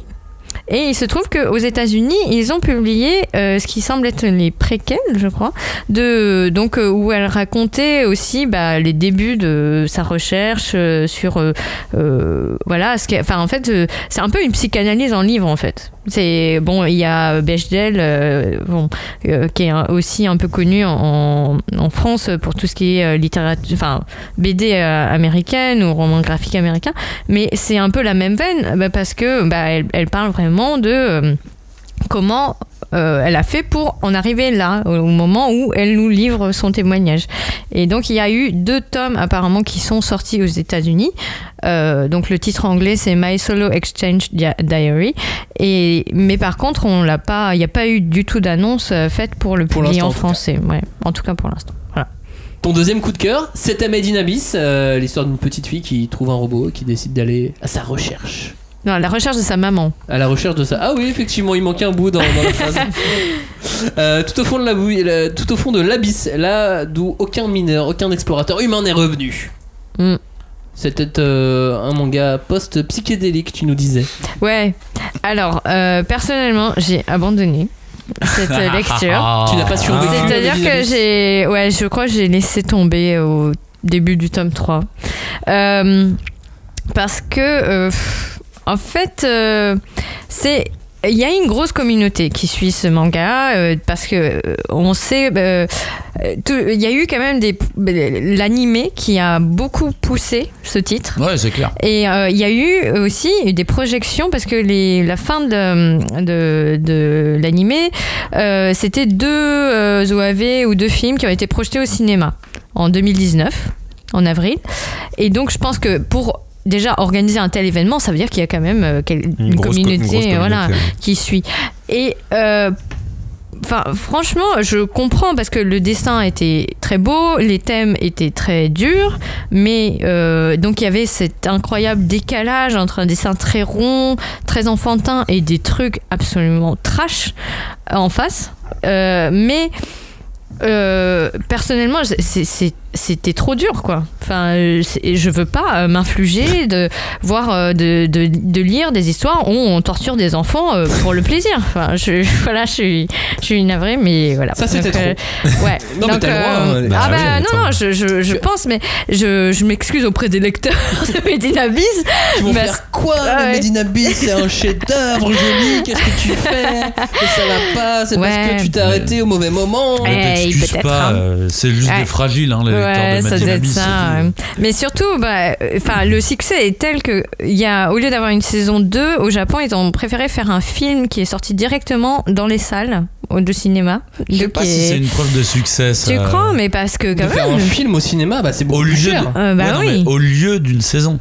Et 0.67 0.89
il 0.89 0.95
se 0.95 1.05
trouve 1.05 1.29
qu'aux 1.29 1.57
États-Unis, 1.57 2.15
ils 2.31 2.51
ont 2.51 2.59
publié 2.59 3.11
euh, 3.35 3.59
ce 3.59 3.67
qui 3.67 3.81
semble 3.81 4.07
être 4.07 4.25
les 4.25 4.51
préquels, 4.51 4.97
je 5.15 5.27
crois, 5.27 5.53
de, 5.89 6.49
donc, 6.49 6.77
euh, 6.77 6.89
où 6.89 7.11
elle 7.11 7.27
racontait 7.27 8.05
aussi 8.05 8.45
bah, 8.47 8.79
les 8.79 8.93
débuts 8.93 9.37
de 9.37 9.85
sa 9.87 10.03
recherche 10.03 10.71
euh, 10.73 11.07
sur. 11.07 11.41
voilà, 12.65 12.95
enfin, 13.19 13.39
en 13.39 13.47
fait, 13.47 13.71
c'est 14.09 14.21
un 14.21 14.29
peu 14.29 14.43
une 14.43 14.51
psychanalyse 14.51 15.13
en 15.13 15.21
livre, 15.21 15.47
en 15.47 15.55
fait. 15.55 15.91
C'est 16.07 16.59
bon, 16.61 16.85
il 16.85 16.93
y 16.93 17.03
a 17.03 17.41
Bechdel, 17.41 18.61
qui 19.53 19.63
est 19.63 19.73
aussi 19.89 20.27
un 20.27 20.37
peu 20.37 20.47
connu 20.47 20.85
en, 20.85 21.57
France 21.89 22.29
pour 22.41 22.53
tout 22.53 22.67
ce 22.67 22.75
qui 22.75 22.97
est 22.97 23.17
littérature, 23.17 23.73
enfin 23.73 24.01
BD 24.37 24.73
américaine 24.73 25.83
ou 25.83 25.93
roman 25.93 26.21
graphique 26.21 26.55
américain, 26.55 26.91
mais 27.27 27.49
c'est 27.53 27.77
un 27.77 27.89
peu 27.89 28.01
la 28.01 28.13
même 28.13 28.35
veine 28.35 28.77
bah, 28.77 28.89
parce 28.89 29.13
que 29.13 29.47
bah, 29.47 29.69
elle, 29.69 29.85
elle 29.93 30.07
parle 30.07 30.31
de 30.77 30.89
euh, 30.89 31.35
comment 32.09 32.57
euh, 32.93 33.23
elle 33.25 33.35
a 33.35 33.43
fait 33.43 33.63
pour 33.63 33.97
en 34.03 34.13
arriver 34.13 34.51
là, 34.51 34.83
au 34.85 35.03
moment 35.05 35.49
où 35.51 35.73
elle 35.75 35.95
nous 35.95 36.07
livre 36.07 36.51
son 36.51 36.71
témoignage. 36.71 37.25
Et 37.71 37.87
donc 37.87 38.09
il 38.09 38.15
y 38.15 38.19
a 38.19 38.29
eu 38.29 38.51
deux 38.51 38.79
tomes 38.79 39.17
apparemment 39.17 39.63
qui 39.63 39.79
sont 39.79 40.01
sortis 40.01 40.41
aux 40.41 40.45
États-Unis. 40.45 41.11
Euh, 41.65 42.07
donc 42.07 42.29
le 42.29 42.37
titre 42.39 42.65
anglais 42.65 42.95
c'est 42.95 43.15
My 43.15 43.39
Solo 43.39 43.69
Exchange 43.71 44.31
Dia- 44.31 44.55
Diary. 44.61 45.13
Et 45.59 46.05
mais 46.13 46.37
par 46.37 46.57
contre 46.57 46.85
on 46.85 47.03
l'a 47.03 47.17
pas, 47.17 47.55
il 47.55 47.57
n'y 47.57 47.63
a 47.63 47.69
pas 47.69 47.87
eu 47.87 48.01
du 48.01 48.23
tout 48.23 48.39
d'annonce 48.39 48.93
faite 49.09 49.35
pour 49.35 49.57
le 49.57 49.65
publier 49.65 50.01
en 50.01 50.11
français. 50.11 50.59
Ouais, 50.69 50.81
en 51.03 51.11
tout 51.11 51.23
cas 51.23 51.33
pour 51.33 51.49
l'instant. 51.49 51.73
Voilà. 51.93 52.07
Ton 52.61 52.71
deuxième 52.71 53.01
coup 53.01 53.11
de 53.11 53.17
cœur, 53.17 53.49
c'est 53.55 53.85
Made 53.87 54.05
in 54.05 54.15
Abyss, 54.15 54.53
euh, 54.55 54.99
l'histoire 54.99 55.25
d'une 55.25 55.37
petite 55.37 55.67
fille 55.67 55.81
qui 55.81 56.07
trouve 56.07 56.29
un 56.29 56.35
robot 56.35 56.69
et 56.69 56.71
qui 56.71 56.85
décide 56.85 57.13
d'aller 57.13 57.53
à 57.61 57.67
sa 57.67 57.81
recherche. 57.81 58.53
Non, 58.85 58.97
la 58.99 59.09
recherche 59.09 59.35
de 59.37 59.41
sa 59.41 59.57
maman. 59.57 59.91
À 60.07 60.17
la 60.17 60.27
recherche 60.27 60.55
de 60.55 60.63
ça. 60.63 60.77
Ah 60.79 60.93
oui, 60.95 61.07
effectivement, 61.09 61.55
il 61.55 61.63
manquait 61.63 61.85
un 61.85 61.91
bout 61.91 62.11
dans, 62.11 62.19
dans 62.19 62.43
la 62.43 62.53
phrase. 62.53 62.75
Euh, 63.97 64.23
tout, 64.23 64.39
au 64.39 64.45
fond 64.45 64.59
de 64.59 64.63
la 64.65 64.73
bouille- 64.75 65.03
la- 65.03 65.29
tout 65.31 65.51
au 65.51 65.57
fond 65.57 65.71
de 65.71 65.81
l'abysse, 65.81 66.29
là 66.35 66.85
d'où 66.85 67.15
aucun 67.19 67.47
mineur, 67.47 67.87
aucun 67.87 68.09
explorateur 68.11 68.61
humain 68.61 68.81
n'est 68.83 68.91
revenu. 68.91 69.51
Mm. 69.97 70.15
C'était 70.75 71.19
euh, 71.19 71.77
un 71.81 71.91
manga 71.93 72.37
post-psychédélique, 72.37 73.51
tu 73.51 73.65
nous 73.65 73.75
disais. 73.75 74.05
Ouais. 74.41 74.75
Alors 75.23 75.61
euh, 75.67 76.03
personnellement 76.03 76.73
j'ai 76.77 77.03
abandonné 77.07 77.67
cette 78.23 78.49
lecture. 78.73 79.47
Tu 79.49 79.55
n'as 79.57 79.65
pas 79.67 79.77
survécu. 79.77 80.13
à 80.15 80.27
C'est-à-dire 80.27 80.53
que 80.53 80.83
j'ai. 80.83 81.47
Ouais, 81.47 81.69
je 81.71 81.87
crois 81.87 82.05
que 82.05 82.11
j'ai 82.11 82.27
laissé 82.27 82.61
tomber 82.63 83.17
au 83.19 83.51
début 83.83 84.15
du 84.15 84.29
tome 84.29 84.51
3. 84.51 84.81
Euh, 85.47 86.11
parce 86.93 87.19
que, 87.21 87.39
euh, 87.41 87.91
en 88.65 88.77
fait, 88.77 89.23
euh, 89.23 89.75
c'est. 90.29 90.65
Il 91.07 91.15
y 91.15 91.23
a 91.23 91.29
une 91.29 91.45
grosse 91.45 91.71
communauté 91.71 92.29
qui 92.31 92.47
suit 92.47 92.71
ce 92.71 92.87
manga 92.87 93.55
euh, 93.55 93.75
parce 93.85 94.07
que 94.07 94.15
euh, 94.15 94.55
on 94.69 94.95
sait, 94.95 95.29
euh, 95.37 95.67
il 96.49 96.81
y 96.81 96.87
a 96.87 96.91
eu 96.91 97.05
quand 97.05 97.19
même 97.19 97.39
des 97.39 97.55
l'animé 97.77 98.91
qui 98.95 99.19
a 99.19 99.37
beaucoup 99.37 99.91
poussé 99.91 100.49
ce 100.63 100.79
titre. 100.79 101.19
Ouais, 101.21 101.37
c'est 101.37 101.51
clair. 101.51 101.71
Et 101.83 102.05
il 102.05 102.37
y 102.37 102.43
a 102.43 102.49
eu 102.49 102.97
aussi 102.97 103.29
des 103.53 103.65
projections 103.65 104.31
parce 104.31 104.45
que 104.45 104.55
les, 104.55 105.03
la 105.03 105.15
fin 105.15 105.41
de, 105.41 105.99
de, 106.21 106.77
de 106.81 107.37
l'animé, 107.39 107.91
c'était 108.73 109.05
deux 109.05 110.11
OAV 110.11 110.65
ou 110.67 110.73
deux 110.73 110.89
films 110.89 111.19
qui 111.19 111.27
ont 111.27 111.29
été 111.29 111.45
projetés 111.45 111.79
au 111.79 111.85
cinéma 111.85 112.33
en 112.73 112.89
2019, 112.89 113.69
en 114.13 114.25
avril. 114.25 114.57
Et 115.19 115.29
donc 115.29 115.51
je 115.51 115.59
pense 115.59 115.77
que 115.77 115.99
pour 115.99 116.41
déjà 116.65 116.95
organiser 116.97 117.39
un 117.39 117.49
tel 117.49 117.65
événement, 117.65 117.99
ça 117.99 118.11
veut 118.11 118.17
dire 118.17 118.29
qu'il 118.29 118.39
y 118.39 118.43
a 118.43 118.47
quand 118.47 118.61
même 118.61 118.83
euh, 118.83 119.01
une, 119.09 119.55
grosse 119.55 119.75
co- 119.75 119.83
communauté, 119.83 120.17
une 120.31 120.37
voilà, 120.37 120.67
qui 120.99 121.15
suit. 121.15 121.43
Et 121.89 122.15
euh, 122.33 122.71
Enfin, 123.63 123.83
franchement, 123.95 124.61
je 124.61 124.83
comprends 124.83 125.33
parce 125.33 125.49
que 125.49 125.57
le 125.59 125.79
dessin 125.79 126.21
était 126.21 126.67
très 126.81 126.99
beau, 126.99 127.37
les 127.39 127.57
thèmes 127.57 127.95
étaient 127.99 128.29
très 128.29 128.69
durs, 128.69 129.17
mais 129.49 129.97
euh, 130.03 130.55
donc 130.57 130.81
il 130.81 130.83
y 130.83 130.87
avait 130.87 131.07
cet 131.07 131.47
incroyable 131.47 132.05
décalage 132.05 132.75
entre 132.75 132.99
un 132.99 133.07
dessin 133.07 133.33
très 133.33 133.63
rond, 133.63 134.17
très 134.45 134.67
enfantin 134.67 135.23
et 135.29 135.41
des 135.41 135.57
trucs 135.57 135.99
absolument 136.11 136.75
trash 136.83 137.33
en 137.89 138.09
face. 138.09 138.51
Euh, 138.85 139.29
mais 139.33 139.71
euh, 140.61 141.29
personnellement, 141.49 141.99
c'est- 142.19 142.73
c'était 142.95 143.33
trop 143.33 143.55
dur, 143.55 143.81
quoi. 143.83 144.03
Enfin, 144.21 144.55
euh, 144.55 144.81
je 145.03 145.29
veux 145.29 145.45
pas 145.45 145.83
euh, 145.83 145.87
m'infliger 145.87 146.65
de 146.67 146.89
voir, 147.21 147.51
euh, 147.51 147.73
de, 147.73 148.07
de, 148.07 148.27
de 148.27 148.61
lire 148.61 148.91
des 148.91 149.09
histoires 149.09 149.47
où 149.47 149.51
on 149.53 149.81
torture 149.81 150.15
des 150.15 150.33
enfants 150.33 150.71
pour 151.01 151.13
le 151.13 151.21
plaisir. 151.21 151.51
Enfin, 151.57 151.95
je, 151.95 152.23
voilà, 152.43 152.65
je 152.65 152.71
suis, 152.71 153.07
je 153.41 153.45
suis 153.45 153.63
navrée, 153.63 153.97
mais 153.97 154.35
voilà. 154.35 154.55
Ça, 154.55 154.67
c'était 154.67 155.15
euh, 155.45 155.49
Ouais. 155.63 155.77
Non, 155.99 156.07
mais 156.07 156.13
Donc, 156.13 156.19
t'as 156.21 156.27
le 156.27 156.33
droit, 156.33 156.51
euh, 156.51 156.85
hein. 156.85 156.87
Bah 156.89 156.99
ah 157.01 157.07
oui, 157.09 157.17
bah 157.17 157.33
attends. 157.35 157.57
non, 157.57 157.63
non, 157.65 157.71
je, 157.71 157.91
je, 157.91 158.21
je 158.21 158.35
pense, 158.35 158.65
mais 158.65 158.79
je, 159.09 159.51
je 159.53 159.65
m'excuse 159.65 160.05
auprès 160.05 160.27
des 160.29 160.39
lecteurs 160.39 160.73
de 161.07 161.29
Medina 161.29 161.63
Abyss. 161.63 162.03
Ils 162.37 162.43
vont 162.43 162.53
Mais- 162.53 162.61
faire 162.65 162.89
quoi 162.91 163.15
Ah 163.21 163.37
ouais. 163.37 163.53
Made 163.53 163.65
in 163.65 163.75
Abyss 163.81 164.13
C'est 164.17 164.31
un 164.31 164.47
chef-d'œuvre, 164.47 165.27
joli. 165.31 165.83
Qu'est-ce 165.85 165.99
que 166.01 166.21
tu 166.21 166.29
fais? 166.29 166.63
Et 166.63 167.27
ça 167.27 167.41
va 167.47 167.79
pas. 167.81 168.05
C'est 168.05 168.17
Ouais. 168.17 168.29
parce 168.49 168.61
que 168.61 168.65
tu 168.65 168.71
t'es 168.71 168.79
arrêté 168.81 169.21
au 169.21 169.25
mauvais 169.25 169.49
moment. 169.49 170.03
Ne 170.03 170.09
Hey, 170.09 170.45
t'excuse 170.45 170.71
peut-être, 170.71 170.83
pas, 170.87 171.09
hein. 171.13 171.47
c'est 171.49 171.69
juste 171.71 171.89
Ouais. 171.89 171.99
des 171.99 172.05
fragiles, 172.05 172.51
hein, 172.53 172.61
les 172.65 172.71
Ouais, 172.85 173.21
ça 173.21 173.39
doit 173.39 173.47
être 173.49 173.65
ça. 173.65 174.15
Mais 174.57 174.71
surtout, 174.71 175.17
bah, 175.19 175.55
enfin, 175.75 176.05
le 176.05 176.21
succès 176.21 176.67
est 176.67 176.79
tel 176.79 177.01
que 177.03 177.23
il 177.43 177.51
y 177.55 177.65
a, 177.65 177.91
au 177.91 177.97
lieu 177.97 178.09
d'avoir 178.09 178.29
une 178.29 178.41
saison 178.41 178.79
2 178.79 179.17
au 179.19 179.29
Japon, 179.29 179.59
ils 179.59 179.73
ont 179.75 179.91
préféré 179.91 180.27
faire 180.29 180.49
un 180.51 180.61
film 180.61 181.07
qui 181.07 181.21
est 181.21 181.25
sorti 181.25 181.53
directement 181.53 182.23
dans 182.27 182.47
les 182.47 182.57
salles 182.57 183.05
de 183.31 183.51
cinéma. 183.51 184.01
Je 184.29 184.37
sais 184.37 184.47
pas 184.47 184.63
si 184.63 184.69
est- 184.69 184.87
c'est 184.89 184.97
une 184.97 185.07
preuve 185.07 185.35
de 185.37 185.43
succès. 185.43 185.93
ça. 185.93 186.11
Tu 186.11 186.17
crois, 186.17 186.53
mais 186.53 186.69
parce 186.69 186.97
que 186.97 187.13
De 187.13 187.21
quand 187.23 187.29
faire 187.29 187.49
un 187.49 187.59
film 187.59 187.95
au 187.95 187.99
cinéma, 187.99 188.41
bah, 188.41 188.53
c'est 188.53 188.65
beaucoup 188.65 188.81
Au 188.81 188.83
plus 188.83 188.91
lieu 188.91 189.11
cher. 189.11 189.23
de- 189.33 189.39
Euh, 189.39 189.55
bah 189.55 189.63
Ouais, 189.65 189.71
non, 189.73 189.79
oui. 189.79 190.03
mais 190.05 190.11
au 190.11 190.17
lieu 190.17 190.59
d'une 190.59 190.81
saison. 190.81 191.19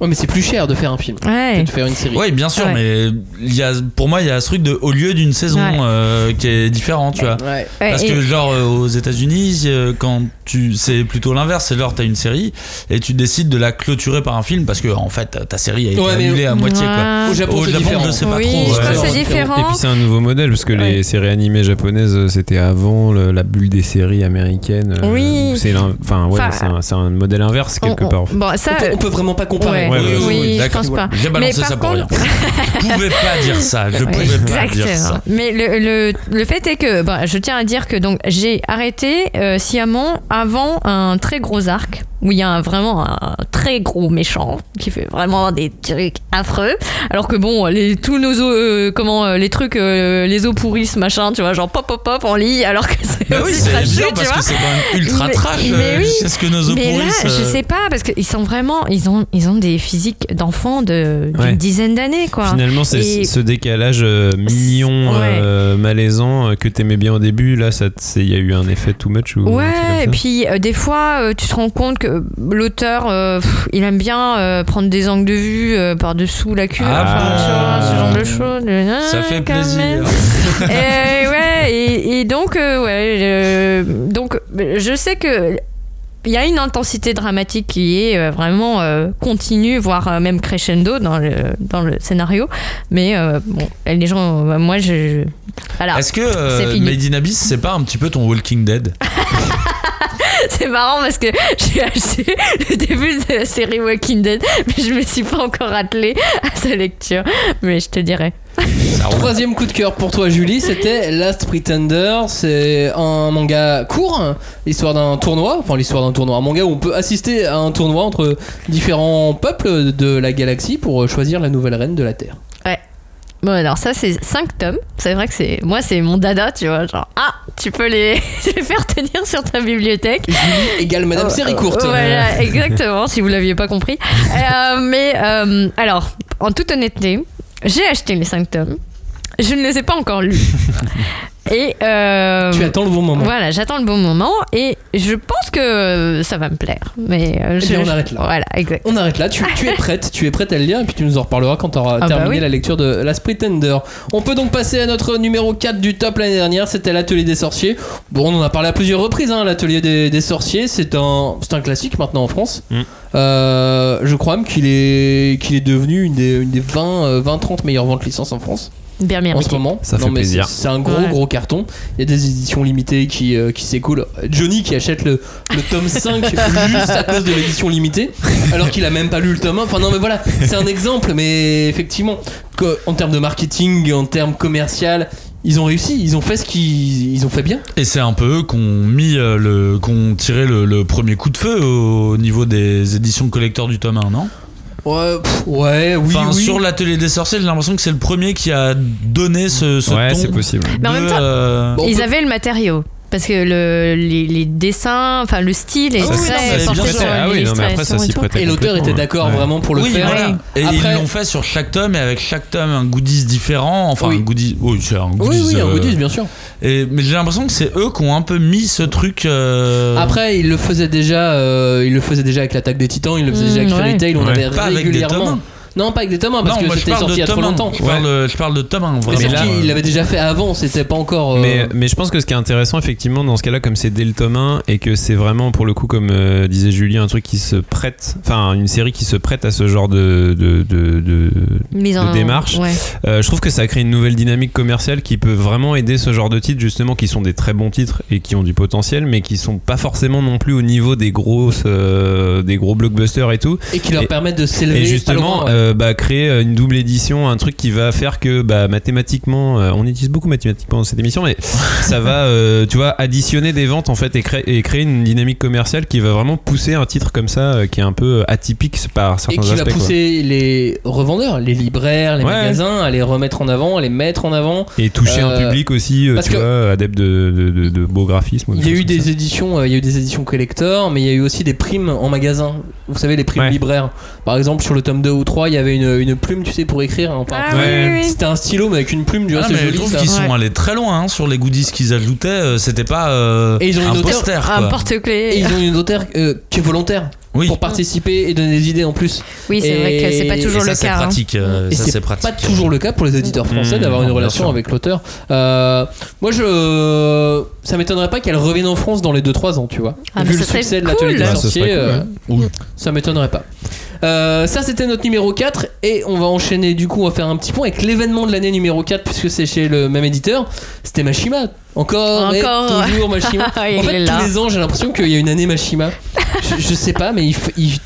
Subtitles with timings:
[0.00, 1.54] Ouais, mais c'est plus cher de faire un film Ouais.
[1.58, 2.14] que de faire une série.
[2.16, 2.74] Oui, bien sûr, Ouais.
[2.74, 3.06] mais
[3.40, 5.58] il y a, pour moi, il y a ce truc de au lieu d'une saison
[5.58, 5.76] Ouais.
[5.80, 7.36] euh, qui est différent, tu vois.
[7.80, 12.04] Parce que genre euh, aux États-Unis, euh, quand tu c'est plutôt l'inverse, c'est genre t'as
[12.04, 12.52] une série
[12.90, 15.88] et tu décides de la clôturer par un film parce que en fait ta série
[15.88, 16.94] a été Ouais, mais- annulée à moitié quoi.
[16.96, 17.30] Ouais.
[17.30, 17.62] Au Japon,
[18.06, 19.04] je sais pas Oui, trop.
[19.04, 19.56] c'est différent.
[19.58, 20.92] Et puis c'est un nouveau modèle parce que Ouais.
[20.92, 24.94] les séries animées japonaises c'était avant le- la bulle des séries américaines.
[25.02, 25.52] Oui.
[25.56, 28.24] C'est l'in- enfin ouais, Enfin, c'est un, modèle inverse quelque On- on- part.
[28.32, 28.70] Bon, ça.
[28.72, 29.87] On peut, on peut vraiment pas comparer.
[29.90, 31.08] Ouais, Ouais, oui, ouais, oui, je pense pas.
[31.12, 32.28] J'ai balancé Mais par ça pour contre- rien.
[32.80, 33.90] Je pouvais pas dire ça.
[33.90, 34.96] Je pouvais pas dire Exactement.
[34.96, 35.22] ça.
[35.26, 38.60] Mais le, le, le fait est que bon, je tiens à dire que donc j'ai
[38.68, 43.36] arrêté euh, sciemment avant un très gros arc où il y a un- vraiment un
[43.52, 46.74] très gros méchant qui fait vraiment des trucs affreux.
[47.10, 50.54] Alors que bon, les, tous nos os, euh, comment, euh, les trucs, euh, les os
[50.54, 53.52] pourrissent, machin, tu vois, genre pop pop pop en lit, alors que c'est Bah oui,
[53.52, 54.36] trashy, tu parce vois.
[54.38, 54.60] que c'est quand
[54.96, 55.60] même ultra Mais- trash.
[55.70, 56.06] mais euh, oui.
[56.20, 57.22] C'est ce que nos os Mais là, pourrissent.
[57.24, 60.82] je euh, sais pas, parce qu'ils sont vraiment, ils ont, ils ont des physiques d'enfants
[60.82, 61.52] de, d'une Ouais.
[61.56, 62.46] dizaine d'années, quoi.
[62.50, 65.38] Finalement, c'est ce décalage euh, mignon, Ouais.
[65.40, 67.56] euh, malaisant que t'aimais bien au début.
[67.56, 67.70] Là,
[68.16, 69.36] il y a eu un effet too much.
[69.36, 72.07] Ou Ouais, et puis des fois, tu te rends compte que
[72.50, 73.40] l'auteur, euh,
[73.72, 77.24] il aime bien euh, prendre des angles de vue euh, par-dessous la queue, Ah enfin,
[77.24, 79.10] bon tu vois, ce genre de choses.
[79.10, 80.04] Ça fait Quand plaisir.
[80.62, 84.38] et, ouais, et, et donc, euh, ouais, euh, donc,
[84.76, 85.56] je sais que
[86.26, 90.40] il y a une intensité dramatique qui est euh, vraiment euh, continue, voire euh, même
[90.40, 91.30] crescendo dans le,
[91.60, 92.48] dans le scénario.
[92.90, 95.22] Mais euh, bon, les gens, euh, moi, je.
[95.22, 95.24] je-
[95.78, 95.98] voilà.
[95.98, 96.78] Est-ce que euh.
[96.80, 98.92] Made in Abyss, c'est pas un petit peu ton Walking Dead?
[100.50, 102.36] C'est marrant parce que j'ai acheté
[102.70, 106.54] le début de la série Walking Dead, mais je me suis pas encore attelée à
[106.56, 107.24] sa lecture.
[107.62, 108.32] Mais je te dirai.
[109.10, 112.22] Troisième coup de cœur pour toi, Julie, c'était Last Pretender.
[112.28, 114.34] C'est un manga court,
[114.66, 117.70] l'histoire d'un tournoi, enfin l'histoire d'un tournoi, un manga où on peut assister à un
[117.70, 118.36] tournoi entre
[118.68, 122.36] différents peuples de la galaxie pour choisir la nouvelle reine de la Terre.
[123.48, 124.76] Bon, alors ça, c'est 5 tomes.
[124.98, 125.60] C'est vrai que c'est.
[125.62, 126.86] Moi, c'est mon dada, tu vois.
[126.86, 128.12] Genre, ah, tu peux les,
[128.44, 130.24] les faire tenir sur ta bibliothèque.
[130.28, 131.82] Julie égale Madame Oh, Série Courte.
[131.82, 133.98] Voilà, exactement, si vous l'aviez pas compris.
[134.02, 137.24] Euh, mais euh, alors, en toute honnêteté,
[137.64, 138.76] j'ai acheté les 5 tomes.
[139.38, 140.38] Je ne les ai pas encore lus.
[141.50, 143.24] Et euh, Tu attends le bon moment.
[143.24, 146.92] Voilà, j'attends le bon moment et je pense que ça va me plaire.
[146.98, 148.20] Mais euh, Eh je- bien, on arrête là.
[148.22, 148.82] Voilà, exact.
[148.84, 150.92] On arrête là, tu, tu es prête, tu es prête à le lire et puis
[150.94, 152.40] tu nous en reparleras quand tu auras Ah bah terminé oui.
[152.40, 153.78] la lecture de Last Pretender.
[154.12, 157.34] On peut donc passer à notre numéro 4 du top l'année dernière, c'était l'atelier des
[157.36, 157.78] sorciers.
[158.12, 161.36] Bon, on en a parlé à plusieurs reprises, hein, l'atelier des, des sorciers, c'est un,
[161.40, 162.62] c'est un classique maintenant en France.
[162.70, 162.80] Mm.
[163.14, 167.22] Euh, je crois même qu'il est, qu'il est devenu une des, une des 20, euh,
[167.22, 168.70] 20-30 meilleures ventes licences en France
[169.00, 169.78] Bien en ce moment.
[169.82, 170.48] Ça fait mais plaisir.
[170.48, 171.08] c'est- un gros Ouais.
[171.08, 171.64] gros carton.
[171.96, 174.06] Il y a des éditions limitées qui, euh, qui s'écoulent.
[174.30, 175.20] Johnny qui achète le,
[175.54, 178.10] le tome 5 juste à cause de l'édition limitée,
[178.52, 179.62] alors qu'il a même pas lu le tome 1.
[179.62, 182.18] Enfin non mais voilà, c'est un exemple, mais effectivement,
[182.56, 185.08] que- en termes de marketing, en termes commercial,
[185.44, 187.60] ils ont réussi, ils ont fait ce qu'ils ils ont fait bien.
[187.76, 191.14] Et c'est un peu eux qui ont mis euh, le, qu'on tiré le, le premier
[191.14, 194.28] coup de feu au niveau des éditions collector du tome 1, non?
[194.84, 196.42] Ouais, pff, ouais, oui, Enfin, oui.
[196.42, 199.92] sur l'atelier des sorciers, j'ai l'impression que c'est le premier qui a donné ce, ce
[199.92, 200.18] Ouais, ton.
[200.18, 200.66] c'est possible.
[200.80, 202.84] Mais en même temps, euh, Ils avaient le matériau.
[203.10, 207.06] Parce que le, les, les dessins, enfin le style est Ah oui, très porté sur.
[207.10, 209.32] Ah oui, non, mais après, ça l'illustration s'y et l'auteur était d'accord Ouais.
[209.32, 210.06] vraiment pour le oui, faire.
[210.08, 210.38] voilà.
[210.56, 213.90] Et Après- ils l'ont fait sur chaque tome et avec chaque tome un goodies différent.
[213.90, 214.16] Enfin, Oui.
[214.16, 214.58] un goodies.
[214.60, 215.42] Oui, c'est un Oui, goodies.
[215.54, 216.26] oui, un euh, goodies, bien sûr.
[216.60, 219.24] Et, mais j'ai l'impression que c'est eux qui ont un peu mis ce truc.
[219.24, 223.14] euh, Après, il le faisait déjà, euh, il le faisait déjà avec l'attaque des Titans,
[223.18, 223.96] il le faisait Mm, déjà avec Fairy ouais.
[223.96, 224.32] Tail, on Ouais.
[224.44, 225.24] avait Pas avec des régulièrement.
[225.24, 225.40] tomes.
[225.78, 227.44] Non, pas avec des tomes, parce non, que c'était sorti il y a trop tome
[227.44, 227.48] 1.
[227.50, 227.72] longtemps.
[227.72, 230.52] Je parle, de- je parle de tome 1, Mais là- qu'il l'avait déjà fait avant,
[230.54, 231.36] c'était pas encore.
[231.36, 233.76] euh, Mais, mais je pense que ce qui est intéressant effectivement dans ce cas-là, comme
[233.76, 236.70] c'est dès le tome 1 et que c'est vraiment pour le coup, comme euh, disait
[236.72, 239.88] Julie, un truc qui se prête, enfin une série qui se prête à ce genre
[239.88, 241.30] de, de, de, de-
[241.72, 242.56] Mise de en- démarche.
[242.58, 242.72] ouais.
[243.06, 246.12] Euh, je trouve que ça crée une nouvelle dynamique commerciale qui peut vraiment aider ce
[246.12, 249.06] genre de titres justement qui sont des très bons titres et qui ont du potentiel
[249.06, 253.30] mais qui sont pas forcément non plus au niveau des grosses euh, des gros blockbusters
[253.32, 254.78] et tout et qui leur Et- permettent de s'élever.
[254.80, 255.67] et pas justement loin, ouais.
[255.68, 259.70] Euh, bah, créer une double édition un truc qui va faire que bah, mathématiquement euh,
[259.74, 261.36] on utilise beaucoup mathématiquement dans cette émission mais
[261.82, 265.04] ça va euh, tu vois additionner des ventes en fait et, créer- et créer une
[265.04, 268.24] dynamique commerciale qui va vraiment pousser un titre comme ça euh, qui est un peu
[268.28, 269.72] atypique par et certains qui va quoi.
[269.72, 272.32] pousser les revendeurs, les libraires, les Ouais.
[272.32, 274.66] magasins à les remettre en avant, à les mettre en avant.
[274.78, 278.04] et toucher un Euh, public aussi euh, tu vois adepte de, de, de- de beau
[278.06, 278.84] graphisme Il y a eu ça.
[278.84, 281.20] des éditions, euh, il y a eu des éditions collector, mais il y a eu
[281.20, 282.56] aussi des primes en magasin.
[282.88, 283.50] Vous savez les primes Ouais.
[283.50, 283.90] libraires.
[284.24, 286.52] Par exemple sur le tome 2 ou 3, il y avait une, une plume, tu
[286.52, 287.10] sais, pour écrire.
[287.12, 287.88] hein, Ah oui, Ouais.
[287.92, 288.08] oui, oui.
[288.08, 290.34] C'était un stylo mais avec une plume, vois, Ah, je trouve qu'ils sont Ouais.
[290.34, 292.28] allés très loin hein, sur les goodies qu'ils ajoutaient.
[292.28, 294.50] euh, C'était pas euh, Et ils ont une un auteur- poster.
[294.50, 295.32] Un porte-clés.
[295.36, 297.46] Ils ont une auteur euh, qui est volontaire Oui.
[297.46, 299.22] pour participer et donner des idées en plus.
[299.48, 300.94] Oui, c'est vrai que c'est pas toujours Et ça, le c'est cas.
[300.94, 300.98] hein.
[301.02, 301.34] pratique.
[301.34, 302.24] euh, Et ça, c'est c'est pratique.
[302.24, 305.00] pas toujours le cas pour les éditeurs français Mmh, d'avoir une relation avec l'auteur.
[305.30, 305.84] Euh,
[306.20, 309.94] moi, je, ça m'étonnerait pas qu'elle revienne en France dans les 2-3 ans, tu vois.
[310.14, 311.18] Ah, Vu le succès de l'atelier cool.
[311.24, 311.62] des sorciers,
[312.26, 313.44] cool, euh, ça m'étonnerait pas.
[314.04, 316.74] Euh, ça, c'était notre numéro 4 et on va enchaîner.
[316.74, 319.30] Du coup, on va faire un petit point avec l'événement de l'année numéro 4 puisque
[319.30, 320.48] c'est chez le même éditeur.
[320.84, 321.46] C'était Mashima.
[321.74, 322.84] Encore, et Encore.
[322.86, 323.46] toujours Mashima.
[323.46, 325.90] En fait, tous les ans, j'ai l'impression qu'il y a une année Mashima.
[326.42, 327.78] Je, je sais pas, mais il, il-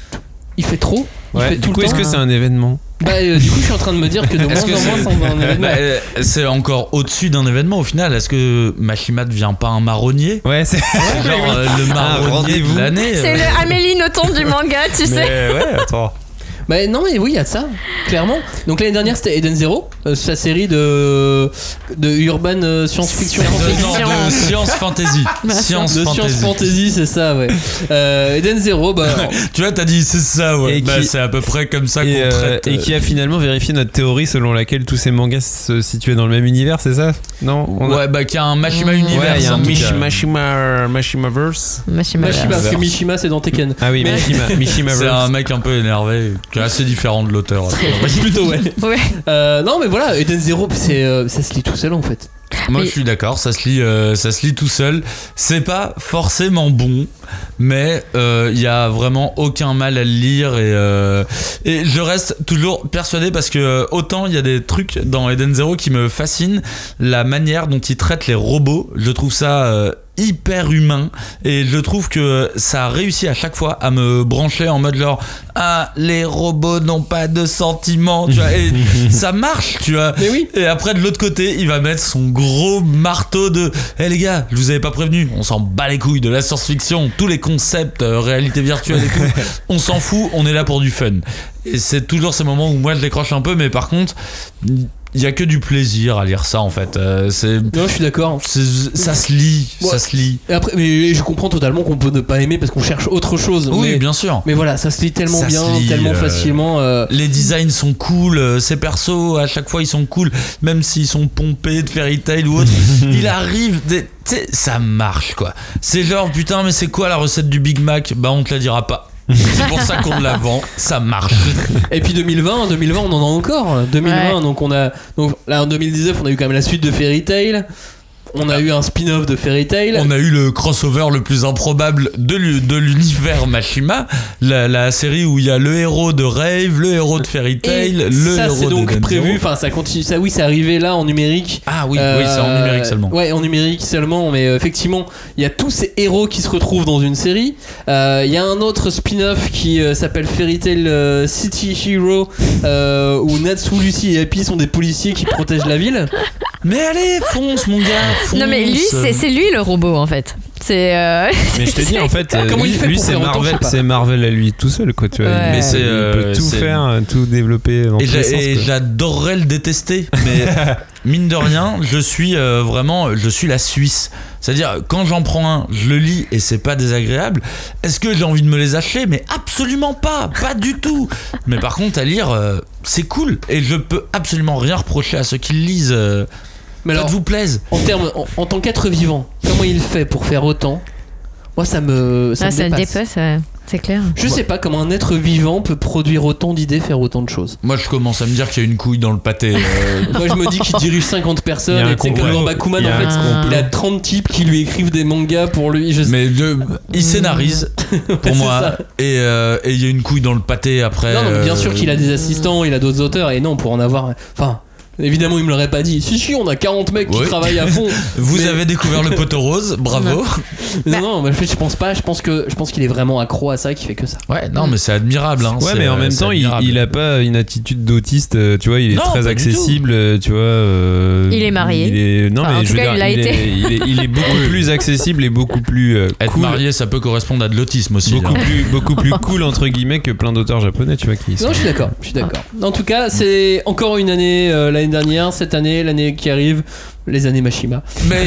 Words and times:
il 0.57 0.65
fait 0.65 0.77
trop. 0.77 1.07
Il 1.35 1.41
Ouais, 1.41 1.49
fait 1.49 1.55
du 1.57 1.61
tout 1.63 1.73
coup, 1.73 1.81
le 1.81 1.87
est-ce 1.87 1.95
temps. 1.95 1.99
que 2.01 2.05
c'est 2.07 2.17
un 2.17 2.29
événement 2.29 2.79
Bah, 3.01 3.13
euh, 3.15 3.39
du 3.39 3.49
coup, 3.51 3.57
je 3.59 3.65
suis 3.65 3.73
en 3.73 3.79
train 3.79 3.93
de 3.95 3.99
me 3.99 4.09
dire 4.09 4.29
que 4.29 4.37
de 4.37 4.45
moins 4.45 4.63
en 4.63 4.67
moins, 4.67 4.77
c'est- 4.77 5.03
ça 5.05 5.11
en 5.11 5.15
va 5.15 5.27
un 5.29 5.41
événement. 5.41 5.67
Bah, 5.67 5.75
euh, 5.79 5.99
c'est 6.21 6.45
encore 6.45 6.89
au-dessus 6.93 7.31
d'un 7.31 7.47
événement 7.47 7.79
au 7.79 7.85
final. 7.85 8.13
Est-ce 8.13 8.29
que 8.29 8.75
Machima 8.79 9.25
devient 9.25 9.53
pas 9.59 9.69
un 9.69 9.81
marronnier 9.81 10.43
Ouais, 10.45 10.65
c'est. 10.67 10.77
Genre 10.79 11.53
euh, 11.57 11.67
le 11.79 11.87
marronnier 11.95 12.31
rendez-vous. 12.31 12.75
de 12.75 12.81
l'année 12.81 13.15
C'est 13.15 13.33
euh. 13.33 13.37
le 13.37 13.63
Amélie 13.63 13.97
Nothomb 13.97 14.29
du 14.35 14.45
manga, 14.45 14.77
tu 14.95 15.07
sais. 15.07 15.15
Ouais, 15.25 15.65
attends. 15.81 16.13
Bah 16.69 16.87
non 16.87 17.03
mais 17.05 17.19
oui 17.19 17.33
il 17.33 17.35
y 17.35 17.39
a 17.39 17.43
de 17.43 17.49
ça 17.49 17.67
clairement 18.07 18.39
donc 18.67 18.81
l'année 18.81 18.93
dernière 18.93 19.17
c'était 19.17 19.37
Eden 19.37 19.55
Zero 19.55 19.89
euh, 20.07 20.15
sa 20.15 20.37
série 20.37 20.69
de 20.69 21.51
de 21.97 22.09
urban 22.11 22.63
euh, 22.63 22.87
science-fiction 22.87 23.43
De- 23.43 23.83
non, 23.83 24.27
de 24.27 24.31
science 24.31 24.71
fantasy. 24.71 25.25
Science 25.51 25.95
de 25.95 26.05
fantasy. 26.05 26.29
science 26.29 26.41
fantasy 26.41 26.91
c'est 26.91 27.07
ça 27.07 27.35
ouais 27.37 27.49
euh, 27.91 28.37
Eden 28.37 28.59
Zero 28.59 28.95
bah 28.95 29.07
Tu 29.55 29.61
vois, 29.63 29.73
t'as 29.73 29.85
dit 29.85 30.03
c'est 30.03 30.19
ça, 30.19 30.59
ouais. 30.59 30.79
Et 30.79 30.83
Bah, 30.83 30.99
qui- 31.01 31.07
c'est 31.07 31.19
à 31.19 31.29
peu 31.29 31.41
près 31.41 31.67
comme 31.67 31.87
ça 31.87 32.03
qu'on 32.03 32.09
Et, 32.09 32.23
euh, 32.23 32.31
traite. 32.31 32.67
et 32.67 32.79
qui 32.79 32.95
a 32.95 33.01
finalement 33.01 33.39
vérifié 33.39 33.75
notre 33.75 33.91
théorie 33.93 34.27
selon 34.27 34.53
laquelle 34.53 34.85
tous 34.85 34.97
ces 34.97 35.11
mangas 35.11 35.41
se 35.67 35.81
situaient 35.81 36.15
dans 36.15 36.27
le 36.27 36.33
même 36.33 36.45
univers, 36.47 36.81
c'est 36.81 36.95
ça? 36.95 37.13
Non 37.43 37.67
On 37.81 37.91
a- 37.93 37.97
Ouais, 37.97 38.09
bah, 38.09 38.25
qui 38.25 38.39
a 38.39 38.45
un 38.45 38.57
Machima 38.57 38.93
Ouais, 38.93 38.99
univers. 38.99 39.21
Ouais, 39.21 39.39
il 39.39 39.45
y 39.45 39.47
a 39.47 39.53
en 39.53 39.57
un 39.57 39.59
tout 39.61 39.67
Mish- 39.69 39.89
cas. 39.89 39.95
Mashima, 39.95 40.89
Mashimaverse. 40.89 41.83
Machima. 41.87 42.29
Mishima 42.29 42.49
parce 42.51 42.69
que 42.69 42.77
Mishima 42.77 43.19
c'est 43.19 43.29
dans 43.29 43.41
Tekken 43.41 43.75
Ah 43.81 43.91
oui, 43.91 44.05
Mais- 44.05 44.57
Mishima, 44.57 44.93
C'est 44.95 45.07
un 45.09 45.29
mec 45.29 45.51
un 45.51 45.61
peu 45.61 45.75
énervé, 45.79 46.33
qui 46.53 46.59
est 46.59 46.63
assez 46.63 46.85
différent 46.85 47.23
de 47.25 47.33
l'auteur. 47.33 47.69
plutôt 48.21 48.47
ouais 48.49 48.61
Ouais. 48.83 48.97
Euh, 49.29 49.63
non 49.63 49.79
mais 49.81 49.87
voilà 49.87 50.17
Eden 50.19 50.39
Zero 50.41 50.69
c'est 50.73 51.03
euh, 51.05 51.27
ça 51.29 51.43
se 51.43 51.55
lit 51.55 51.63
tout 51.63 51.77
seul 51.77 51.93
en 51.93 52.03
fait 52.03 52.29
Moi, 52.69 52.81
Mais- 52.83 52.87
je 52.87 52.93
suis 52.93 53.05
d'accord, 53.05 53.39
ça 53.39 53.53
se 53.53 53.67
lit, 53.69 53.81
euh, 53.81 54.15
ça 54.15 54.31
se 54.31 54.45
lit 54.47 54.55
tout 54.55 54.69
seul. 54.69 55.03
C'est 55.37 55.63
pas 55.63 55.95
forcément 55.99 56.69
bon, 56.71 57.07
mais 57.59 58.05
euh, 58.15 58.51
il 58.53 58.61
y 58.61 58.67
a 58.67 58.89
vraiment 58.91 59.33
aucun 59.39 59.73
mal 59.73 59.97
à 59.97 60.05
le 60.05 60.11
lire 60.11 60.55
et 60.59 60.73
euh, 60.75 61.25
et 61.65 61.85
je 61.87 62.01
reste 62.03 62.37
toujours 62.45 62.89
persuadé 62.91 63.31
parce 63.31 63.49
que 63.49 63.87
autant 63.91 64.27
il 64.27 64.35
y 64.35 64.37
a 64.37 64.43
des 64.43 64.63
trucs 64.63 64.99
dans 64.99 65.31
Eden 65.31 65.55
Zero 65.55 65.77
qui 65.77 65.91
me 65.91 66.09
fascinent, 66.11 66.61
la 67.01 67.25
manière 67.25 67.69
dont 67.69 67.79
il 67.81 67.97
traite 67.97 68.27
les 68.27 68.35
robots, 68.35 68.91
je 68.97 69.11
trouve 69.11 69.33
ça. 69.33 69.93
Hyper 70.17 70.71
humain. 70.71 71.11
Et 71.45 71.65
je 71.65 71.79
trouve 71.79 72.09
que 72.09 72.51
ça 72.57 72.87
a 72.87 72.89
réussi 72.89 73.29
à 73.29 73.35
chaque 73.35 73.57
fois 73.57 73.73
à 73.73 73.91
me 73.91 74.25
brancher 74.25 74.69
en 74.69 74.79
mode 74.79 74.97
genre 74.97 75.23
ah 75.55 75.93
les 75.97 76.25
robots 76.25 76.81
n'ont 76.81 77.03
pas 77.03 77.29
de 77.29 77.47
sentiments 77.47 78.27
tu 78.27 78.35
vois. 78.35 78.53
Et 78.53 78.73
ça 79.11 79.33
marche 79.33 79.79
tu 79.83 79.95
vois. 79.95 80.15
Mais 80.19 80.29
oui. 80.31 80.49
Et 80.55 80.67
après, 80.67 80.95
de 80.95 81.01
l'autre 81.01 81.19
côté, 81.19 81.57
il 81.59 81.69
va 81.69 81.81
mettre 81.81 82.03
son 82.03 82.29
gros 82.29 82.81
marteau 82.81 83.51
de 83.51 83.73
Eh 83.99 84.09
les 84.09 84.19
gars, 84.19 84.47
je 84.51 84.57
vous 84.57 84.71
avais 84.71 84.81
pas 84.81 84.91
prévenu, 84.91 85.31
on 85.37 85.43
s'en 85.43 85.61
bat 85.61 85.89
les 85.89 85.99
couilles 85.99 86.21
de 86.21 86.29
la 86.31 86.43
science-fiction, 86.43 87.11
tous 87.17 87.27
les 87.27 87.41
concepts, 87.41 88.03
euh, 88.03 88.21
réalité 88.21 88.61
virtuelle 88.61 89.03
et 89.05 89.09
tout, 89.09 89.41
on 89.69 89.79
s'en 89.79 90.01
fout, 90.01 90.31
on 90.35 90.47
est 90.47 90.53
là 90.53 90.65
pour 90.65 90.81
du 90.81 90.91
fun. 90.91 91.21
Et 91.65 91.79
c'est 91.79 92.07
toujours 92.07 92.35
ces 92.35 92.45
moments 92.45 92.71
où 92.71 92.75
moi 92.75 92.95
je 92.95 93.01
décroche 93.01 93.33
un 93.33 93.41
peu, 93.41 93.55
mais 93.55 93.71
par 93.71 93.89
contre, 93.89 94.15
il 95.15 95.21
y 95.23 95.27
a 95.27 95.33
que 95.33 95.45
du 95.45 95.61
plaisir 95.61 96.17
à 96.19 96.25
lire 96.25 96.45
ça 96.47 96.61
en 96.61 96.71
fait. 96.71 96.97
Euh, 96.97 97.31
c'est. 97.31 97.61
non 97.77 97.87
je 97.87 97.93
suis 97.93 98.01
d'accord 98.03 98.41
Ça 98.45 99.15
se 99.15 99.33
lit, 99.33 99.69
Ouais. 99.83 99.89
ça 99.91 99.99
se 99.99 100.17
lit. 100.17 100.39
et 100.49 100.55
après 100.55 100.73
mais 100.77 101.13
je 101.15 101.23
comprends 101.23 101.49
totalement 101.49 101.83
qu'on 101.83 101.97
peut 101.97 102.11
ne 102.11 102.21
pas 102.21 102.41
aimer 102.41 102.59
parce 102.59 102.71
qu'on 102.71 102.83
cherche 102.83 103.09
autre 103.09 103.37
chose 103.37 103.69
Oui, 103.73 103.91
mais, 103.93 103.99
bien 103.99 104.13
sûr. 104.13 104.43
mais 104.47 104.55
voilà 104.55 104.77
ça 104.77 104.91
se 104.91 105.01
lit 105.03 105.13
tellement 105.13 105.41
Ça 105.41 105.47
bien 105.47 105.79
lit, 105.79 105.87
tellement 105.87 106.11
euh, 106.11 106.15
facilement 106.15 106.81
euh, 106.81 107.07
Les 107.11 107.29
designs 107.29 107.71
sont 107.71 107.93
cool, 107.95 108.39
euh, 108.39 108.61
ces 108.61 108.77
persos 108.77 109.39
à 109.39 109.47
chaque 109.47 109.69
fois 109.69 109.83
ils 109.83 109.87
sont 109.87 110.07
cool, 110.07 110.31
même 110.63 110.83
s'ils 110.83 111.07
sont 111.07 111.27
pompés 111.29 111.83
de 111.83 111.91
fairy 111.91 112.19
tail 112.21 112.47
ou 112.47 112.59
autre. 112.59 112.71
il 113.03 113.27
arrive, 113.27 113.81
des- 113.87 114.07
ça 114.53 114.79
marche 114.79 115.35
quoi. 115.35 115.53
C'est 115.81 116.05
genre 116.05 116.31
putain, 116.31 116.63
mais 116.63 116.73
c'est 116.73 116.87
quoi 116.87 117.09
la 117.09 117.17
recette 117.17 117.49
du 117.51 117.61
Big 117.61 117.81
Mac? 117.81 118.15
Bah 118.17 118.31
on 118.31 118.45
te 118.45 118.55
la 118.55 118.61
dira 118.61 118.87
pas. 118.87 119.11
C'est 119.33 119.67
pour 119.69 119.81
ça 119.81 119.97
qu'on 119.99 120.19
la 120.21 120.37
vend, 120.37 120.61
ça 120.77 120.99
marche. 121.01 121.33
Et 121.91 122.01
puis 122.01 122.13
2020, 122.13 122.67
2020 122.69 123.01
on 123.01 123.13
en 123.13 123.21
a 123.21 123.39
encore. 123.39 123.83
2020, 123.83 124.35
Ouais. 124.37 124.41
donc 124.43 124.61
on 124.63 124.71
a 124.73 124.91
donc 125.17 125.35
là 125.47 125.63
en 125.63 125.67
2019 125.67 126.19
on 126.23 126.27
a 126.27 126.31
eu 126.31 126.37
quand 126.37 126.45
même 126.47 126.53
la 126.53 126.63
suite 126.63 126.83
de 126.83 126.91
Fairy 126.91 127.25
Tail. 127.25 127.65
On 128.35 128.49
a 128.49 128.61
eu 128.61 128.71
un 128.73 128.81
spin-off 128.81 129.27
de 129.27 129.37
Fairy 129.37 129.67
Tail. 129.67 129.99
On 130.01 130.11
a 130.11 130.17
eu 130.17 130.31
le 130.31 130.51
crossover 130.51 131.05
le 131.13 131.23
plus 131.23 131.45
improbable 131.45 132.11
de 132.17 132.35
l'u- 132.37 132.61
de 132.63 132.77
l'univers 132.77 133.47
Mashima, 133.47 134.07
la, 134.41 134.69
la 134.69 134.91
série 134.91 135.27
où 135.27 135.39
il 135.39 135.45
y 135.45 135.51
a 135.51 135.59
le 135.59 135.75
héros 135.75 136.15
de 136.15 136.25
Rave, 136.25 136.81
le 136.81 136.95
héros 136.95 137.21
de 137.21 137.27
Fairy 137.27 137.53
Et 137.53 137.59
Tail, 137.59 138.07
le 138.11 138.37
ça 138.37 138.47
héros 138.47 138.57
c'est 138.59 138.69
donc 138.71 138.95
de 138.95 139.01
prévu. 139.01 139.35
Enfin 139.37 139.55
ça 139.55 139.69
continue. 139.69 140.03
Ça 140.03 140.19
oui, 140.19 140.31
c'est 140.31 140.41
arrivé 140.41 140.79
là 140.79 140.97
en 140.97 141.05
numérique. 141.05 141.63
Ah 141.67 141.85
oui, 141.87 141.99
Euh, 142.01 142.19
oui, 142.21 142.25
c'est 142.27 142.41
en 142.41 142.59
numérique 142.59 142.87
seulement. 142.87 143.11
Ouais, 143.13 143.33
en 143.33 143.41
numérique 143.41 143.83
seulement, 143.83 144.31
mais 144.31 144.47
euh, 144.47 144.57
effectivement, 144.57 145.05
il 145.37 145.43
y 145.43 145.47
a 145.47 145.51
tous 145.51 145.71
ces 145.71 145.93
héros 145.99 146.27
qui 146.27 146.41
se 146.41 146.49
retrouvent 146.49 146.87
dans 146.87 147.01
une 147.03 147.15
série. 147.15 147.55
Euh, 147.89 148.23
Il 148.25 148.33
y 148.33 148.39
a 148.39 148.45
un 148.45 148.61
autre 148.63 148.89
spin-off 148.89 149.51
qui 149.53 149.83
euh, 149.83 149.95
s'appelle 149.95 150.27
Fairy 150.27 150.59
Tail 150.59 150.89
euh, 150.89 151.27
City 151.27 151.77
Hero, 151.87 152.29
euh, 152.65 153.19
où 153.19 153.39
Natsu, 153.41 153.75
Lucy 153.79 154.15
et 154.15 154.21
Happy 154.21 154.43
sont 154.43 154.57
des 154.57 154.67
policiers 154.69 155.13
qui 155.13 155.27
protègent 155.27 155.67
la 155.67 155.77
ville. 155.77 156.07
Mais 156.65 156.81
allez, 156.81 157.19
fonce 157.33 157.67
mon 157.67 157.79
gars, 157.79 157.87
fonce. 158.27 158.39
Non 158.39 158.47
mais 158.47 158.65
lui, 158.67 158.81
c'est 158.91 159.31
lui 159.31 159.51
le 159.53 159.61
robot 159.61 159.97
en 159.97 160.07
fait. 160.07 160.37
C'est. 160.61 160.97
euh, 160.97 161.29
Mais 161.59 161.67
je 161.67 161.73
te 161.73 161.81
dis 161.81 161.99
en 161.99 162.09
fait, 162.09 162.33
euh, 162.37 162.47
Comment 162.49 162.63
lui, 162.63 162.97
c'est 162.97 163.19
Marvel, 163.19 163.57
c'est 163.63 163.83
Marvel 163.83 164.25
à 164.25 164.31
lui 164.31 164.53
tout 164.53 164.69
seul 164.69 164.95
quoi. 164.95 165.09
Tu 165.09 165.23
vois. 165.23 165.33
Ouais. 165.33 165.41
Il- 165.49 165.57
Mais 165.57 165.63
c'est, 165.63 165.81
il 165.81 165.87
euh, 165.87 166.33
peut 166.33 166.39
tout 166.39 166.49
faire, 166.49 167.01
tout 167.09 167.27
développer 167.27 167.87
dans 167.87 167.99
Et 167.99 168.55
j'adorerais 168.65 169.37
le 169.37 169.45
détester, 169.45 170.07
mais 170.25 170.45
mine 171.05 171.27
de 171.27 171.35
rien, 171.35 171.79
je 171.83 171.99
suis 171.99 172.37
euh, 172.37 172.63
vraiment, 172.63 173.17
je 173.17 173.29
suis 173.29 173.49
la 173.49 173.59
Suisse. 173.59 174.13
C'est-à-dire, 174.41 174.83
quand 174.87 175.05
j'en 175.05 175.23
prends 175.23 175.49
un, 175.53 175.67
je 175.73 175.89
le 175.89 175.99
lis 175.99 176.27
et 176.31 176.39
c'est 176.39 176.59
pas 176.59 176.77
désagréable. 176.77 177.43
Est-ce 177.83 177.99
que 177.99 178.15
j'ai 178.15 178.25
envie 178.25 178.43
de 178.43 178.49
me 178.49 178.57
les 178.57 178.77
acheter? 178.77 179.07
Mais 179.07 179.25
absolument 179.35 179.95
pas, 179.95 180.31
pas 180.41 180.55
du 180.55 180.79
tout. 180.79 181.09
Mais 181.49 181.59
par 181.59 181.75
contre, 181.75 181.99
à 181.99 182.05
lire, 182.05 182.31
euh, 182.31 182.59
c'est 182.85 183.03
cool 183.05 183.39
et 183.49 183.63
je 183.63 183.75
peux 183.75 184.05
absolument 184.13 184.59
rien 184.59 184.77
reprocher 184.77 185.17
à 185.17 185.25
ceux 185.25 185.39
qui 185.39 185.55
le 185.55 185.61
lisent. 185.61 185.97
Euh, 186.83 186.87
Mais 186.87 186.93
alors, 186.95 187.07
Faites-vous 187.07 187.23
plaise. 187.23 187.63
en, 187.71 187.79
termes, 187.79 188.11
en, 188.15 188.27
en 188.43 188.47
tant 188.47 188.61
qu'être 188.61 188.89
vivant, 188.89 189.27
comment 189.47 189.65
il 189.65 189.81
fait 189.81 190.05
pour 190.05 190.27
faire 190.27 190.45
autant? 190.45 190.83
Moi, 191.57 191.67
ça 191.67 191.81
me, 191.83 192.35
ça 192.35 192.47
Ah, 192.47 192.51
me 192.51 192.57
ça 192.57 192.65
dépasse. 192.65 192.93
dépasse, 192.95 193.17
ouais. 193.17 193.39
c'est 193.67 193.79
clair. 193.79 194.01
Je 194.17 194.27
sais 194.27 194.43
pas 194.45 194.57
comment 194.57 194.81
un 194.81 194.91
être 194.91 195.17
vivant 195.17 195.61
peut 195.61 195.77
produire 195.77 196.25
autant 196.25 196.55
d'idées, 196.55 196.81
faire 196.81 196.99
autant 196.99 197.21
de 197.21 197.29
choses. 197.29 197.59
Moi, 197.63 197.77
je 197.77 197.91
commence 197.91 198.23
à 198.23 198.27
me 198.27 198.33
dire 198.35 198.49
qu'il 198.49 198.63
y 198.63 198.67
a 198.67 198.71
une 198.71 198.79
couille 198.79 198.97
dans 198.97 199.13
le 199.13 199.19
pâté. 199.19 199.55
euh, 199.55 200.03
Moi, 200.19 200.29
je 200.29 200.35
me 200.35 200.47
dis 200.49 200.59
qu'il 200.61 200.75
dirige 200.79 201.03
50 201.05 201.37
Il 201.37 201.41
y 201.41 201.45
personnes 201.45 201.85
Bakuman, 202.47 202.81
Il 202.81 202.87
a 202.87 202.91
en 202.91 202.95
un 202.95 202.99
fait, 203.01 203.05
complot. 203.05 203.49
il 203.51 203.55
a 203.55 203.63
30 203.65 204.01
types 204.01 204.29
qui 204.29 204.45
lui 204.45 204.63
écrivent 204.63 204.91
des 204.91 205.05
mangas 205.05 205.49
pour 205.49 205.71
lui. 205.71 205.93
Je 205.93 206.03
sais. 206.05 206.11
mais 206.11 206.27
il 206.95 207.03
scénarise 207.03 207.71
pour 208.23 208.35
moi 208.35 208.79
euh, 209.03 209.59
et 209.63 209.75
il 209.75 209.83
y 209.83 209.85
a 209.87 209.91
une 209.91 210.01
couille 210.01 210.23
dans 210.23 210.33
le 210.33 210.41
pâté 210.41 210.83
après. 210.83 211.13
Non, 211.13 211.23
non, 211.25 211.31
mais 211.33 211.45
bien 211.45 211.53
euh, 211.53 211.57
sûr 211.57 211.75
qu'il 211.75 211.91
a 211.91 211.97
des 211.97 212.15
assistants, 212.15 212.65
il 212.65 212.73
a 212.73 212.79
d'autres 212.79 213.03
auteurs, 213.03 213.31
et 213.31 213.41
non, 213.41 213.57
pour 213.57 213.73
en 213.73 213.81
avoir. 213.81 214.15
Enfin, 214.39 214.61
évidemment, 214.99 215.39
il 215.39 215.45
me 215.45 215.51
l'aurait 215.51 215.71
pas 215.71 215.83
dit. 215.83 216.01
Si, 216.01 216.19
si, 216.19 216.35
on 216.35 216.47
a 216.49 216.57
40 216.57 216.93
mecs 216.93 217.11
qui 217.11 217.19
Oui. 217.19 217.27
travaillent 217.27 217.59
à 217.59 217.67
fond. 217.67 217.87
Vous 218.17 218.37
Mais- 218.39 218.47
avez 218.49 218.65
découvert 218.65 219.03
le 219.03 219.11
poteau 219.11 219.41
rose, 219.41 219.77
bravo. 219.81 220.25
Non, 220.87 221.01
non, 221.01 221.23
mais 221.23 221.31
en 221.31 221.33
fait, 221.33 221.47
je 221.51 221.57
pense 221.57 221.77
pas. 221.77 221.95
Je 221.95 222.03
pense 222.03 222.23
que 222.23 222.47
je 222.49 222.55
pense 222.55 222.73
qu'il 222.73 222.83
est 222.83 222.87
vraiment 222.89 223.21
accro 223.21 223.51
à 223.51 223.57
ça, 223.57 223.75
qui 223.75 223.87
fait 223.87 223.95
que 223.95 224.07
ça. 224.07 224.19
Ouais, 224.29 224.49
non, 224.49 224.67
mais 224.67 224.77
c'est 224.77 224.93
admirable. 224.93 225.47
Hein. 225.47 225.59
Ouais, 225.61 225.73
mais 225.77 225.89
en 225.89 225.97
même 225.97 226.15
temps, 226.15 226.31
il, 226.31 226.49
il 226.63 226.79
a 226.79 226.87
pas 226.87 227.21
une 227.21 227.37
attitude 227.37 227.85
d'autiste, 227.85 228.35
euh, 228.35 228.57
tu 228.59 228.69
vois, 228.69 228.81
il 228.81 228.93
est 228.93 228.97
Non, 228.97 229.03
très 229.03 229.27
accessible, 229.27 229.91
euh, 229.93 230.19
tu 230.19 230.31
vois. 230.31 230.39
euh, 230.41 231.29
Il 231.33 231.43
est 231.43 231.51
marié. 231.51 231.89
il 231.89 231.97
est- 231.97 232.31
non, 232.31 232.43
Enfin, 232.43 232.51
en 232.51 232.59
mais 232.59 232.61
tout 232.61 232.67
je 232.67 232.73
veux 232.73 232.79
cas, 232.79 232.85
dire, 232.85 232.95
il 232.95 232.99
l'a 232.99 233.11
il, 233.11 233.21
été. 233.21 233.31
est, 233.31 233.49
il, 233.57 233.73
est, 233.73 233.81
il 233.87 234.01
est 234.05 234.09
beaucoup 234.09 234.49
plus 234.49 234.71
accessible 234.71 235.25
et 235.25 235.31
beaucoup 235.31 235.61
plus 235.61 235.97
euh, 235.97 236.09
Être 236.21 236.37
marié, 236.39 236.73
ça 236.73 236.87
peut 236.87 237.01
correspondre 237.01 237.45
à 237.45 237.49
de 237.49 237.57
l'autisme 237.57 237.97
aussi. 237.97 238.13
Beaucoup 238.13 238.35
hein. 238.35 238.41
plus, 238.45 238.65
beaucoup 238.71 238.95
plus 238.95 239.11
cool 239.11 239.43
entre 239.43 239.67
guillemets 239.69 240.01
que 240.01 240.11
plein 240.11 240.33
d'auteurs 240.33 240.61
japonais, 240.61 240.97
tu 240.97 241.07
vois, 241.07 241.17
qui 241.17 241.33
Non, 241.43 241.49
je 241.51 241.55
suis 241.59 241.65
d'accord. 241.65 241.91
Je 242.01 242.07
suis 242.07 242.15
d'accord. 242.15 242.43
En 242.63 242.73
tout 242.73 242.85
cas, 242.85 243.09
c'est 243.11 243.63
encore 243.67 243.97
une 243.99 244.11
année 244.11 244.51
euh, 244.53 244.71
l'année 244.83 244.93
dernière, 244.93 245.33
cette 245.33 245.55
année, 245.55 245.83
l'année 245.83 246.15
qui 246.15 246.31
arrive, 246.31 246.63
les 247.07 247.27
années 247.27 247.41
Mashima. 247.41 247.83
Mais 248.09 248.27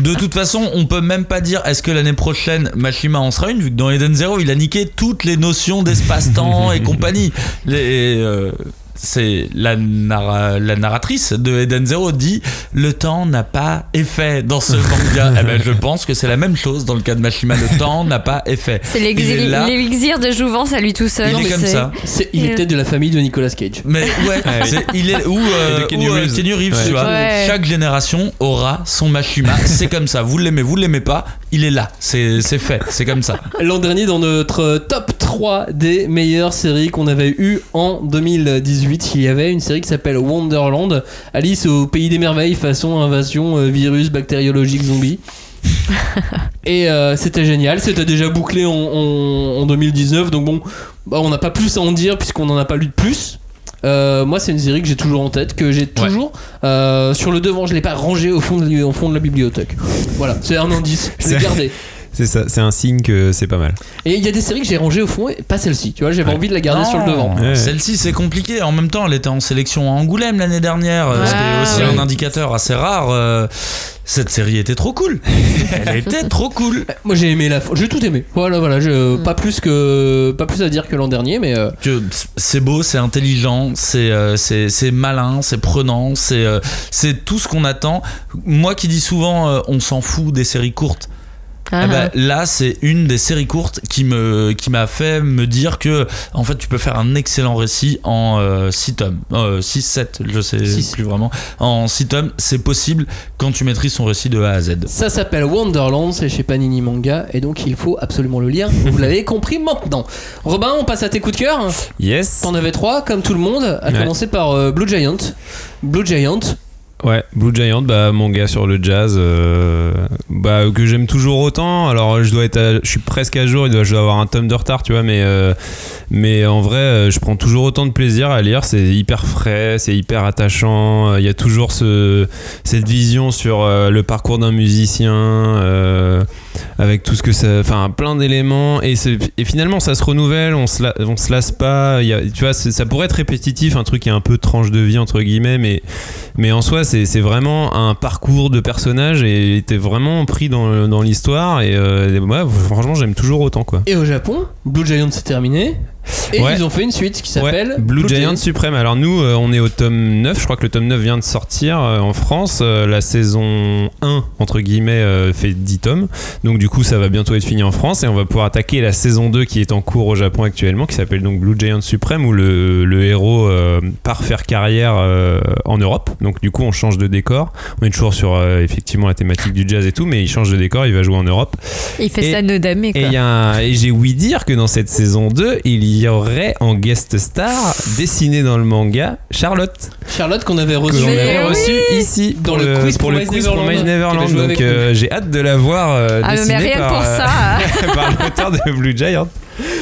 de 0.00 0.14
toute 0.14 0.34
façon, 0.34 0.70
on 0.74 0.86
peut 0.86 1.00
même 1.00 1.24
pas 1.24 1.40
dire 1.40 1.62
est-ce 1.64 1.82
que 1.82 1.90
l'année 1.90 2.12
prochaine 2.12 2.70
Mashima 2.74 3.18
en 3.18 3.30
sera 3.30 3.50
une, 3.50 3.60
vu 3.60 3.70
que 3.70 3.76
dans 3.76 3.90
Eden 3.90 4.14
Zero, 4.14 4.38
il 4.38 4.50
a 4.50 4.54
niqué 4.54 4.86
toutes 4.86 5.24
les 5.24 5.36
notions 5.36 5.82
d'espace-temps 5.82 6.72
et 6.72 6.82
compagnie. 6.82 7.32
Les, 7.66 8.16
euh, 8.18 8.52
c'est 8.94 9.48
la, 9.54 9.76
narra- 9.76 10.58
la 10.58 10.76
narratrice 10.76 11.32
de 11.32 11.60
Eden 11.60 11.86
Zero 11.86 12.12
dit 12.12 12.42
le 12.72 12.92
temps 12.92 13.26
n'a 13.26 13.42
pas 13.42 13.86
effet 13.92 14.42
dans 14.42 14.60
ce 14.60 14.72
manga. 14.76 15.32
eh 15.40 15.44
ben, 15.44 15.60
je 15.64 15.72
pense 15.72 16.06
que 16.06 16.14
c'est 16.14 16.28
la 16.28 16.36
même 16.36 16.56
chose 16.56 16.84
dans 16.84 16.94
le 16.94 17.00
cas 17.00 17.14
de 17.14 17.20
Mashima. 17.20 17.54
Le 17.56 17.78
temps 17.78 18.04
n'a 18.04 18.18
pas 18.18 18.42
effet. 18.46 18.80
C'est 18.84 19.00
l'élixir 19.00 20.18
de 20.18 20.30
jouvence 20.30 20.72
à 20.72 20.80
lui 20.80 20.92
tout 20.92 21.08
seul. 21.08 21.32
Il 21.38 21.46
est 21.46 21.50
comme 21.50 21.64
ça. 21.64 21.90
Il 22.32 22.44
est 22.46 22.54
peut-être 22.54 22.70
de 22.70 22.76
la 22.76 22.84
famille 22.84 23.10
de 23.10 23.18
Nicolas 23.20 23.50
Cage. 23.50 23.82
Mais 23.84 24.02
ouais, 24.28 24.42
il 24.94 25.10
est 25.10 25.26
ou, 25.26 25.38
euh, 25.38 25.86
Kenny 25.86 26.08
ou, 26.08 26.12
euh, 26.12 26.20
Reeves. 26.22 26.34
Kenny 26.36 26.52
Reeves, 26.52 26.74
Ouais. 26.74 26.84
tu 26.86 26.90
vois. 26.92 27.04
Ouais. 27.04 27.44
Chaque 27.46 27.64
génération 27.64 28.32
aura 28.40 28.82
son 28.84 29.08
Mashima. 29.08 29.54
c'est 29.66 29.88
comme 29.88 30.06
ça. 30.08 30.22
Vous 30.22 30.38
l'aimez, 30.38 30.62
vous 30.62 30.76
l'aimez 30.76 31.00
pas, 31.00 31.24
il 31.52 31.64
est 31.64 31.70
là. 31.70 31.90
C'est 32.00 32.40
c'est 32.42 32.58
fait. 32.58 32.80
C'est 32.90 33.04
comme 33.04 33.22
ça. 33.22 33.36
L'an 33.60 33.78
dernier, 33.78 34.06
dans 34.06 34.18
notre 34.18 34.78
top 34.88 35.12
3 35.34 35.66
des 35.72 36.06
meilleures 36.06 36.52
séries 36.52 36.90
qu'on 36.90 37.08
avait 37.08 37.34
eues 37.38 37.58
en 37.72 38.00
2018, 38.02 39.12
il 39.16 39.22
y 39.22 39.28
avait 39.28 39.50
une 39.50 39.58
série 39.58 39.80
qui 39.80 39.88
s'appelle 39.88 40.16
Wonderland, 40.16 41.02
Alice 41.32 41.66
au 41.66 41.88
pays 41.88 42.08
des 42.08 42.18
merveilles 42.18 42.54
façon 42.54 43.00
invasion 43.00 43.56
euh, 43.58 43.66
virus 43.66 44.10
bactériologique 44.10 44.84
zombie. 44.84 45.18
Et 46.66 46.88
euh, 46.88 47.16
c'était 47.16 47.44
génial, 47.44 47.80
c'était 47.80 48.04
déjà 48.04 48.28
bouclé 48.28 48.64
en, 48.64 48.70
en- 48.72 49.62
en 49.62 49.66
2019, 49.66 50.30
donc 50.30 50.44
bon, 50.44 50.60
bah, 51.06 51.18
on 51.20 51.30
n'a 51.30 51.38
pas 51.38 51.50
plus 51.50 51.76
à 51.76 51.80
en 51.80 51.90
dire 51.92 52.16
puisqu'on 52.16 52.46
n'en 52.46 52.56
a 52.56 52.64
pas 52.64 52.76
lu 52.76 52.86
de 52.86 52.92
plus. 52.92 53.40
Euh, 53.84 54.24
moi, 54.24 54.38
c'est 54.40 54.52
une 54.52 54.58
série 54.58 54.80
que 54.80 54.88
j'ai 54.88 54.96
toujours 54.96 55.20
en 55.20 55.28
tête, 55.30 55.54
que 55.54 55.70
j'ai 55.72 55.86
toujours 55.86 56.32
euh, 56.62 57.12
sur 57.12 57.32
le 57.32 57.40
devant. 57.40 57.66
Je 57.66 57.74
l'ai 57.74 57.82
pas 57.82 57.92
rangé 57.94 58.30
au 58.30 58.40
fond 58.40 58.56
de, 58.56 58.82
au 58.82 58.92
fond 58.92 59.10
de 59.10 59.14
la 59.14 59.20
bibliothèque. 59.20 59.76
Voilà, 60.16 60.36
c'est 60.40 60.56
un 60.56 60.70
indice. 60.70 61.10
Je 61.18 61.28
l'ai 61.28 61.38
gardé. 61.42 61.70
C'est 62.14 62.26
ça, 62.26 62.44
c'est 62.46 62.60
un 62.60 62.70
signe 62.70 63.02
que 63.02 63.32
c'est 63.32 63.46
pas 63.46 63.58
mal. 63.58 63.74
Et 64.04 64.14
il 64.14 64.24
y 64.24 64.28
a 64.28 64.32
des 64.32 64.40
séries 64.40 64.60
que 64.60 64.66
j'ai 64.66 64.76
rangées 64.76 65.02
au 65.02 65.06
fond, 65.06 65.28
et 65.28 65.42
pas 65.42 65.58
celle-ci. 65.58 65.92
Tu 65.92 66.04
vois, 66.04 66.12
j'avais 66.12 66.32
envie 66.32 66.48
de 66.48 66.54
la 66.54 66.60
garder 66.60 66.82
Non, 66.84 66.90
sur 66.90 66.98
le 67.00 67.10
devant. 67.10 67.34
Ouais. 67.36 67.54
Celle-ci, 67.56 67.96
c'est 67.96 68.12
compliqué. 68.12 68.62
En 68.62 68.72
même 68.72 68.88
temps, 68.88 69.06
elle 69.06 69.14
était 69.14 69.28
en 69.28 69.40
sélection 69.40 69.88
à 69.88 69.92
Angoulême 70.00 70.38
l'année 70.38 70.60
dernière, 70.60 71.08
euh, 71.08 71.26
ce 71.26 71.30
qui 71.32 71.36
est 71.36 71.62
aussi 71.62 71.90
Ouais. 71.92 71.98
un 71.98 72.02
indicateur 72.02 72.54
assez 72.54 72.74
rare. 72.74 73.08
euh, 73.10 73.46
Cette 74.06 74.28
série 74.28 74.58
était 74.58 74.74
trop 74.74 74.92
cool. 74.92 75.18
Elle 75.86 75.96
était 75.96 76.24
trop 76.28 76.50
cool. 76.50 76.84
Moi, 77.04 77.14
j'ai 77.14 77.30
aimé 77.30 77.48
la. 77.48 77.60
J'ai 77.72 77.88
tout 77.88 78.04
aimé. 78.04 78.24
Voilà, 78.34 78.58
voilà. 78.58 78.78
je- 78.78 79.16
Pas 79.16 79.32
plus 79.34 79.60
que, 79.60 80.32
pas 80.36 80.44
plus 80.44 80.60
à 80.62 80.68
dire 80.68 80.86
que 80.88 80.94
l'an 80.94 81.08
dernier, 81.08 81.38
mais. 81.38 81.56
euh, 81.56 81.70
c'est 82.36 82.60
beau, 82.60 82.82
c'est 82.82 82.98
intelligent, 82.98 83.72
c'est 83.74 84.10
euh, 84.10 84.36
c'est 84.36 84.68
c'est 84.68 84.90
malin, 84.90 85.40
c'est 85.40 85.56
prenant, 85.58 86.14
c'est 86.14 86.44
euh, 86.44 86.60
c'est 86.90 87.24
tout 87.24 87.38
ce 87.38 87.48
qu'on 87.48 87.64
attend. 87.64 88.02
Moi 88.44 88.74
qui 88.74 88.88
dis 88.88 89.00
souvent, 89.00 89.48
euh, 89.48 89.60
on 89.68 89.80
s'en 89.80 90.02
fout 90.02 90.34
des 90.34 90.44
séries 90.44 90.72
courtes. 90.72 91.08
Ah, 91.72 91.84
Eh 91.84 91.88
ben, 91.88 92.10
là, 92.14 92.46
c'est 92.46 92.76
une 92.82 93.06
des 93.06 93.18
séries 93.18 93.46
courtes 93.46 93.80
qui 93.88 94.04
me 94.04 94.52
qui 94.52 94.70
m'a 94.70 94.86
fait 94.86 95.20
me 95.20 95.46
dire 95.46 95.78
que 95.78 96.06
en 96.34 96.44
fait, 96.44 96.56
tu 96.56 96.68
peux 96.68 96.78
faire 96.78 96.98
un 96.98 97.14
excellent 97.14 97.54
récit 97.56 97.98
en 98.04 98.68
6 98.70 98.94
tomes, 98.94 99.18
6 99.60 99.82
7, 99.82 100.22
je 100.26 100.40
sais 100.40 100.64
Six. 100.64 100.92
plus 100.92 101.04
vraiment. 101.04 101.30
En 101.58 101.88
6 101.88 102.06
tomes, 102.06 102.30
c'est 102.36 102.58
possible 102.58 103.06
quand 103.38 103.50
tu 103.52 103.64
maîtrises 103.64 103.94
son 103.94 104.04
récit 104.04 104.28
de 104.28 104.42
A 104.42 104.50
à 104.50 104.60
Z. 104.60 104.86
Ça 104.86 105.08
s'appelle 105.10 105.44
Wonderland, 105.44 106.12
c'est 106.12 106.28
chez 106.28 106.42
Panini 106.42 106.80
Manga, 106.82 107.26
et 107.32 107.40
donc 107.40 107.66
il 107.66 107.76
faut 107.76 107.96
absolument 108.00 108.40
le 108.40 108.48
lire. 108.50 108.68
Vous 108.70 108.98
l'avez 108.98 109.24
compris 109.24 109.58
maintenant. 109.58 110.06
Robin, 110.44 110.72
on 110.78 110.84
passe 110.84 111.02
à 111.02 111.08
tes 111.08 111.20
coups 111.20 111.36
de 111.38 111.40
cœur. 111.44 111.70
Yes. 111.98 112.40
T'en 112.42 112.54
avais 112.54 112.72
trois, 112.72 113.02
comme 113.02 113.22
tout 113.22 113.32
le 113.34 113.40
monde, 113.40 113.64
à 113.82 113.90
Ouais. 113.90 113.98
commencer 113.98 114.26
par 114.26 114.50
euh, 114.52 114.70
Blue 114.70 114.86
Giant. 114.88 115.16
Blue 115.82 116.04
Giant, 116.04 116.40
Ouais, 117.04 117.22
Blue 117.36 117.54
Giant, 117.54 117.82
bah 117.82 118.12
mon 118.12 118.30
gars 118.30 118.46
sur 118.46 118.66
le 118.66 118.78
jazz, 118.82 119.16
euh, 119.18 119.92
bah 120.30 120.62
que 120.74 120.86
j'aime 120.86 121.06
toujours 121.06 121.38
autant. 121.40 121.90
Alors 121.90 122.22
je 122.24 122.32
dois 122.32 122.44
être, 122.44 122.56
à- 122.56 122.80
je 122.82 122.88
suis 122.88 122.98
presque 123.00 123.36
à 123.36 123.46
jour, 123.46 123.66
je 123.66 123.90
dois 123.90 124.00
avoir 124.00 124.18
un 124.20 124.26
tome 124.26 124.48
de 124.48 124.54
retard, 124.54 124.82
tu 124.82 124.92
vois, 124.92 125.02
mais 125.02 125.20
euh, 125.22 125.52
mais 126.10 126.46
en 126.46 126.62
vrai, 126.62 126.78
euh, 126.78 127.10
je 127.10 127.20
prends 127.20 127.36
toujours 127.36 127.64
autant 127.64 127.84
de 127.84 127.90
plaisir 127.92 128.30
à 128.30 128.40
lire. 128.40 128.64
C'est 128.64 128.86
hyper 128.86 129.26
frais, 129.26 129.76
c'est 129.78 129.94
hyper 129.94 130.24
attachant. 130.24 131.14
Il 131.16 131.24
y 131.24 131.28
a 131.28 131.34
toujours 131.34 131.72
ce 131.72 132.26
cette 132.64 132.88
vision 132.88 133.30
sur 133.30 133.66
le 133.66 134.02
parcours 134.02 134.38
d'un 134.38 134.52
musicien. 134.52 135.12
Avec 136.78 137.02
tout 137.02 137.14
ce 137.14 137.22
que 137.22 137.32
ça 137.32 137.60
enfin 137.60 137.90
plein 137.90 138.16
d'éléments 138.16 138.82
et, 138.82 138.94
et 139.38 139.44
finalement 139.44 139.80
ça 139.80 139.94
se 139.94 140.04
renouvelle 140.04 140.54
on 140.54 140.66
se, 140.66 140.82
se 141.16 141.32
lasse 141.32 141.52
pas 141.52 142.00
tu 142.02 142.44
vois 142.44 142.52
ça 142.52 142.86
pourrait 142.86 143.06
être 143.06 143.12
répétitif 143.12 143.76
un 143.76 143.84
truc 143.84 144.02
qui 144.02 144.08
est 144.08 144.12
un 144.12 144.20
peu 144.20 144.38
tranche 144.38 144.70
de 144.70 144.80
vie 144.80 144.98
entre 144.98 145.20
guillemets 145.20 145.82
mais 146.36 146.52
en 146.52 146.62
soi 146.62 146.84
c'est 146.84 147.20
vraiment 147.20 147.74
un 147.74 147.94
parcours 147.94 148.50
de 148.50 148.60
personnage 148.60 149.22
et 149.22 149.62
t'es 149.66 149.76
vraiment 149.76 150.24
pris 150.26 150.48
dans, 150.48 151.02
l'histoire 151.02 151.60
et 151.60 151.74
euh, 151.74 152.20
ouais, 152.20 152.42
franchement 152.66 152.94
j'aime 152.94 153.14
toujours 153.14 153.40
autant 153.40 153.64
quoi 153.64 153.82
et 153.86 153.96
au 153.96 154.04
Japon, 154.04 154.46
Blue 154.64 154.86
Giant 154.86 155.08
c'est 155.10 155.24
terminé. 155.24 155.76
Et 156.32 156.40
Ouais. 156.40 156.54
ils 156.56 156.64
ont 156.64 156.70
fait 156.70 156.82
une 156.82 156.90
suite 156.90 157.22
qui 157.22 157.30
s'appelle 157.30 157.74
Ouais, 157.76 157.80
Blue, 157.80 158.08
Giant 158.08 158.36
Supreme. 158.36 158.74
Alors 158.74 158.96
nous, 158.96 159.20
euh, 159.22 159.34
on 159.34 159.52
est 159.52 159.60
au 159.60 159.68
tome 159.68 160.20
9. 160.22 160.38
Je 160.38 160.44
crois 160.44 160.56
que 160.56 160.62
le 160.62 160.68
tome 160.68 160.86
9 160.86 161.00
vient 161.00 161.16
de 161.18 161.22
sortir 161.22 161.80
euh, 161.80 161.98
en 162.00 162.12
France. 162.12 162.58
Euh, 162.62 162.86
la 162.86 163.00
saison 163.00 163.90
1, 164.02 164.24
entre 164.38 164.60
guillemets, 164.60 164.92
euh, 164.92 165.32
fait 165.32 165.52
10 165.52 165.78
tomes. 165.78 166.08
Donc 166.42 166.58
du 166.58 166.68
coup, 166.68 166.82
ça 166.82 166.98
va 166.98 167.08
bientôt 167.08 167.34
être 167.34 167.44
fini 167.44 167.62
en 167.62 167.72
France. 167.72 168.02
Et 168.02 168.08
on 168.08 168.14
va 168.14 168.24
pouvoir 168.24 168.46
attaquer 168.46 168.80
la 168.80 168.92
saison 168.92 169.30
2 169.30 169.44
qui 169.44 169.60
est 169.60 169.72
en 169.72 169.80
cours 169.80 170.06
au 170.08 170.14
Japon 170.14 170.42
actuellement, 170.42 170.86
qui 170.86 170.94
s'appelle 170.94 171.22
donc 171.22 171.40
Blue 171.40 171.54
Giant 171.58 171.80
Supreme, 171.80 172.24
où 172.26 172.32
le, 172.32 172.84
le 172.84 173.04
héros 173.04 173.46
euh, 173.48 173.80
part 174.02 174.24
faire 174.24 174.42
carrière 174.44 174.94
euh, 174.98 175.40
en 175.64 175.78
Europe. 175.78 176.10
Donc 176.20 176.40
du 176.40 176.50
coup, 176.50 176.62
on 176.62 176.72
change 176.72 176.98
de 176.98 177.06
décor. 177.06 177.52
On 177.80 177.86
est 177.86 177.90
toujours 177.90 178.14
sur 178.14 178.34
euh, 178.34 178.60
effectivement 178.62 179.06
la 179.08 179.14
thématique 179.14 179.52
du 179.52 179.64
jazz 179.66 179.86
et 179.86 179.92
tout, 179.92 180.06
mais 180.06 180.22
il 180.22 180.28
change 180.28 180.50
de 180.50 180.56
décor, 180.56 180.86
il 180.86 180.94
va 180.94 181.02
jouer 181.02 181.16
en 181.16 181.24
Europe. 181.24 181.56
Il 182.00 182.10
fait 182.10 182.24
Et- 182.26 182.32
ça 182.32 182.42
nodamé 182.42 182.92
quoi. 182.92 183.00
Et, 183.60 183.70
et 183.70 183.74
j'ai 183.74 183.90
ouï 183.90 184.14
dire 184.14 184.44
que 184.44 184.52
dans 184.52 184.66
cette 184.66 184.88
saison 184.88 185.28
2, 185.28 185.60
il 185.64 185.84
y 185.84 185.93
aurait 186.08 186.54
en 186.60 186.74
guest 186.74 187.18
star, 187.18 187.74
dessinée 187.96 188.42
dans 188.42 188.58
le 188.58 188.64
manga, 188.64 189.18
Charlotte. 189.30 189.90
Charlotte 190.08 190.44
qu'on 190.44 190.58
avait 190.58 190.74
Que 190.74 190.80
reçue 190.80 191.70
oui. 191.92 191.98
ici 191.98 192.36
Dans 192.40 192.56
le 192.56 192.78
quiz 192.78 192.98
pour 192.98 193.10
pour 193.10 193.18
le 193.18 193.24
quiz 193.24 193.46
pour 193.46 193.56
Neverland, 193.56 193.84
Neverland. 193.86 194.48
Donc 194.48 194.60
euh, 194.60 194.94
j'ai 194.94 195.10
hâte 195.10 195.30
de 195.30 195.40
la 195.40 195.56
voir 195.56 195.90
euh, 195.92 196.20
Ah, 196.24 196.30
mais 196.30 196.36
dessinée 196.36 196.56
rien 196.56 196.78
par, 196.78 196.88
pour 196.88 197.02
euh, 197.02 197.16
ça. 197.18 197.86
par 197.94 198.10
l'auteur 198.10 198.50
de 198.50 198.72
Blue 198.72 198.96
Giant. 198.96 199.28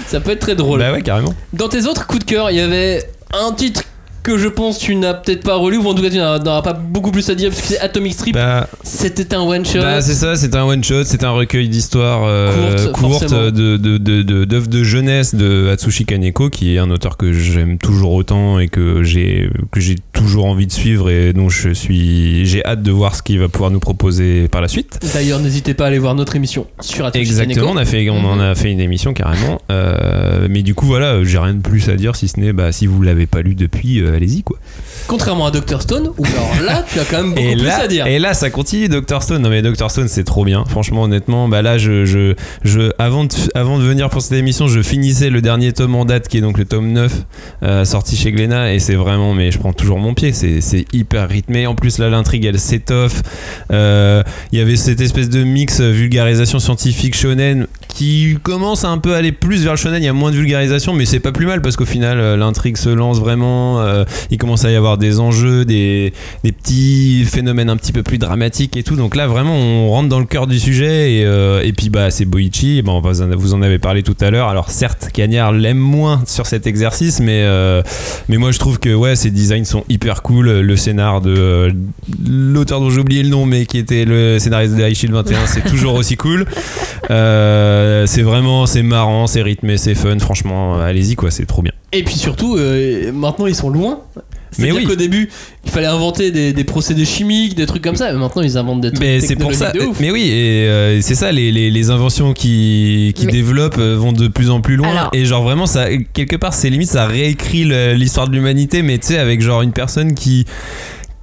Ça 0.07 0.21
peut 0.21 0.33
être 0.33 0.41
très 0.41 0.55
drôle. 0.55 0.81
Bah 0.81 0.93
ouais, 0.93 1.03
carrément. 1.03 1.35
Dans 1.53 1.69
tes 1.69 1.87
autres 1.87 2.07
coups 2.07 2.25
de 2.25 2.31
cœur, 2.31 2.51
il 2.51 2.57
y 2.59 2.61
avait 2.61 3.09
un 3.33 3.53
titre 3.53 3.83
que 4.23 4.39
je 4.39 4.49
pense 4.49 4.79
tu 4.79 4.95
n'as 4.95 5.15
peut-être 5.15 5.43
pas 5.43 5.57
relu, 5.57 5.77
ou 5.79 5.87
en 5.87 5.95
tout 5.95 6.03
cas 6.03 6.11
tu 6.11 6.17
n'auras 6.19 6.63
pas 6.63 6.73
beaucoup 6.73 7.11
plus 7.11 7.29
à 7.31 7.35
dire, 7.35 7.51
parce 7.51 7.61
que 7.63 7.69
c'est 7.69 7.81
Atomic 7.81 8.13
Strip. 8.15 8.35
Bah, 8.35 8.69
C'était 8.83 9.35
un 9.35 9.41
one-shot. 9.43 9.81
Bah, 9.81 10.01
c'est 10.01 10.15
ça, 10.15 10.37
c'est 10.37 10.55
un 10.55 10.65
one 10.65 10.83
shot, 10.85 11.05
c'est 11.05 11.25
un 11.25 11.31
recueil 11.31 11.69
d'histoires 11.69 12.23
euh, 12.25 12.77
Courte, 12.89 12.93
courtes 12.93 13.21
forcément. 13.29 13.51
de 13.51 13.77
de, 13.77 13.99
de, 13.99 14.23
de- 14.23 14.45
d'œuvres 14.45 14.69
de 14.69 14.83
jeunesse 14.85 15.35
de 15.35 15.69
Atsushi 15.73 16.05
Kaneko, 16.05 16.51
qui 16.51 16.75
est 16.75 16.79
un 16.79 16.91
auteur 16.91 17.17
que 17.17 17.33
j'aime 17.33 17.79
toujours 17.79 18.13
autant 18.13 18.59
et 18.59 18.69
que 18.69 19.03
j'ai 19.03 19.51
que 19.71 19.81
j'ai 19.81 19.97
toujours 20.13 20.47
envie 20.47 20.67
de 20.67 20.73
suivre 20.73 21.11
et 21.11 21.33
dont 21.33 21.49
je 21.49 21.71
suis 21.71 22.47
j'ai 22.47 22.65
hâte 22.65 22.83
de 22.83 22.91
voir 22.91 23.15
ce 23.15 23.23
qu'il 23.23 23.39
va 23.39 23.49
pouvoir 23.49 23.71
nous 23.71 23.81
proposer 23.81 24.49
par 24.49 24.61
la 24.61 24.69
suite. 24.69 24.99
D'ailleurs, 25.15 25.41
n'hésitez 25.41 25.75
pas 25.75 25.85
à 25.85 25.87
aller 25.89 25.99
voir 25.99 26.15
notre 26.15 26.37
émission 26.37 26.67
sur 26.81 27.05
Atomic 27.07 27.27
Exactement, 27.29 27.71
on 27.73 27.77
a 27.77 27.85
fait, 27.85 28.09
on 28.11 28.25
en 28.25 28.39
a 28.41 28.55
fait 28.55 28.71
une 28.71 28.81
émission 28.81 29.13
carrément. 29.15 29.61
Euh, 29.71 30.47
mais 30.51 30.63
du 30.63 30.75
coup, 30.75 30.87
voilà, 30.87 31.23
j'ai 31.25 31.39
rien 31.39 31.55
de 31.55 31.61
plus 31.61 31.89
à 31.89 31.97
dire 31.97 32.17
si 32.17 32.29
ce 32.29 32.39
n'est, 32.41 32.53
bah, 32.53 32.73
si 32.73 32.87
vous 32.87 33.03
l'avez 33.03 33.27
pas 33.27 33.43
lu 33.43 33.55
depuis, 33.55 34.01
euh, 34.01 34.12
allez-y 34.15 34.43
quoi. 34.43 34.59
Contrairement 35.07 35.47
à 35.47 35.51
Dr 35.51 35.83
Stone, 35.83 36.11
où 36.17 36.25
alors 36.25 36.63
là, 36.65 36.85
tu 36.91 36.99
as 37.01 37.05
quand 37.05 37.19
même 37.19 37.31
beaucoup 37.35 37.41
Et 37.41 37.55
plus 37.57 37.65
là, 37.65 37.81
à 37.83 37.89
dire. 37.89 38.07
et 38.07 38.19
là, 38.19 38.35
ça 38.35 38.51
continue, 38.51 38.89
Dr 38.89 39.23
Stone. 39.23 39.43
Non 39.43 39.51
mais 39.51 39.63
Dr 39.63 39.91
Stone, 39.91 40.09
c'est 40.09 40.25
trop 40.25 40.45
bien. 40.45 40.65
Franchement, 40.69 41.03
honnêtement, 41.03 41.49
bah 41.49 41.63
là, 41.63 41.79
je, 41.79 42.05
je, 42.05 42.35
je, 42.65 42.91
avant 42.99 43.25
de, 43.25 43.35
avant 43.55 43.79
de 43.79 43.85
venir 43.85 44.09
pour 44.11 44.23
cette 44.23 44.33
émission, 44.39 44.69
je 44.69 44.81
finissais 44.81 45.31
le 45.31 45.41
dernier 45.41 45.73
tome 45.73 45.95
en 45.95 46.05
date, 46.05 46.29
qui 46.29 46.39
est 46.39 46.41
donc 46.41 46.59
le 46.59 46.65
tome 46.65 46.93
9, 46.93 47.13
euh, 47.63 47.85
sorti 47.85 48.17
chez 48.17 48.33
Glénat, 48.33 48.75
et 48.75 48.79
c'est 48.79 48.95
vraiment, 48.95 49.35
mais 49.35 49.51
je 49.51 49.59
prends 49.59 49.73
toujours 49.73 49.99
mon 49.99 50.15
pied. 50.15 50.33
C'est, 50.33 50.61
hyper 50.93 51.29
rythmé. 51.29 51.67
En 51.67 51.75
plus, 51.75 51.99
là, 51.99 52.09
l'intrigue, 52.09 52.45
elle 52.45 52.59
s'étoffe. 52.59 53.23
Euh, 53.73 54.23
Il 54.53 54.59
y 54.59 54.63
avait 54.63 54.77
cette 54.77 55.01
espèce 55.01 55.29
de 55.29 55.43
mix 55.45 55.81
euh, 55.81 55.91
vulgarisation 55.91 56.59
scientifique 56.59 57.15
shonen 57.17 57.67
qui 57.93 58.39
commence 58.43 58.85
à 58.85 58.89
un 58.89 58.99
peu 58.99 59.15
aller 59.15 59.33
plus 59.33 59.63
vers 59.65 59.73
le 59.73 59.77
shonen. 59.77 60.03
Il 60.03 60.07
y 60.07 60.09
a 60.09 60.13
moins 60.13 60.31
de 60.31 60.37
vulgarisation, 60.37 60.95
mais 60.95 61.05
c'est 61.05 61.21
pas 61.21 61.33
plus 61.33 61.47
mal 61.47 61.61
parce 61.61 61.77
qu'au 61.77 61.85
final, 61.85 62.19
euh, 62.19 62.37
l'intrigue 62.37 62.77
se 62.77 62.89
lance 62.89 63.21
vraiment. 63.21 63.81
euh, 63.81 64.05
il 64.31 64.39
commence 64.39 64.65
à 64.65 64.71
y 64.71 64.77
avoir 64.77 64.97
des 64.99 65.21
enjeux, 65.21 65.65
des, 65.65 66.13
petits 66.43 67.25
phénomènes 67.25 67.69
un 67.69 67.77
petit 67.77 67.93
peu 67.93 68.03
plus 68.03 68.19
dramatiques 68.19 68.77
et 68.77 68.83
tout. 68.83 68.97
Donc 68.97 69.15
là, 69.15 69.27
vraiment, 69.27 69.55
on 69.57 69.91
rentre 69.91 70.09
dans 70.09 70.19
le 70.19 70.25
cœur 70.25 70.47
du 70.47 70.59
sujet. 70.59 71.13
Et, 71.13 71.25
euh, 71.27 71.63
et 71.63 71.73
puis, 71.73 71.91
bah, 71.91 72.11
c'est 72.11 72.25
Boichi. 72.25 72.83
Bon, 72.83 73.01
vous 73.01 73.55
en- 73.55 73.63
avez 73.63 73.79
parlé 73.79 74.03
tout 74.03 74.17
à 74.21 74.31
l'heure. 74.31 74.49
Alors, 74.49 74.71
certes, 74.71 75.11
Cagnard 75.13 75.53
l'aime 75.53 75.79
moins 75.79 76.23
sur 76.27 76.47
cet 76.47 76.67
exercice, 76.67 77.21
mais, 77.21 77.45
mais 78.29 78.39
moi, 78.39 78.53
je 78.53 78.59
trouve 78.59 78.79
que 78.79 78.93
ouais, 78.95 79.17
ses 79.17 79.31
designs 79.31 79.65
sont 79.65 79.85
hyper 79.89 80.23
cool. 80.23 80.61
Le 80.61 80.77
scénar 80.77 81.21
de 81.21 81.73
l'auteur 82.27 82.81
dont 82.81 82.91
j'ai 82.91 83.01
oublié 83.01 83.23
le 83.23 83.29
nom, 83.29 83.45
mais 83.47 83.67
qui 83.67 83.79
était 83.79 84.05
le 84.05 84.39
scénariste 84.39 84.75
de 84.75 84.83
High 84.83 84.95
Shield 84.95 85.15
21, 85.15 85.47
c'est 85.47 85.65
toujours 85.65 85.95
aussi 85.95 86.17
cool. 86.17 86.47
C'est 88.07 88.23
vraiment, 88.23 88.67
c'est 88.67 88.83
marrant, 88.83 89.27
c'est 89.27 89.43
rythmé, 89.43 89.77
c'est 89.77 89.95
fun. 89.95 90.19
Franchement, 90.19 90.81
allez-y, 90.81 91.15
quoi, 91.15 91.31
c'est 91.31 91.47
trop 91.47 91.63
bien. 91.63 91.73
Et 91.93 92.03
puis 92.03 92.15
surtout, 92.15 92.57
euh, 92.57 93.13
maintenant 93.13 93.47
ils 93.47 93.55
sont 93.55 93.71
loin. 93.71 94.01
Mais 94.59 94.71
oui. 94.71 94.85
qu'au 94.85 94.97
début, 94.97 95.31
il 95.65 95.71
fallait 95.71 95.87
inventer 95.87 96.31
des, 96.31 96.53
des 96.53 96.65
procédés 96.65 97.07
chimiques, 97.07 97.55
des 97.55 97.65
trucs 97.65 97.83
comme 97.83 97.97
ça. 97.97 98.13
Mais 98.13 98.19
maintenant, 98.19 98.43
ils 98.43 98.59
inventent 98.59 98.83
des 98.83 98.91
trucs 98.91 99.01
Mais 99.01 99.19
c'est 99.21 99.35
pour 99.35 99.55
ça. 99.55 99.71
technologiques 99.71 99.83
de 99.83 99.91
ouf. 99.93 100.01
Mais 100.01 100.11
oui, 100.11 100.29
et 100.29 100.69
euh, 100.69 101.01
c'est 101.01 101.15
ça, 101.15 101.33
les, 101.33 101.51
les, 101.51 101.71
les 101.71 101.91
inventions 101.91 102.35
qui, 102.35 103.15
qui 103.17 103.25
Mais- 103.25 103.33
développent 103.33 103.79
euh, 103.79 103.97
vont 103.97 104.13
de 104.13 104.29
plus 104.29 104.51
en 104.51 104.61
plus 104.61 104.77
loin. 104.77 104.91
Alors- 104.91 105.11
et 105.15 105.25
genre 105.25 105.43
vraiment, 105.43 105.65
ça, 105.65 105.87
quelque 106.13 106.37
part, 106.37 106.53
c'est 106.53 106.69
limite, 106.69 106.91
ça 106.91 107.07
réécrit 107.07 107.65
l'histoire 107.97 108.29
de 108.29 108.35
l'humanité, 108.35 108.83
mais 108.83 108.99
tu 108.99 109.07
sais, 109.09 109.19
avec 109.19 109.41
genre 109.41 109.63
une 109.63 109.73
personne 109.73 110.15
qui 110.15 110.45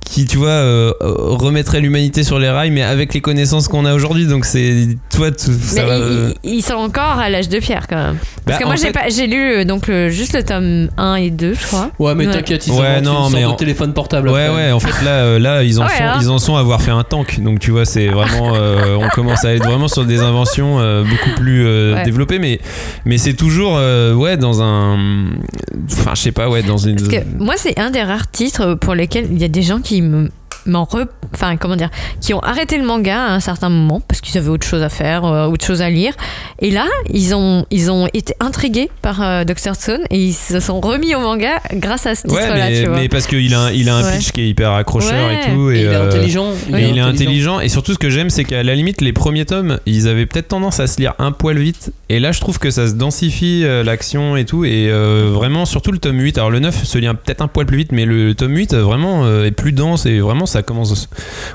qui 0.10 0.26
tu 0.26 0.38
vois 0.38 0.48
euh, 0.50 0.92
euh, 1.02 1.14
remettrait 1.18 1.82
l'humanité 1.82 2.24
sur 2.24 2.40
les 2.40 2.50
rails 2.50 2.72
mais 2.72 2.82
avec 2.82 3.14
les 3.14 3.22
connaissances 3.22 3.68
qu'on 3.68 3.86
a 3.86 3.94
aujourd'hui 3.94 4.26
donc 4.26 4.46
c'est 4.46 4.88
toi 5.14 5.30
tout- 5.32 5.52
ça 5.62 5.84
Mais 5.84 5.88
va 5.88 5.98
ils, 5.98 6.02
euh, 6.02 6.34
ils 6.44 6.66
sont 6.66 6.74
encore 6.74 7.20
à 7.20 7.30
l'âge 7.30 7.48
de 7.50 7.60
pierre 7.60 7.86
quand 7.88 7.96
même. 7.98 8.18
Parce 8.46 8.58
Bah, 8.58 8.64
que 8.64 8.68
moi 8.68 8.76
j'ai 8.76 8.92
pas 8.92 9.10
j'ai 9.10 9.28
lu 9.28 9.38
euh, 9.60 9.66
donc 9.66 9.88
le- 9.88 10.10
juste 10.10 10.34
le 10.34 10.44
tome 10.44 10.90
1 10.98 11.16
et 11.16 11.30
2 11.30 11.54
je 11.54 11.68
crois. 11.68 11.92
Ouais, 12.00 12.16
mais 12.16 12.26
Ouais. 12.28 12.34
t'inquiète, 12.34 12.66
ils 12.68 12.74
Ouais, 12.74 13.02
non, 13.02 13.30
mais 13.30 13.46
en- 13.46 13.52
de 13.52 13.56
téléphone 13.58 13.94
portable. 13.94 14.30
Ouais, 14.30 14.46
après. 14.46 14.56
ouais, 14.68 14.72
en 14.72 14.80
fait, 14.80 15.06
là, 15.06 15.12
euh, 15.12 15.40
là 15.40 15.62
ils, 15.64 15.80
en 15.80 15.84
Ouais, 15.84 15.90
sont, 15.90 16.04
hein. 16.04 16.18
ils 16.22 16.30
en 16.30 16.40
sont 16.40 16.56
à 16.56 16.60
avoir 16.62 16.82
fait 16.82 16.92
un 16.92 17.04
tank. 17.04 17.40
Donc, 17.42 17.60
tu 17.60 17.70
vois, 17.72 17.86
c'est 17.86 18.08
vraiment. 18.08 18.54
euh, 18.56 18.96
on 19.00 19.10
commence 19.10 19.46
à 19.46 19.54
être 19.54 19.64
vraiment 19.66 19.88
sur 19.88 20.06
des 20.06 20.22
inventions 20.22 20.80
euh, 20.80 21.04
beaucoup 21.04 21.36
plus 21.40 21.66
euh, 21.68 21.94
Ouais. 21.96 22.04
développées. 22.06 22.40
Mais, 22.40 22.60
mais 23.06 23.18
c'est 23.18 23.34
toujours, 23.34 23.76
euh, 23.78 24.14
ouais, 24.14 24.38
dans 24.38 24.62
un. 24.64 24.98
Enfin, 25.92 26.12
je 26.16 26.22
sais 26.22 26.32
pas, 26.32 26.50
ouais, 26.50 26.64
dans 26.64 26.78
une. 26.78 26.96
Parce 26.96 27.10
que 27.10 27.18
moi 27.38 27.56
c'est 27.58 27.80
un 27.80 27.92
des 27.92 28.02
rares 28.04 28.30
titres 28.32 28.74
pour 28.76 28.96
lesquels 28.96 29.28
il 29.32 29.40
y 29.40 29.44
a 29.44 29.48
des 29.50 29.62
gens 29.62 29.80
qui 29.80 29.99
re- 30.02 31.08
enfin 31.34 31.58
comment 31.58 31.76
dire, 31.76 31.90
qui 32.22 32.34
ont 32.34 32.40
arrêté 32.42 32.78
le 32.78 32.84
manga 32.84 33.16
à 33.26 33.34
un 33.34 33.40
certain 33.40 33.70
moment 33.70 34.02
parce 34.02 34.22
qu'ils 34.22 34.38
avaient 34.38 34.50
autre 34.50 34.68
chose 34.68 34.84
à 34.84 34.90
faire, 34.90 35.26
euh, 35.26 35.48
autre 35.48 35.66
chose 35.66 35.82
à 35.82 35.90
lire. 35.90 36.14
Et 36.60 36.70
là, 36.72 36.86
ils 37.12 37.34
ont 37.34 37.66
ils 37.72 37.90
ont 37.92 38.08
été 38.14 38.34
intrigués 38.40 38.90
par 39.02 39.22
euh, 39.22 39.44
Dr 39.46 39.76
Stone 39.76 40.02
et 40.10 40.18
ils 40.18 40.34
se 40.34 40.60
sont 40.60 40.80
remis 40.82 41.16
au 41.16 41.20
manga 41.20 41.60
grâce 41.74 42.06
à 42.06 42.16
ce 42.16 42.28
Ouais, 42.28 42.42
titre-là, 42.42 42.70
mais, 42.70 42.82
tu 42.84 42.90
vois. 42.90 43.00
mais 43.00 43.10
parce 43.10 43.26
qu'il 43.28 43.54
a, 43.54 43.60
un- 43.62 43.72
il 43.72 43.90
a 43.90 43.96
un 43.96 44.04
Ouais. 44.04 44.18
pitch 44.18 44.32
qui 44.32 44.42
est 44.42 44.50
hyper 44.50 44.72
accrocheur 44.74 45.28
Ouais. 45.28 45.40
et 45.48 45.52
tout. 45.54 45.72
Et, 45.72 45.78
Et 45.78 45.80
il 45.82 45.86
est 45.86 45.96
euh, 45.96 46.08
intelligent. 46.08 46.52
Et 46.76 46.90
il 46.90 46.98
est 46.98 47.02
intelligent. 47.02 47.60
Et 47.60 47.70
surtout, 47.70 47.94
ce 47.94 48.00
que 48.00 48.10
j'aime, 48.10 48.30
c'est 48.30 48.44
qu'à 48.44 48.62
la 48.64 48.76
limite, 48.76 49.02
les 49.02 49.14
premiers 49.14 49.46
tomes, 49.46 49.80
ils 49.86 50.08
avaient 50.08 50.26
peut-être 50.26 50.50
tendance 50.50 50.80
à 50.80 50.88
se 50.88 51.00
lire 51.00 51.14
un 51.20 51.32
poil 51.32 51.58
vite. 51.58 51.92
Et 52.12 52.20
là, 52.20 52.32
je 52.32 52.40
trouve 52.40 52.58
que 52.58 52.72
ça 52.72 52.88
se 52.88 52.94
densifie 52.94 53.62
euh, 53.64 53.84
l'action 53.84 54.36
et 54.36 54.44
tout. 54.44 54.66
Et 54.66 54.88
euh, 54.90 55.30
vraiment, 55.32 55.66
surtout 55.66 55.92
le 55.92 56.00
tome 56.00 56.20
8. 56.20 56.40
Alors, 56.40 56.50
le 56.50 56.60
9 56.60 56.84
se 56.84 56.98
lit 56.98 57.08
peut-être 57.08 57.42
un 57.42 57.48
poil 57.48 57.68
plus 57.68 57.78
vite, 57.78 57.92
mais 57.92 58.06
le 58.06 58.34
tome 58.34 58.56
8, 58.56 58.74
euh, 58.74 58.82
vraiment, 58.82 59.28
est 59.44 59.52
plus 59.52 59.74
dense. 59.74 60.08
Et 60.08 60.20
vraiment, 60.20 60.48
ça 60.48 60.64
commence 60.64 61.08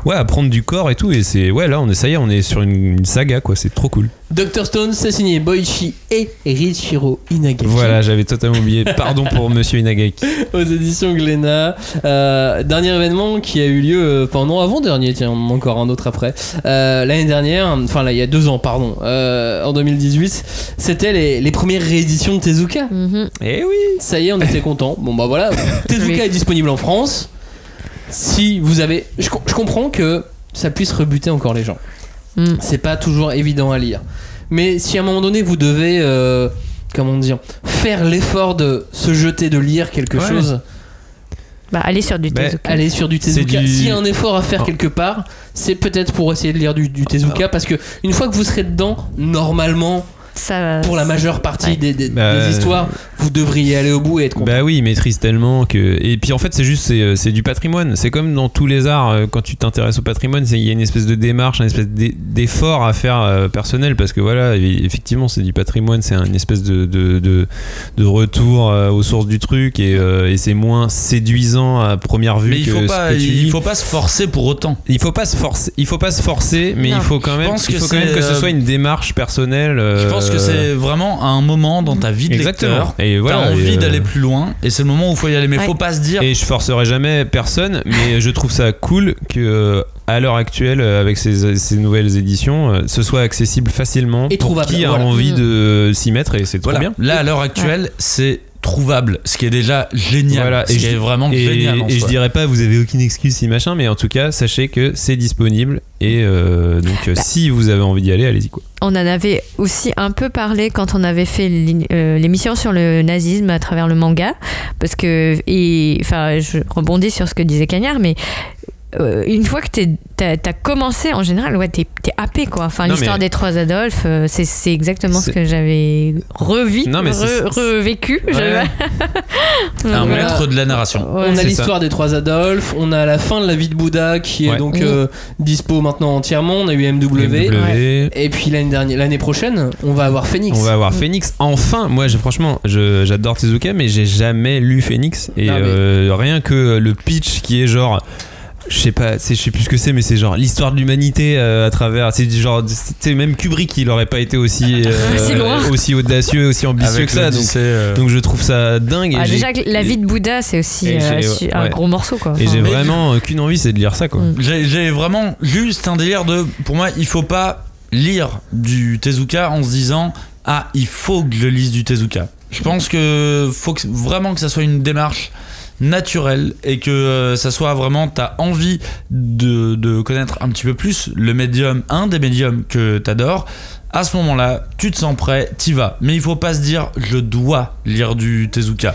ouais, 0.05 0.15
à 0.15 0.25
prendre 0.25 0.51
du 0.51 0.63
corps 0.63 0.93
et 0.93 0.95
tout. 0.95 1.11
Et 1.11 1.25
c'est, 1.25 1.51
ouais, 1.51 1.67
là, 1.67 1.81
on 1.81 1.89
est, 1.89 1.95
ça 1.95 2.09
y 2.09 2.13
est, 2.13 2.17
on 2.17 2.31
est 2.31 2.43
sur 2.43 2.63
une, 2.63 2.99
une 2.99 3.05
saga, 3.05 3.41
quoi. 3.41 3.57
C'est 3.57 3.75
trop 3.75 3.89
cool. 3.89 4.09
Dr 4.35 4.67
Stone, 4.67 4.93
c'est 4.95 5.13
signé 5.13 5.39
Boichi 5.39 5.95
et 6.11 6.29
Richiro 6.45 7.21
Inagaki. 7.31 7.67
Voilà, 7.67 8.03
j'avais 8.03 8.25
totalement 8.25 8.59
oublié. 8.59 8.85
Pardon 8.97 9.25
pour 9.33 9.49
monsieur 9.51 9.79
Inagaki. 9.79 10.25
aux 10.53 10.61
éditions 10.63 11.13
Glénat. 11.15 11.77
Euh, 12.05 12.65
dernier 12.65 12.89
événement 12.97 13.39
qui 13.39 13.61
a 13.61 13.67
eu 13.67 13.81
lieu, 13.81 14.03
euh, 14.03 14.27
enfin 14.29 14.45
non 14.45 14.59
avant 14.59 14.81
dernier, 14.81 15.15
tiens, 15.15 15.31
encore 15.31 15.79
un 15.79 15.89
autre 15.89 16.09
après. 16.09 16.35
Euh, 16.67 17.05
L'année 17.05 17.27
dernière, 17.27 17.69
enfin 17.69 18.03
là 18.03 18.11
il 18.11 18.19
y 18.19 18.23
a 18.23 18.27
deux 18.27 18.49
ans, 18.49 18.59
pardon, 18.59 18.97
euh, 19.03 19.63
en 19.65 19.73
2018, 19.73 20.45
c'était 20.79 21.13
les, 21.13 21.41
les 21.41 21.51
premières 21.53 21.83
rééditions 21.83 22.35
de 22.35 22.41
Tezuka. 22.41 22.89
Mhm. 22.91 23.29
Eh 23.41 23.63
oui. 23.63 23.75
Ça 24.01 24.19
y 24.19 24.29
est, 24.29 24.33
on 24.33 24.41
était 24.41 24.61
content. 24.63 24.97
Bon 24.99 25.15
bah 25.15 25.27
voilà, 25.27 25.51
Tezuka 25.89 26.13
Oui. 26.13 26.21
est 26.21 26.29
disponible 26.29 26.71
en 26.71 26.77
France. 26.77 27.29
Si 28.11 28.59
vous 28.59 28.81
avez, 28.81 29.05
je 29.17 29.29
comprends 29.29 29.91
que 29.91 30.25
ça 30.53 30.71
puisse 30.71 30.93
rebuter 30.93 31.31
encore 31.31 31.55
les 31.55 31.63
gens. 31.63 31.77
Mm. 32.37 32.55
C'est 32.61 32.79
pas 32.79 32.97
toujours 32.97 33.33
évident 33.33 33.71
à 33.73 33.79
lire. 33.79 34.01
Mais 34.51 34.79
si 34.79 34.99
à 34.99 35.03
un 35.03 35.05
moment 35.05 35.21
donné 35.21 35.43
vous 35.43 35.57
devez, 35.57 36.01
euh, 36.01 36.49
comment 36.95 37.17
dire, 37.17 37.39
faire 37.65 38.05
l'effort 38.05 38.55
de 38.55 38.87
se 38.93 39.15
jeter, 39.15 39.51
de 39.51 39.59
lire 39.59 39.91
quelque 39.91 40.19
Ouais. 40.19 40.29
chose, 40.29 40.61
Bah, 41.73 41.81
allez 41.83 42.03
sur 42.03 42.19
du 42.21 42.31
Bah, 42.31 42.45
Tezuka. 42.45 42.71
aller 42.71 42.89
sur 42.91 43.09
du 43.09 43.19
Tezuka. 43.19 43.59
du- 43.61 43.67
S'il 43.67 43.89
y 43.89 43.91
a 43.91 43.97
un 43.97 44.05
effort 44.05 44.37
à 44.37 44.43
faire 44.43 44.61
Oh. 44.63 44.67
quelque 44.67 44.87
part, 44.87 45.25
c'est 45.55 45.75
peut-être 45.75 46.13
pour 46.13 46.33
essayer 46.33 46.53
de 46.53 46.59
lire 46.59 46.73
du, 46.75 46.89
du 46.89 47.05
Tezuka 47.05 47.49
parce 47.49 47.65
que 47.65 47.75
une 48.05 48.13
fois 48.13 48.29
que 48.29 48.35
vous 48.35 48.45
serez 48.45 48.63
dedans, 48.63 48.97
normalement, 49.17 50.07
Ça, 50.35 50.81
pour 50.83 50.97
la 50.97 51.05
majeure 51.05 51.41
partie 51.43 51.71
Ouais. 51.71 51.77
des, 51.77 51.95
des- 51.95 52.09
Bah, 52.09 52.35
des 52.47 52.51
histoires, 52.53 52.89
vous 53.19 53.31
devriez 53.31 53.77
aller 53.77 53.93
au 53.93 54.01
bout 54.01 54.21
et 54.21 54.25
être 54.27 54.35
content. 54.35 54.47
Bah 54.47 54.63
oui, 54.63 54.77
il 54.79 54.83
maîtrise 54.83 55.19
tellement 55.19 55.65
que. 55.65 55.97
Et 56.03 56.17
puis 56.17 56.33
en 56.33 56.39
fait, 56.39 56.53
c'est 56.53 56.65
juste, 56.65 56.85
c'est, 56.85 57.01
euh, 57.01 57.17
c'est 57.17 57.31
du 57.33 57.43
patrimoine. 57.43 57.95
C'est 57.97 58.11
comme 58.11 58.35
dans 58.35 58.49
tous 58.49 58.67
les 58.67 58.87
arts, 58.87 59.11
euh, 59.11 59.27
quand 59.31 59.43
tu 59.43 59.57
t'intéresses 59.57 59.99
au 59.99 60.03
patrimoine, 60.03 60.45
c'est- 60.45 60.59
il 60.59 60.65
y 60.67 60.71
a 60.71 60.73
une 60.73 60.81
espèce 60.81 61.07
de 61.07 61.15
démarche, 61.15 61.61
une 61.61 61.67
espèce 61.67 61.89
d'e- 61.89 62.15
d'effort 62.19 62.85
à 62.85 62.93
faire 62.93 63.21
euh, 63.23 63.49
personnel 63.49 63.95
parce 63.97 64.13
que 64.13 64.21
voilà, 64.21 64.57
effectivement, 64.57 65.29
c'est 65.29 65.43
du 65.43 65.53
patrimoine, 65.53 66.03
c'est 66.03 66.15
une 66.17 66.35
espèce 66.35 66.63
de, 66.63 66.85
de, 66.85 67.21
de, 67.21 67.47
de 67.97 68.05
retour 68.05 68.67
aux 68.93 69.03
sources 69.03 69.27
du 69.27 69.39
truc 69.39 69.79
et, 69.79 69.93
et 69.93 70.37
c'est 70.37 70.55
moins 70.55 70.89
séduisant 70.89 71.81
à 71.81 71.97
première 71.97 72.39
vue 72.41 72.51
Mais 72.51 72.61
il 72.61 72.67
que 72.67 72.73
faut 72.73 72.83
ce 72.83 72.87
pas, 72.87 73.11
que 73.11 73.15
tu 73.15 73.21
il 73.23 73.45
lis. 73.45 73.51
faut 73.51 73.61
pas 73.61 73.75
se 73.77 73.85
forcer 73.85 74.27
pour 74.27 74.45
autant. 74.47 74.77
Il 74.89 74.99
faut 74.99 75.13
pas 75.13 75.25
se 75.27 75.37
forcer, 75.37 75.73
il 75.77 75.87
faut 75.87 75.99
pas 75.99 76.11
se 76.11 76.23
forcer, 76.23 76.75
mais 76.77 76.91
Non. 76.91 76.97
il 76.97 77.03
faut 77.03 77.21
quand 77.21 77.35
Je 77.35 77.39
même, 77.39 77.47
pense 77.51 77.69
il 77.69 77.75
que 77.75 77.81
faut 77.81 77.89
quand 77.89 77.97
même 77.99 78.15
que 78.15 78.21
ce 78.23 78.35
soit 78.35 78.51
une 78.51 78.65
démarche 78.65 79.15
personnelle. 79.15 79.77
Je 79.79 80.09
pense 80.09 80.24
que 80.31 80.37
euh, 80.37 80.39
c'est 80.39 80.73
vraiment 80.75 81.23
un 81.25 81.41
moment 81.41 81.83
dans 81.83 81.97
ta 81.97 82.11
vie 82.11 82.29
de 82.29 82.35
Exactement. 82.35 82.73
lecteur. 82.73 82.95
Et 82.99 83.19
voilà, 83.19 83.39
T'as 83.47 83.53
envie 83.53 83.75
et, 83.75 83.77
euh, 83.77 83.81
d'aller 83.81 84.01
plus 84.01 84.21
loin 84.21 84.55
et 84.63 84.71
c'est 84.71 84.83
le 84.83 84.89
moment 84.89 85.09
où 85.09 85.13
il 85.13 85.17
faut 85.17 85.29
y 85.29 85.37
aller. 85.37 85.49
Mais 85.49 85.59
Ouais. 85.59 85.65
faut 85.67 85.75
pas 85.75 85.93
se 85.93 86.01
dire. 86.01 86.23
Et 86.23 86.35
je 86.35 86.45
forcerai 86.45 86.85
jamais 86.85 87.25
personne, 87.25 87.83
mais 87.85 88.21
je 88.21 88.31
trouve 88.31 88.51
ça 88.51 88.73
cool 88.73 89.15
que 89.29 89.41
euh, 89.41 89.83
à 90.07 90.21
l'heure 90.21 90.37
actuelle, 90.37 90.81
euh, 90.81 91.01
avec 91.01 91.17
ces, 91.17 91.57
ces 91.57 91.77
nouvelles 91.77 92.17
éditions, 92.17 92.73
euh, 92.73 92.81
ce 92.87 93.03
soit 93.03 93.21
accessible 93.23 93.71
facilement 93.71 94.29
Et 94.31 94.37
pour 94.37 94.51
trouvable, 94.51 94.69
qui 94.69 94.85
a 94.85 94.91
voilà. 94.91 95.05
envie 95.05 95.33
Mm. 95.33 95.37
de 95.37 95.91
s'y 95.95 96.13
mettre 96.13 96.35
et 96.35 96.45
c'est 96.45 96.59
trop 96.59 96.71
Voilà. 96.73 96.81
bien. 96.81 96.95
Là, 96.99 97.19
à 97.19 97.23
l'heure 97.23 97.41
actuelle, 97.41 97.91
c'est 97.99 98.41
trouvable, 98.65 99.19
ce 99.25 99.37
qui 99.39 99.47
est 99.47 99.51
déjà 99.51 99.89
génial. 99.93 100.41
Voilà, 100.43 100.67
ce 100.67 100.73
et 100.73 100.77
qui 100.77 100.83
je- 100.87 100.89
est 100.89 100.95
vraiment 100.97 101.31
Et, 101.31 101.39
génial. 101.45 101.83
en 101.83 101.87
et 101.87 101.91
je 101.93 101.99
soi. 102.01 102.09
dirais 102.09 102.31
pas 102.31 102.47
vous 102.47 102.61
avez 102.63 102.79
aucune 102.79 103.01
excuse 103.01 103.37
si 103.37 103.47
machin, 103.47 103.75
mais 103.77 103.87
en 103.89 103.95
tout 103.95 104.09
cas 104.09 104.33
sachez 104.33 104.69
que 104.69 104.93
c'est 104.95 105.17
disponible 105.17 105.81
et 106.01 106.23
euh, 106.23 106.81
donc 106.81 106.95
Bah. 107.07 107.13
euh, 107.13 107.15
si 107.17 107.51
vous 107.51 107.69
avez 107.69 107.83
envie 107.83 108.03
d'y 108.03 108.11
aller, 108.11 108.27
allez-y 108.27 108.49
quoi. 108.49 108.63
On 108.83 108.89
en 108.89 108.95
avait 108.97 109.43
aussi 109.59 109.93
un 109.97 110.11
peu 110.11 110.29
parlé 110.29 110.69
quand 110.71 110.95
on 110.95 111.05
avait 111.05 111.25
fait 111.25 111.51
euh, 111.93 112.19
l'émission 112.19 112.55
sur 112.55 112.73
le 112.73 113.03
nazisme 113.03 113.49
à 113.51 113.59
travers 113.59 113.87
le 113.87 113.95
manga, 113.95 114.35
parce 114.79 114.95
que, 114.95 115.37
et, 115.47 115.97
enfin, 116.03 116.39
je 116.41 116.59
rebondis 116.69 117.11
sur 117.11 117.27
ce 117.29 117.35
que 117.35 117.43
disait 117.43 117.67
Cagnard, 117.67 117.99
mais 117.99 118.15
euh, 119.01 119.25
une 119.27 119.45
fois 119.45 119.61
que 119.61 119.69
t'as 120.17 120.33
as 120.45 120.53
commencé, 120.53 121.13
en 121.13 121.23
général, 121.23 121.57
ouais, 121.57 121.69
t'es 121.69 121.87
es 122.07 122.13
happé, 122.17 122.47
quoi. 122.47 122.65
Enfin, 122.67 122.87
l'histoire 122.87 123.17
mais- 123.19 123.25
des 123.27 123.31
trois 123.31 123.57
Adolphes, 123.57 124.03
euh, 124.07 124.27
c'est 124.29 124.73
exactement 124.73 125.21
ce 125.21 125.31
que 125.31 125.45
j'avais 125.45 126.15
revu, 126.35 126.85
Non, 126.87 127.03
mais 127.03 127.13
c'est- 127.13 127.43
re- 127.43 127.49
revécu. 127.79 128.21
Ouais. 128.27 128.33
je- 128.33 129.89
Un 129.89 130.07
Voilà. 130.07 130.25
maître 130.25 130.47
de 130.47 130.55
la 130.57 130.65
narration. 130.65 131.01
Ouais. 131.15 131.27
on 131.29 131.37
a 131.37 131.43
l'histoire 131.43 131.81
des 131.81 131.89
trois 131.89 132.15
Adolphes, 132.15 132.75
on 132.79 132.93
a 132.93 133.05
la 133.07 133.19
fin 133.19 133.41
de 133.41 133.47
la 133.47 133.55
vie 133.55 133.69
de 133.69 133.75
Bouddha 133.75 134.19
qui 134.21 134.47
est 134.47 134.51
Ouais. 134.51 134.57
donc 134.57 134.75
Oui. 134.75 134.83
euh, 134.83 135.07
dispo 135.39 135.81
maintenant 135.81 136.17
entièrement. 136.17 136.55
On 136.57 136.69
a 136.69 136.75
eu 136.75 136.85
MW. 136.93 137.27
MW. 137.29 138.11
Et 138.15 138.29
puis 138.31 138.51
l'année 138.51 138.71
dernière, 138.71 138.99
l'année 138.99 139.19
prochaine, 139.19 139.71
on 139.83 139.93
va 139.93 140.05
avoir 140.07 140.27
Phoenix. 140.27 140.57
On 140.59 140.63
va 140.63 140.73
avoir 140.73 140.93
Phoenix. 140.95 141.35
Enfin, 141.39 141.89
moi, 141.89 142.09
j'ai- 142.09 142.19
franchement, 142.19 142.61
je- 142.65 143.05
j'adore 143.05 143.37
Tezuka, 143.37 143.73
mais 143.73 143.89
j'ai 143.89 144.07
jamais 144.07 144.61
lu 144.61 144.81
Phoenix. 144.81 145.31
Et 145.37 145.47
mais- 145.51 145.51
euh, 145.53 146.11
rien 146.19 146.41
que 146.41 146.79
le 146.79 146.95
pitch 146.95 147.41
qui 147.43 147.63
est 147.63 147.67
genre. 147.67 148.01
Je 148.69 148.79
sais 148.79 148.93
pas, 148.93 149.19
c'est- 149.19 149.35
je 149.35 149.43
sais 149.43 149.51
plus 149.51 149.63
ce 149.65 149.69
que 149.69 149.77
c'est, 149.77 149.93
mais 149.93 150.01
c'est 150.03 150.17
genre 150.17 150.37
l'histoire 150.37 150.73
de 150.73 150.79
l'humanité 150.79 151.37
euh, 151.39 151.67
à 151.67 151.71
travers. 151.71 152.13
C'est 152.15 152.25
du 152.25 152.41
genre, 152.41 152.63
c'est 153.01 153.15
même 153.15 153.37
Kubrick, 153.37 153.77
il 153.77 153.91
aurait 153.91 154.07
pas 154.07 154.21
été 154.21 154.37
aussi 154.37 154.83
euh, 154.87 155.69
Aussi 155.71 155.95
audacieux, 155.95 156.49
aussi 156.49 156.67
ambitieux 156.67 156.95
Avec 156.95 157.07
que 157.07 157.13
ça. 157.13 157.31
Donc, 157.31 157.45
euh, 157.57 157.95
donc 157.95 158.09
je 158.09 158.19
trouve 158.19 158.41
ça 158.41 158.79
dingue. 158.79 159.17
Ah, 159.21 159.27
déjà, 159.29 159.53
que 159.53 159.61
la 159.69 159.83
vie 159.83 159.99
de 159.99 160.07
Bouddha, 160.07 160.41
c'est 160.43 160.59
aussi 160.61 160.89
euh, 160.95 161.21
un 161.53 161.65
ouais. 161.65 161.71
gros 161.71 161.87
morceau, 161.87 162.17
quoi. 162.17 162.35
et 162.39 162.47
j'ai 162.47 162.61
vraiment 162.61 163.19
qu'une 163.21 163.41
envie, 163.41 163.59
c'est 163.59 163.73
de 163.73 163.79
lire 163.79 163.95
ça, 163.95 164.09
quoi. 164.09 164.23
Mm. 164.23 164.35
J'ai 164.39 164.65
j'ai 164.65 164.91
vraiment 164.91 165.37
juste 165.43 165.87
un 165.89 165.97
délire 165.97 166.25
de. 166.25 166.47
Pour 166.65 166.77
moi, 166.77 166.89
il 166.97 167.07
faut 167.07 167.23
pas 167.23 167.67
lire 167.93 168.41
du 168.53 168.99
Tezuka 168.99 169.51
en 169.51 169.63
se 169.63 169.71
disant 169.71 170.13
Ah, 170.45 170.69
il 170.75 170.87
faut 170.87 171.23
que 171.23 171.37
je 171.37 171.47
lise 171.49 171.71
du 171.71 171.85
Tezuka. 171.85 172.29
Je 172.51 172.63
pense 172.63 172.89
que 172.89 173.51
faut 173.53 173.75
que, 173.75 173.83
vraiment 173.87 174.33
que 174.35 174.41
ça 174.41 174.49
soit 174.49 174.63
une 174.63 174.83
démarche 174.83 175.33
naturelle 175.81 176.55
et 176.63 176.79
que 176.79 176.91
euh, 176.91 177.37
ça 177.37 177.51
soit 177.51 177.75
vraiment 177.75 178.09
t'as 178.09 178.35
envie 178.39 178.81
de, 179.11 179.75
de 179.75 180.01
connaître 180.03 180.39
un 180.41 180.49
petit 180.49 180.65
peu 180.65 180.75
plus 180.75 181.11
le 181.15 181.35
médium, 181.35 181.83
un 181.89 182.07
des 182.07 182.19
médiums 182.19 182.65
que 182.69 182.99
t'adores. 182.99 183.47
À 183.91 184.03
ce 184.03 184.17
moment-là, 184.17 184.65
tu 184.77 184.91
te 184.91 184.99
sens 184.99 185.17
prêt, 185.17 185.51
t'y 185.57 185.73
vas. 185.73 185.99
Mais 186.01 186.15
il 186.17 186.21
faut 186.21 186.35
pas 186.35 186.55
se 186.55 186.61
dire 186.61 186.91
je 186.97 187.19
dois 187.19 187.77
lire 187.85 188.17
du 188.17 188.49
Tezuka. 188.51 188.95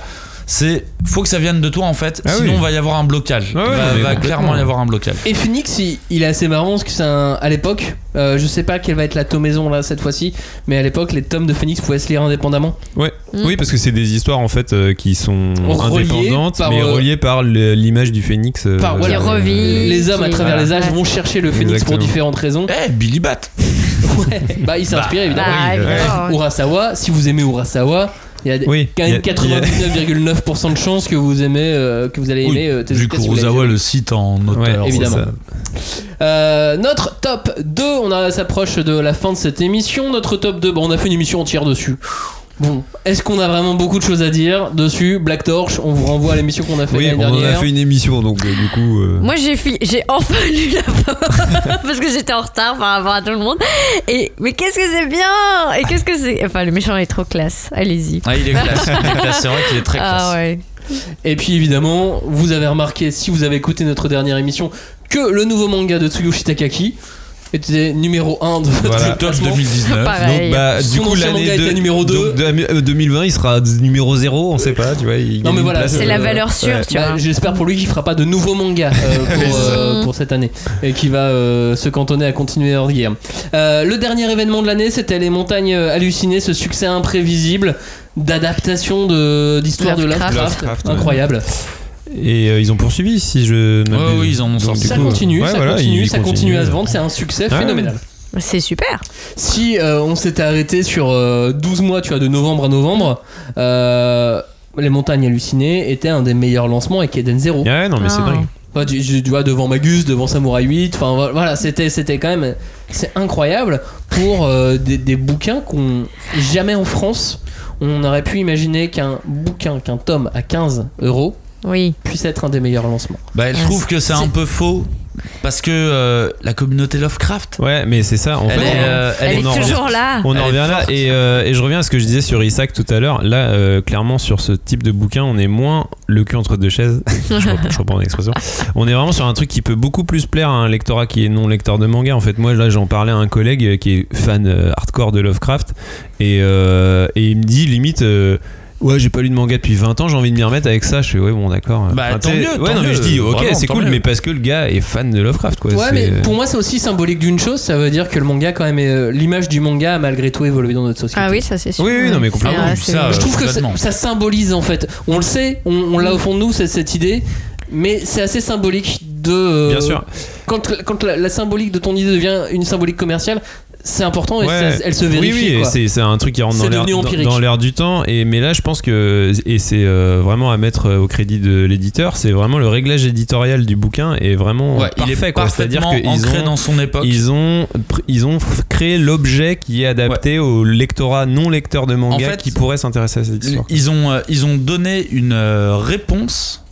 C'est 0.52 0.84
faut 1.06 1.22
que 1.22 1.28
ça 1.30 1.38
vienne 1.38 1.62
de 1.62 1.70
toi 1.70 1.86
en 1.86 1.94
fait, 1.94 2.24
Ah 2.26 2.32
sinon 2.32 2.56
oui. 2.56 2.60
va 2.62 2.72
y 2.72 2.76
avoir 2.78 2.96
un 2.98 3.04
blocage. 3.04 3.54
Ouais, 3.54 3.62
ouais, 3.62 3.68
va 3.70 3.94
mais 3.96 4.02
va 4.02 4.16
clairement 4.16 4.56
y 4.58 4.60
avoir 4.60 4.80
un 4.80 4.88
blocage. 4.88 5.14
Et 5.28 5.36
Phoenix, 5.36 5.78
il, 5.78 6.00
il 6.10 6.24
est 6.24 6.26
assez 6.26 6.48
marrant 6.48 6.72
parce 6.72 6.84
que 6.84 6.90
c'est 6.90 7.04
un- 7.04 7.38
à 7.40 7.50
l'époque, 7.50 7.96
euh, 8.16 8.40
je 8.40 8.48
sais 8.48 8.64
pas 8.64 8.80
quelle 8.80 8.96
va 8.96 9.04
être 9.04 9.14
la 9.14 9.26
tomaison 9.26 9.70
là 9.70 9.84
cette 9.84 10.02
fois-ci, 10.02 10.34
mais 10.66 10.76
à 10.80 10.82
l'époque, 10.82 11.12
les 11.12 11.22
tomes 11.22 11.46
de 11.46 11.54
Phoenix 11.54 11.82
pouvaient 11.82 12.00
se 12.00 12.08
lire 12.10 12.24
indépendamment. 12.24 12.76
Ouais. 12.96 13.12
Mm. 13.32 13.46
Oui, 13.46 13.58
parce 13.58 13.70
que 13.70 13.78
c'est 13.78 13.92
des 13.92 14.16
histoires 14.16 14.40
en 14.40 14.48
fait 14.48 14.74
euh, 14.74 14.96
qui 14.96 15.14
sont 15.14 15.54
Reliées 15.68 16.10
indépendantes, 16.10 16.58
par, 16.58 16.72
mais 16.72 16.82
euh, 16.82 16.94
reliées 16.94 17.18
par 17.18 17.44
l'image 17.44 18.12
du 18.12 18.24
phénix. 18.24 18.66
euh, 18.66 18.80
Par, 18.80 18.98
voilà, 18.98 19.20
revit, 19.20 19.88
les 19.88 20.10
hommes 20.10 20.24
à 20.24 20.30
travers 20.30 20.56
voilà. 20.58 20.64
les 20.64 20.74
âges 20.74 20.92
vont 20.92 21.04
chercher 21.04 21.42
le 21.42 21.52
Phoenix 21.52 21.74
Exactement. 21.74 21.98
pour 22.00 22.06
différentes 22.08 22.36
raisons. 22.38 22.66
Eh, 22.88 22.90
Billy 22.92 23.20
Bat 23.20 23.42
Ouais. 24.18 24.42
Bah, 24.66 24.80
il 24.80 24.86
s'inspire 24.88 25.22
évidemment. 25.22 25.48
Bah, 25.48 25.74
oui, 25.76 25.78
évidemment, 25.78 26.28
ouais. 26.30 26.34
Urasawa, 26.34 26.96
si 26.96 27.12
vous 27.12 27.28
aimez 27.30 27.44
Urasawa, 27.44 28.12
il 28.46 28.52
y 28.52 28.54
a 28.54 28.58
Oui, 28.68 28.88
quand 28.96 29.04
même 29.04 29.14
a- 29.14 29.18
il 29.18 29.26
y 29.26 29.30
a- 29.30 29.34
99,9% 29.34 30.72
de 30.72 30.78
chances 30.78 31.08
que 31.08 31.16
vous 31.16 31.42
aimez, 31.44 31.60
euh, 31.74 32.10
que 32.10 32.20
vous 32.22 32.30
allez 32.32 32.46
Oui, 32.46 32.52
aimer 32.52 32.70
euh, 32.70 32.84
Vu 32.90 33.08
Kurosawa 33.08 33.66
le 33.66 33.78
cite 33.78 34.12
en 34.14 34.40
auteur. 34.48 34.88
évidemment. 34.88 35.18
ça. 35.18 35.26
Euh, 36.22 36.78
notre 36.78 37.20
top 37.20 37.52
2, 37.64 37.84
on 37.84 38.32
s'approche 38.32 38.76
de 38.78 38.98
la 38.98 39.14
fin 39.14 39.32
de 39.34 39.38
cette 39.38 39.62
émission. 39.62 40.12
Notre 40.12 40.36
top 40.38 40.60
2, 40.60 40.72
bon, 40.72 40.88
on 40.88 40.92
a 40.92 40.98
fait 40.98 41.08
une 41.08 41.14
émission 41.14 41.40
entière 41.42 41.66
dessus. 41.66 41.98
Bon, 42.60 42.84
est-ce 43.06 43.24
qu'on 43.24 43.40
a 43.40 43.48
vraiment 43.48 43.74
beaucoup 43.76 44.00
de 44.00 44.04
choses 44.04 44.22
à 44.22 44.30
dire 44.30 44.72
dessus 44.72 45.18
Black 45.20 45.46
Torch, 45.46 45.80
on 45.82 45.94
vous 45.94 46.06
renvoie 46.06 46.34
à 46.34 46.36
l'émission 46.36 46.66
qu'on 46.66 46.78
a 46.80 46.88
fait 46.88 46.98
Oui, 46.98 47.06
l'année 47.08 47.24
on 47.26 47.34
en 47.34 47.44
a 47.44 47.54
fait 47.54 47.70
une 47.70 47.78
émission, 47.78 48.22
donc 48.22 48.44
euh, 48.44 48.50
du 48.50 48.68
coup. 48.74 49.00
euh, 49.02 49.20
Moi 49.22 49.36
j'ai 49.38 49.56
fi- 49.56 49.78
j'ai 49.82 50.04
enfin 50.10 50.34
lu 50.52 50.70
la 50.74 50.84
parce 51.78 52.00
que 52.00 52.10
j'étais 52.12 52.34
en 52.34 52.42
retard 52.42 52.78
par 52.78 52.98
rapport 52.98 53.14
à 53.14 53.22
tout 53.22 53.32
le 53.32 53.38
monde. 53.38 53.58
Et 54.10 54.34
mais 54.40 54.52
qu'est-ce 54.52 54.76
que 54.76 54.82
c'est 54.94 55.08
bien 55.08 55.72
Et 55.80 55.84
qu'est-ce 55.84 56.04
que 56.04 56.18
c'est 56.18 56.44
Enfin 56.46 56.66
le 56.66 56.72
méchant 56.72 56.98
est 56.98 57.06
trop 57.06 57.24
classe. 57.24 57.70
Allez-y. 57.72 58.22
Ah, 58.26 58.36
il 58.36 58.48
est 58.48 58.52
classe. 58.52 58.88
il 58.88 59.08
est 59.10 59.22
classe. 59.22 59.40
C'est 59.42 59.48
vrai 59.48 59.62
qu'il 59.70 59.78
est 59.78 59.84
très 59.84 59.98
classe. 60.00 60.22
Ah 60.26 60.34
ouais. 60.36 60.60
Et 61.24 61.36
puis 61.38 61.54
évidemment, 61.56 62.20
vous 62.26 62.52
avez 62.52 62.68
remarqué, 62.68 63.12
si 63.12 63.30
vous 63.32 63.44
avez 63.44 63.56
écouté 63.56 63.86
notre 63.86 64.10
dernière 64.10 64.38
émission, 64.38 64.70
que 65.10 65.32
le 65.32 65.46
nouveau 65.46 65.68
manga 65.68 65.98
de 66.00 66.08
Tsuyoshi 66.10 66.44
Takaki, 66.44 66.96
était 67.54 67.94
numéro 67.94 68.38
1 68.42 68.62
de 68.62 68.68
Voilà. 68.84 69.10
du 69.12 69.18
classement. 69.18 69.50
2019. 69.50 70.04
Pareil. 70.06 70.50
Donc, 70.50 70.52
bah, 70.52 70.82
Son 70.82 70.94
du 70.94 71.00
coup, 71.02 71.16
l'année 71.16 71.46
manga 71.50 71.58
de- 71.58 71.72
numéro 71.72 72.06
deux. 72.06 72.34
donc, 72.34 72.36
de- 72.36 72.74
euh, 72.78 72.82
2020, 72.82 73.26
il 73.26 73.32
sera 73.32 73.60
numéro 73.60 74.16
0, 74.16 74.54
on 74.54 74.58
sait 74.58 74.74
pas, 74.74 74.96
tu 74.96 75.06
vois. 75.06 75.16
il 75.16 75.38
Non, 75.38 75.44
gagne 75.46 75.54
mais 75.54 75.58
une 75.58 75.64
voilà, 75.64 75.80
place, 75.80 75.92
C'est 75.94 76.04
Euh, 76.04 76.08
la 76.08 76.20
valeur 76.20 76.54
sûre, 76.54 76.70
ouais. 76.70 76.82
tu 76.88 76.94
Bah, 76.96 77.08
vois. 77.10 77.18
J'espère 77.18 77.54
pour 77.54 77.66
lui 77.66 77.76
qu'il 77.76 77.88
fera 77.88 78.04
pas 78.04 78.14
de 78.16 78.24
nouveaux 78.24 78.54
mangas 78.56 78.92
euh, 78.92 79.18
pour, 79.50 79.58
euh, 79.60 80.04
pour 80.04 80.16
cette 80.16 80.32
année 80.32 80.52
et 80.84 80.94
qui 80.94 81.08
va 81.10 81.20
euh, 81.30 81.76
se 81.76 81.90
cantonner 81.90 82.26
à 82.26 82.32
continuer 82.32 82.76
à 82.76 82.86
guerre. 82.88 83.14
Euh, 83.54 83.84
le 83.84 83.98
dernier 83.98 84.32
événement 84.32 84.62
de 84.62 84.68
l'année, 84.68 84.92
c'était 84.92 85.18
les 85.20 85.30
montagnes 85.30 85.74
euh, 85.74 85.94
hallucinées, 85.96 86.40
ce 86.42 86.54
succès 86.54 86.86
imprévisible 86.86 87.76
d'adaptation 88.18 89.08
de- 89.08 89.60
d'histoire 89.64 89.96
de 89.96 90.04
Lovecraft. 90.04 90.62
Lovecraft, 90.62 90.88
ouais. 90.88 91.40
Et 92.16 92.50
euh, 92.50 92.60
ils 92.60 92.72
ont 92.72 92.76
poursuivi, 92.78 93.20
si 93.20 93.46
je. 93.46 93.84
ne 93.90 93.96
Ouais, 93.96 94.20
oui, 94.20 94.30
ils 94.32 94.42
en 94.42 94.48
ont 94.48 94.52
Donc, 94.54 94.62
sorti. 94.62 94.88
Ça 94.88 94.96
coup, 94.96 95.04
continue, 95.04 95.42
ouais, 95.42 95.48
ça 95.48 95.58
voilà, 95.58 95.74
continue, 95.76 96.08
ça 96.08 96.20
continue 96.20 96.58
à 96.58 96.66
se 96.66 96.72
vendre, 96.72 96.90
c'est 96.90 96.98
un 96.98 97.10
succès 97.10 97.44
Ouais. 97.52 97.58
phénoménal. 97.60 97.98
C'est 98.38 98.60
super. 98.60 99.02
Si 99.36 99.78
euh, 99.80 100.02
on 100.02 100.16
s'était 100.16 100.44
arrêté 100.44 100.84
sur 100.84 101.10
euh, 101.10 101.52
12 101.52 101.82
mois, 101.82 102.02
tu 102.02 102.10
vois, 102.10 102.20
de 102.20 102.28
novembre 102.28 102.66
à 102.66 102.68
novembre, 102.68 103.22
euh, 103.58 104.42
les 104.78 104.90
montagnes 104.90 105.26
hallucinées 105.26 105.92
étaient 105.92 106.10
un 106.10 106.22
des 106.22 106.34
meilleurs 106.34 106.68
lancements 106.68 107.00
avec 107.00 107.16
Eden 107.18 107.40
Zero. 107.40 107.64
Ouais, 107.64 107.90
non, 107.90 108.00
mais 108.00 108.10
c'est 108.10 108.20
Ah. 108.26 108.32
dingue. 108.32 108.46
Enfin, 108.76 108.86
tu, 108.86 109.22
vois, 109.30 109.42
devant 109.42 109.68
Magus, 109.68 110.06
devant 110.06 110.28
Samurai 110.28 110.62
8, 110.64 110.94
enfin 110.96 111.16
vo- 111.16 111.32
voilà, 111.34 111.56
c'était, 111.56 111.90
c'était 111.90 112.20
quand 112.20 112.28
même. 112.38 112.54
C'est 112.92 113.12
incroyable 113.16 113.82
pour 114.10 114.46
euh, 114.46 114.78
des, 114.78 115.00
des 115.00 115.16
bouquins 115.16 115.60
qu'on. 115.60 116.04
Jamais 116.54 116.76
en 116.76 116.86
France, 116.86 117.42
on 117.82 118.04
aurait 118.04 118.24
pu 118.24 118.38
imaginer 118.38 118.90
qu'un 118.92 119.20
bouquin, 119.26 119.80
qu'un 119.80 119.98
tome 119.98 120.30
à 120.36 120.44
15 120.44 120.86
euros 121.02 121.36
Oui. 121.64 121.94
puisse 122.04 122.26
être 122.26 122.46
un 122.46 122.50
des 122.50 122.60
meilleurs 122.60 122.88
lancements. 122.88 123.20
Bah, 123.36 123.54
je 123.54 123.62
trouve 123.64 123.86
que 123.86 124.00
c'est 124.00 124.14
un 124.14 124.28
peu 124.28 124.46
faux 124.46 124.86
parce 125.44 125.60
que 125.62 125.70
euh, 125.72 126.30
la 126.44 126.54
communauté 126.54 126.98
Lovecraft, 126.98 127.58
Ouais, 127.60 127.86
mais 127.86 128.04
c'est 128.04 128.16
ça. 128.16 128.40
En 128.40 128.48
elle, 128.50 128.60
fait, 128.62 128.66
est, 128.68 128.74
euh, 128.78 129.14
elle 129.20 129.32
Elle 129.32 129.38
est 129.38 129.42
est 129.42 129.46
en 129.46 129.52
revient- 129.52 129.62
toujours 129.64 129.90
là. 129.90 130.22
On 130.24 130.38
en 130.38 130.46
revient 130.46 130.66
là 130.70 130.84
et, 130.90 131.12
euh, 131.12 131.44
et 131.44 131.54
je 131.54 131.62
reviens 131.62 131.80
à 131.80 131.84
ce 131.84 131.90
que 131.90 132.00
je 132.00 132.06
disais 132.06 132.22
sur 132.22 132.42
Isaac 132.42 132.72
tout 132.72 132.86
à 132.90 133.02
l'heure. 133.02 133.22
Là, 133.22 133.50
euh, 133.50 133.82
clairement, 133.82 134.18
sur 134.18 134.40
ce 134.40 134.54
type 134.54 134.82
de 134.82 134.92
bouquin, 134.92 135.24
on 135.24 135.38
est 135.38 135.48
moins 135.48 135.88
le 136.08 136.24
cul 136.24 136.38
entre 136.38 136.56
deux 136.56 136.70
chaises. 136.70 137.04
je, 137.30 137.36
reprends, 137.50 137.70
je 137.70 137.78
reprends 137.80 137.98
l'expression. 138.00 138.32
On 138.76 138.88
est 138.88 138.94
vraiment 138.94 139.12
sur 139.12 139.26
un 139.26 139.34
truc 139.34 139.50
qui 139.50 139.62
peut 139.62 139.76
beaucoup 139.76 140.06
plus 140.06 140.26
plaire 140.26 140.48
à 140.50 140.54
un 140.54 140.70
lectorat 140.70 141.06
qui 141.06 141.26
est 141.26 141.30
non 141.30 141.50
lecteur 141.50 141.80
de 141.80 141.86
manga. 141.86 142.16
En 142.16 142.22
fait, 142.22 142.38
moi, 142.38 142.54
là, 142.54 142.70
j'en 142.70 142.86
parlais 142.88 143.12
à 143.12 143.16
un 143.18 143.28
collègue 143.28 143.78
qui 143.80 143.92
est 143.96 144.16
fan 144.16 144.48
euh, 144.48 144.72
hardcore 144.78 145.12
de 145.12 145.20
Lovecraft 145.20 145.74
et, 146.22 146.40
euh, 146.42 147.10
et 147.18 147.28
il 147.32 147.38
me 147.40 147.44
dit 147.44 147.66
limite. 147.66 148.04
Ouais, 148.82 148.98
j'ai 148.98 149.10
pas 149.10 149.22
lu 149.22 149.30
de 149.30 149.34
manga 149.34 149.58
depuis 149.58 149.76
20 149.76 150.00
ans, 150.00 150.08
j'ai 150.08 150.16
envie 150.16 150.32
de 150.32 150.36
m'y 150.38 150.44
remettre 150.44 150.68
avec 150.68 150.86
ça. 150.86 151.02
Je 151.02 151.10
fais, 151.12 151.20
ouais, 151.20 151.32
bon, 151.34 151.50
d'accord. 151.50 151.90
Bah, 151.94 152.18
tant 152.18 152.30
mieux, 152.32 152.38
Ouais, 152.60 152.68
tant 152.70 152.76
non, 152.76 152.82
mais 152.82 152.88
mieux, 152.90 152.94
je 152.94 153.02
dis, 153.02 153.20
ok, 153.20 153.36
vraiment, 153.38 153.54
c'est 153.54 153.68
tant 153.68 153.74
cool, 153.74 153.84
mieux. 153.84 153.90
mais 153.92 154.00
parce 154.00 154.22
que 154.22 154.30
le 154.30 154.40
gars 154.40 154.70
est 154.70 154.80
fan 154.80 155.12
de 155.12 155.22
Lovecraft, 155.22 155.60
quoi. 155.60 155.72
Ouais, 155.74 155.78
c'est- 155.90 155.92
mais 156.12 156.22
pour 156.22 156.34
moi, 156.34 156.48
c'est 156.48 156.56
aussi 156.56 156.80
symbolique 156.80 157.20
d'une 157.20 157.40
chose, 157.40 157.60
ça 157.60 157.78
veut 157.78 157.90
dire 157.90 158.08
que 158.08 158.18
le 158.18 158.24
manga, 158.26 158.54
quand 158.54 158.64
même, 158.64 158.80
est- 158.80 158.88
euh, 158.88 159.12
l'image 159.12 159.50
du 159.50 159.60
manga 159.60 159.96
a 159.96 160.00
malgré 160.00 160.32
tout 160.32 160.46
évolué 160.46 160.74
dans 160.74 160.84
notre 160.86 161.00
société. 161.02 161.20
Ah 161.22 161.30
oui, 161.30 161.42
ça 161.42 161.58
c'est 161.58 161.74
sûr. 161.74 161.84
Oui, 161.84 161.92
oui, 162.04 162.10
non, 162.12 162.20
mais 162.22 162.28
C'est 162.28 162.32
complètement. 162.32 162.64
c'est- 162.76 162.92
ça, 162.94 163.12
Je 163.12 163.20
trouve 163.20 163.34
que 163.36 163.42
ça, 163.42 163.48
complètement. 163.48 163.76
ça 163.78 163.92
symbolise 163.92 164.54
en 164.54 164.62
fait. 164.62 164.88
On 165.10 165.18
le 165.18 165.24
sait, 165.24 165.60
on, 165.66 165.74
on 165.74 165.98
l'a 165.98 166.14
au 166.14 166.18
fond 166.18 166.34
de 166.34 166.40
nous, 166.40 166.54
c'est 166.54 166.68
cette 166.68 166.96
idée, 166.96 167.22
mais 167.72 168.00
c'est 168.06 168.22
assez 168.22 168.40
symbolique 168.40 169.02
de. 169.22 169.34
euh, 169.34 169.70
Bien 169.72 169.82
sûr. 169.82 170.06
Quand, 170.46 170.72
quand 170.86 171.04
la, 171.04 171.18
la 171.18 171.30
symbolique 171.30 171.74
de 171.74 171.80
ton 171.80 171.96
idée 171.98 172.12
devient 172.12 172.44
une 172.54 172.64
symbolique 172.64 172.96
commerciale, 172.96 173.42
c'est 173.84 174.04
important 174.04 174.42
et 174.42 174.46
Ouais. 174.48 174.72
ça- 174.72 174.78
elle 174.84 174.94
se 174.94 175.06
vérifie. 175.06 175.32
Oui, 175.34 175.56
oui, 175.62 175.66
c'est 175.66 175.88
c'est 175.88 176.02
un 176.02 176.18
truc 176.18 176.36
qui 176.36 176.42
rentre 176.42 176.58
dans 177.24 177.40
l'air 177.40 177.58
du 177.58 177.74
temps. 177.74 178.04
Et 178.06 178.26
mais 178.26 178.40
là, 178.42 178.54
je 178.54 178.62
pense 178.62 178.82
que 178.82 179.32
et 179.46 179.58
c'est 179.58 179.84
euh, 179.86 180.22
vraiment 180.24 180.52
à 180.52 180.58
mettre 180.58 180.88
euh, 180.88 180.98
au 180.98 181.08
crédit 181.08 181.40
de 181.40 181.64
l'éditeur. 181.64 182.18
C'est 182.18 182.32
vraiment 182.32 182.58
le 182.60 182.68
réglage 182.68 183.06
éditorial 183.06 183.66
du 183.66 183.76
bouquin 183.76 184.16
est 184.16 184.36
vraiment 184.36 184.78
Ouais, 184.78 184.90
il 185.08 185.16
parfait. 185.16 185.34
C'est-à-dire 185.56 185.82
qu'ils 185.90 186.28
ont 186.28 186.44
dans 186.46 186.58
son 186.58 186.78
époque. 186.80 187.04
ils 187.06 187.32
ont 187.32 187.68
ils 188.08 188.26
ont 188.26 188.38
créé 188.68 188.98
l'objet 188.98 189.56
qui 189.58 189.84
est 189.84 189.88
adapté 189.88 190.40
au 190.40 190.64
lectorat 190.64 191.26
non 191.26 191.50
lecteur 191.50 191.88
de 191.88 191.96
manga 191.96 192.16
En 192.28 192.30
fait, 192.32 192.42
qui 192.42 192.52
pourrait 192.52 192.78
s'intéresser 192.78 193.22
à 193.22 193.24
cette 193.24 193.44
histoire. 193.44 193.66
Ils 193.70 193.90
ont, 193.90 194.12
euh, 194.12 194.20
ils 194.30 194.46
ont 194.46 194.56
donné 194.58 195.08
une 195.12 195.32
euh, 195.34 195.78
réponse. 195.78 196.64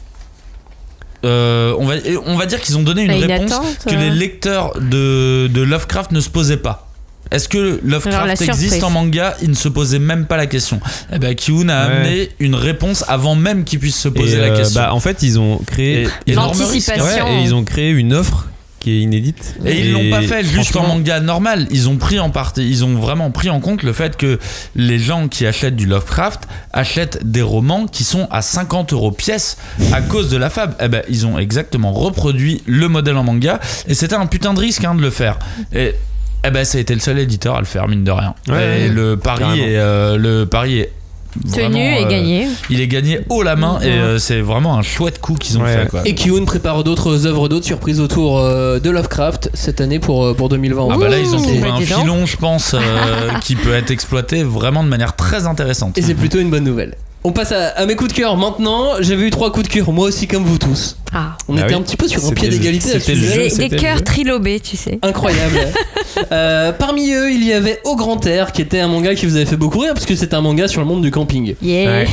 euh, 1.26 1.74
on, 1.80 1.86
va, 1.86 1.96
on 2.26 2.36
va 2.38 2.46
dire 2.46 2.62
qu'ils 2.62 2.78
ont 2.78 2.84
donné 2.84 3.04
une 3.04 3.12
réponse 3.12 3.54
que 3.86 3.96
les 3.96 4.10
lecteurs 4.10 4.74
de, 4.80 5.48
de 5.48 5.62
Lovecraft 5.62 6.12
ne 6.12 6.20
se 6.20 6.30
posaient 6.30 6.58
pas. 6.58 6.87
Est-ce 7.32 7.50
que 7.50 7.80
Lovecraft 7.84 8.42
existe 8.42 8.84
en 8.84 8.90
manga? 8.90 9.36
Ils 9.42 9.50
ne 9.50 9.56
se 9.56 9.68
posaient 9.70 10.00
même 10.00 10.26
pas 10.26 10.38
la 10.38 10.46
question. 10.48 10.80
Eh 11.14 11.20
ben, 11.20 11.36
Kiun 11.36 11.70
a 11.70 11.88
Ouais. 11.88 11.94
amené 11.96 12.30
une 12.40 12.56
réponse 12.56 13.04
avant 13.08 13.36
même 13.36 13.64
qu'ils 13.64 13.80
puissent 13.80 14.00
se 14.00 14.10
poser 14.10 14.38
Et, 14.38 14.42
la 14.42 14.48
euh, 14.48 14.58
question. 14.58 14.82
bah, 14.82 14.94
en 14.94 15.00
fait, 15.00 15.24
ils 15.24 15.40
ont 15.40 15.58
créé 15.66 16.08
Et- 16.26 16.32
énorme 16.32 16.58
L'anticipation. 16.58 17.04
risque. 17.06 17.24
Ouais, 17.24 17.40
et 17.40 17.44
ils 17.44 17.54
ont 17.56 17.64
créé 17.64 17.92
une 17.92 18.14
offre 18.14 18.48
qui 18.80 18.92
est 18.92 19.02
inédite. 19.02 19.56
Et 19.66 19.80
ils 19.82 19.92
l'ont 19.92 20.10
pas 20.12 20.22
fait 20.22 20.44
juste 20.46 20.76
en 20.76 20.88
manga 20.88 21.20
normal. 21.20 21.68
Ils 21.72 21.90
ont 21.90 21.98
pris 21.98 22.20
en 22.20 22.30
partie, 22.30 22.68
ils 22.70 22.86
ont 22.86 22.94
vraiment 22.96 23.32
pris 23.32 23.50
en 23.50 23.60
compte 23.60 23.84
le 23.84 23.92
fait 23.92 24.16
que 24.16 24.40
les 24.76 25.00
gens 25.00 25.28
qui 25.28 25.46
achètent 25.46 25.76
du 25.76 25.86
Lovecraft 25.88 26.42
achètent 26.74 27.20
des 27.30 27.42
romans 27.42 27.88
qui 27.88 28.04
sont 28.04 28.28
à 28.32 28.42
50 28.42 28.94
euros 28.94 29.12
pièce 29.12 29.58
à 29.92 30.02
cause 30.02 30.30
de 30.30 30.38
la 30.38 30.50
fab. 30.50 30.76
Eh 30.80 30.88
ben, 30.88 31.02
ils 31.10 31.26
ont 31.26 31.38
exactement 31.40 31.92
reproduit 31.92 32.62
le 32.68 32.88
modèle 32.88 33.18
en 33.18 33.24
manga 33.24 33.60
et 33.88 33.94
c'était 33.96 34.16
un 34.16 34.28
putain 34.28 34.54
de 34.54 34.60
risque 34.60 34.84
hein, 34.86 34.96
de 34.96 35.02
le 35.02 35.10
faire. 35.10 35.40
Et 35.74 35.96
eh 36.46 36.50
ben, 36.52 36.64
ça 36.66 36.78
a 36.78 36.82
été 36.82 36.94
le 36.94 37.00
seul 37.00 37.20
éditeur 37.20 37.56
à 37.56 37.60
le 37.60 37.66
faire 37.66 37.88
mine 37.88 38.04
de 38.04 38.12
rien. 38.12 38.34
Ouais, 38.48 38.82
et 38.84 38.90
le 38.90 39.18
pari 39.18 39.40
carrément. 39.40 39.56
est, 39.64 39.78
euh, 39.78 40.18
le 40.18 40.46
pari 40.46 40.80
est 40.80 40.92
Tenu 41.44 41.52
vraiment, 41.52 41.78
et 41.78 42.04
euh, 42.06 42.10
gagné. 42.10 42.48
Il 42.70 42.82
est 42.82 42.88
gagné 42.88 43.20
haut 43.30 43.44
la 43.44 43.56
main 43.56 43.80
et 43.84 43.90
euh, 43.92 44.18
c'est 44.18 44.40
vraiment 44.42 44.76
un 44.78 44.82
chouette 44.82 45.20
coup 45.22 45.36
qu'ils 45.36 45.58
ont 45.60 45.62
Ouais. 45.62 45.74
fait. 45.84 45.88
Quoi. 45.90 46.02
Et 46.06 46.16
Kiyun 46.16 46.46
prépare 46.46 46.84
d'autres 46.84 47.28
œuvres, 47.28 47.48
d'autres 47.48 47.66
surprises 47.66 48.00
autour 48.00 48.40
euh, 48.40 48.80
de 48.80 48.90
Lovecraft 48.90 49.52
cette 49.54 49.80
année 49.82 50.00
pour, 50.00 50.36
pour 50.36 50.50
2020. 50.50 50.88
Ah 50.90 50.98
bah 50.98 51.10
là 51.10 51.20
ils 51.20 51.36
ont 51.36 51.42
trouvé 51.42 51.60
bah, 51.62 51.76
un 51.76 51.82
filon 51.82 52.26
je 52.26 52.38
pense 52.38 52.74
euh, 52.74 52.80
qui 53.44 53.56
peut 53.56 53.74
être 53.74 53.92
exploité 53.92 54.44
vraiment 54.44 54.84
de 54.84 54.90
manière 54.90 55.16
très 55.16 55.46
intéressante. 55.46 55.98
Et 55.98 56.02
c'est 56.02 56.16
plutôt 56.16 56.40
une 56.40 56.50
bonne 56.50 56.64
nouvelle. 56.64 56.96
On 57.24 57.32
passe 57.34 57.52
à, 57.52 57.70
à 57.70 57.86
mes 57.86 57.96
coups 57.96 58.12
de 58.14 58.16
cœur 58.18 58.38
maintenant. 58.38 59.02
J'avais 59.02 59.24
eu 59.28 59.30
trois 59.32 59.52
coups 59.52 59.68
de 59.68 59.74
cœur, 59.74 59.92
moi 59.92 60.08
aussi 60.08 60.28
comme 60.28 60.44
vous 60.44 60.58
tous. 60.58 60.98
Ah. 61.14 61.36
On 61.50 61.58
Ah 61.58 61.62
était 61.62 61.70
oui. 61.70 61.76
un 61.76 61.82
petit 61.82 61.98
peu 61.98 62.08
sur 62.08 62.24
un 62.26 62.32
pied 62.32 62.48
d'égalité 62.48 62.90
à 62.92 62.94
ce 62.94 63.00
c'était 63.00 63.16
le 63.16 63.22
sujet. 63.28 63.50
jeu. 63.50 63.58
Des, 63.58 63.70
des 63.70 63.76
cœurs 63.78 64.04
trilobés, 64.04 64.60
tu 64.60 64.78
sais. 64.78 65.00
Incroyable. 65.02 65.58
Euh, 66.32 66.72
parmi 66.72 67.14
eux, 67.14 67.32
il 67.32 67.44
y 67.44 67.54
avait 67.54 67.80
Au 67.86 67.96
Grand 67.96 68.26
Air, 68.26 68.52
qui 68.52 68.64
était 68.64 68.80
un 68.80 68.88
manga 68.88 69.14
qui 69.14 69.28
vous 69.28 69.36
avait 69.36 69.46
fait 69.46 69.56
beaucoup 69.56 69.78
rire, 69.80 69.94
parce 69.94 70.08
que 70.08 70.16
c'est 70.16 70.34
un 70.34 70.42
manga 70.42 70.68
sur 70.68 70.82
le 70.82 70.88
monde 70.88 71.04
du 71.04 71.12
camping. 71.12 71.54
Yeah. 71.62 71.92
Ouais. 71.92 72.08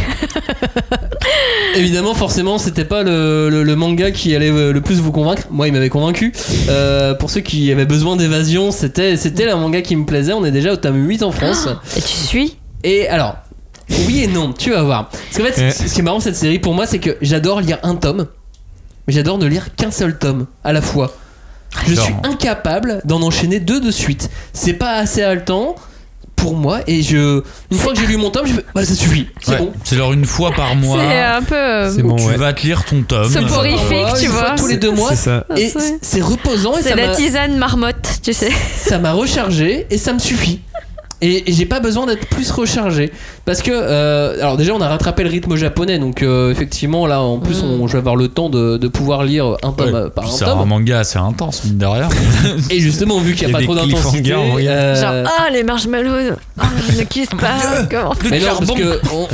Évidemment, 1.77 2.13
forcément, 2.13 2.59
c'était 2.59 2.85
pas 2.85 3.03
le, 3.03 3.49
le- 3.49 3.63
le 3.63 3.77
manga 3.77 4.11
qui 4.11 4.35
allait 4.37 4.51
euh, 4.51 4.73
le 4.75 4.81
plus 4.83 4.97
vous 5.01 5.11
convaincre. 5.11 5.45
Moi, 5.51 5.69
il 5.69 5.73
m'avait 5.73 5.89
convaincu. 5.89 6.35
Euh, 6.69 7.15
pour 7.15 7.31
ceux 7.31 7.41
qui 7.41 7.73
avaient 7.73 7.87
besoin 7.87 8.17
d'évasion, 8.17 8.71
c'était 8.73 9.17
c'était 9.17 9.47
le 9.47 9.57
manga 9.57 9.81
qui 9.81 9.97
me 9.97 10.05
plaisait. 10.05 10.35
On 10.35 10.45
est 10.45 10.51
déjà 10.53 10.75
au 10.75 10.77
tome 10.77 10.97
8 11.09 11.23
en 11.23 11.31
France. 11.33 11.67
Et 11.97 12.01
tu 12.03 12.17
suis? 12.19 12.57
Et 12.85 13.09
alors, 13.09 13.37
oui 14.07 14.23
et 14.23 14.27
non, 14.27 14.53
tu 14.53 14.71
vas 14.71 14.83
voir. 14.83 15.09
Parce 15.11 15.37
qu'en 15.39 15.45
fait, 15.55 15.71
ce 15.73 15.93
qui 15.93 16.01
est 16.01 16.03
marrant 16.03 16.21
cette 16.21 16.37
série 16.37 16.59
pour 16.59 16.75
moi, 16.75 16.87
c'est 16.87 16.99
que 16.99 17.17
j'adore 17.21 17.61
lire 17.61 17.79
un 17.83 17.95
tome, 17.97 18.27
mais 19.07 19.13
j'adore 19.13 19.39
ne 19.39 19.47
lire 19.47 19.75
qu'un 19.77 19.91
seul 19.91 20.19
tome 20.19 20.47
à 20.63 20.73
la 20.73 20.81
fois. 20.83 21.13
Je 21.87 21.95
Genre. 21.95 22.05
suis 22.05 22.15
incapable 22.25 23.01
d'en 23.05 23.21
enchaîner 23.23 23.59
deux 23.61 23.81
de 23.81 23.91
suite. 23.91 24.31
C'est 24.53 24.75
pas 24.75 24.93
assez 24.93 25.23
haletant 25.23 25.75
pour 26.37 26.57
moi 26.57 26.81
et 26.87 27.03
je 27.03 27.43
une 27.71 27.79
fois 27.79 27.93
que 27.95 28.01
j'ai 28.01 28.07
lu 28.07 28.17
mon 28.17 28.31
tome, 28.31 28.47
je 28.47 28.53
fais 28.55 28.65
bah 28.75 28.85
ça 28.85 28.95
suffit, 28.95 29.29
c'est 29.41 29.53
Ouais, 29.53 29.59
bon. 29.59 29.73
C'est 29.83 29.97
genre 29.97 30.13
une 30.13 30.25
fois 30.25 30.53
par 30.53 30.75
mois. 30.77 31.01
C'est 31.01 31.21
un 31.23 31.43
peu. 31.43 31.55
euh, 31.55 31.93
C'est 31.95 32.03
bon, 32.03 32.17
tu 32.17 32.25
ouais. 32.27 32.37
vas 32.37 32.53
te 32.53 32.63
lire 32.67 32.85
ton 32.85 33.03
tome. 33.03 33.29
Soporifique, 33.33 34.07
tu 34.19 34.25
une 34.27 34.31
fois 34.31 34.41
vois. 34.49 34.55
tous 34.57 34.67
les 34.69 34.77
deux 34.77 34.91
mois. 34.93 35.11
C'est 35.11 35.17
ça. 35.17 35.47
Et 35.57 35.73
c'est- 36.03 36.21
reposant 36.21 36.77
et 36.77 36.83
C'est 36.83 36.95
la 36.95 37.15
tisane 37.15 37.57
marmotte, 37.57 38.21
tu 38.23 38.33
sais. 38.33 38.51
ça 38.77 38.99
m'a 38.99 39.13
rechargé 39.13 39.87
et 39.91 39.99
ça 39.99 40.13
me 40.13 40.19
suffit. 40.19 40.61
Et, 41.21 41.49
et 41.49 41.53
j'ai 41.55 41.65
pas 41.67 41.81
besoin 41.81 42.05
d'être 42.07 42.27
plus 42.27 42.51
rechargé. 42.51 43.11
Parce 43.45 43.61
que, 43.63 43.71
euh, 43.73 44.41
alors 44.41 44.57
déjà, 44.57 44.73
on 44.75 44.81
a 44.81 44.89
rattrapé 44.89 45.23
le 45.23 45.29
rythme 45.31 45.55
japonais. 45.57 45.99
Donc, 45.99 46.23
euh, 46.23 46.51
effectivement, 46.51 47.07
là, 47.07 47.21
en 47.21 47.39
plus, 47.39 47.63
Mm. 47.63 47.81
on, 47.83 47.87
je 47.87 47.93
vais 47.93 47.99
avoir 47.99 48.17
le 48.17 48.29
temps 48.29 48.49
de, 48.49 48.79
de 48.79 48.89
pouvoir 48.89 49.23
lire 49.25 49.57
un 49.63 49.73
tome 49.73 49.87
Ouais, 49.89 49.95
euh, 49.95 50.09
par 50.09 50.25
un 50.25 50.31
C'est 50.31 50.45
un 50.45 50.57
tome. 50.57 50.69
manga 50.69 51.01
assez 51.01 51.19
intense, 51.19 51.63
mine 51.65 51.77
de 51.79 51.87
rien. 51.87 52.09
Et 52.71 52.81
justement, 52.81 53.19
vu 53.19 53.35
qu'il 53.35 53.47
n'y 53.49 53.55
a, 53.55 53.61
Il 53.61 53.63
y 53.63 53.65
a 53.65 53.75
pas 53.75 53.75
des 53.75 53.81
trop 53.83 53.89
d'intensité. 53.97 54.23
cliffhangers 54.23 54.69
euh, 54.69 55.01
Genre, 55.01 55.31
ah, 55.39 55.51
les 55.53 55.63
marshmallows. 55.63 56.37
Ah, 56.59 56.65
je 56.91 56.99
ne 57.01 57.05
quitte 57.05 57.37
pas. 57.37 57.55
Comment 57.91 58.15
mais 58.31 58.41
non, 58.41 58.47
parce 58.59 58.71
que 58.73 59.01
on- 59.13 59.29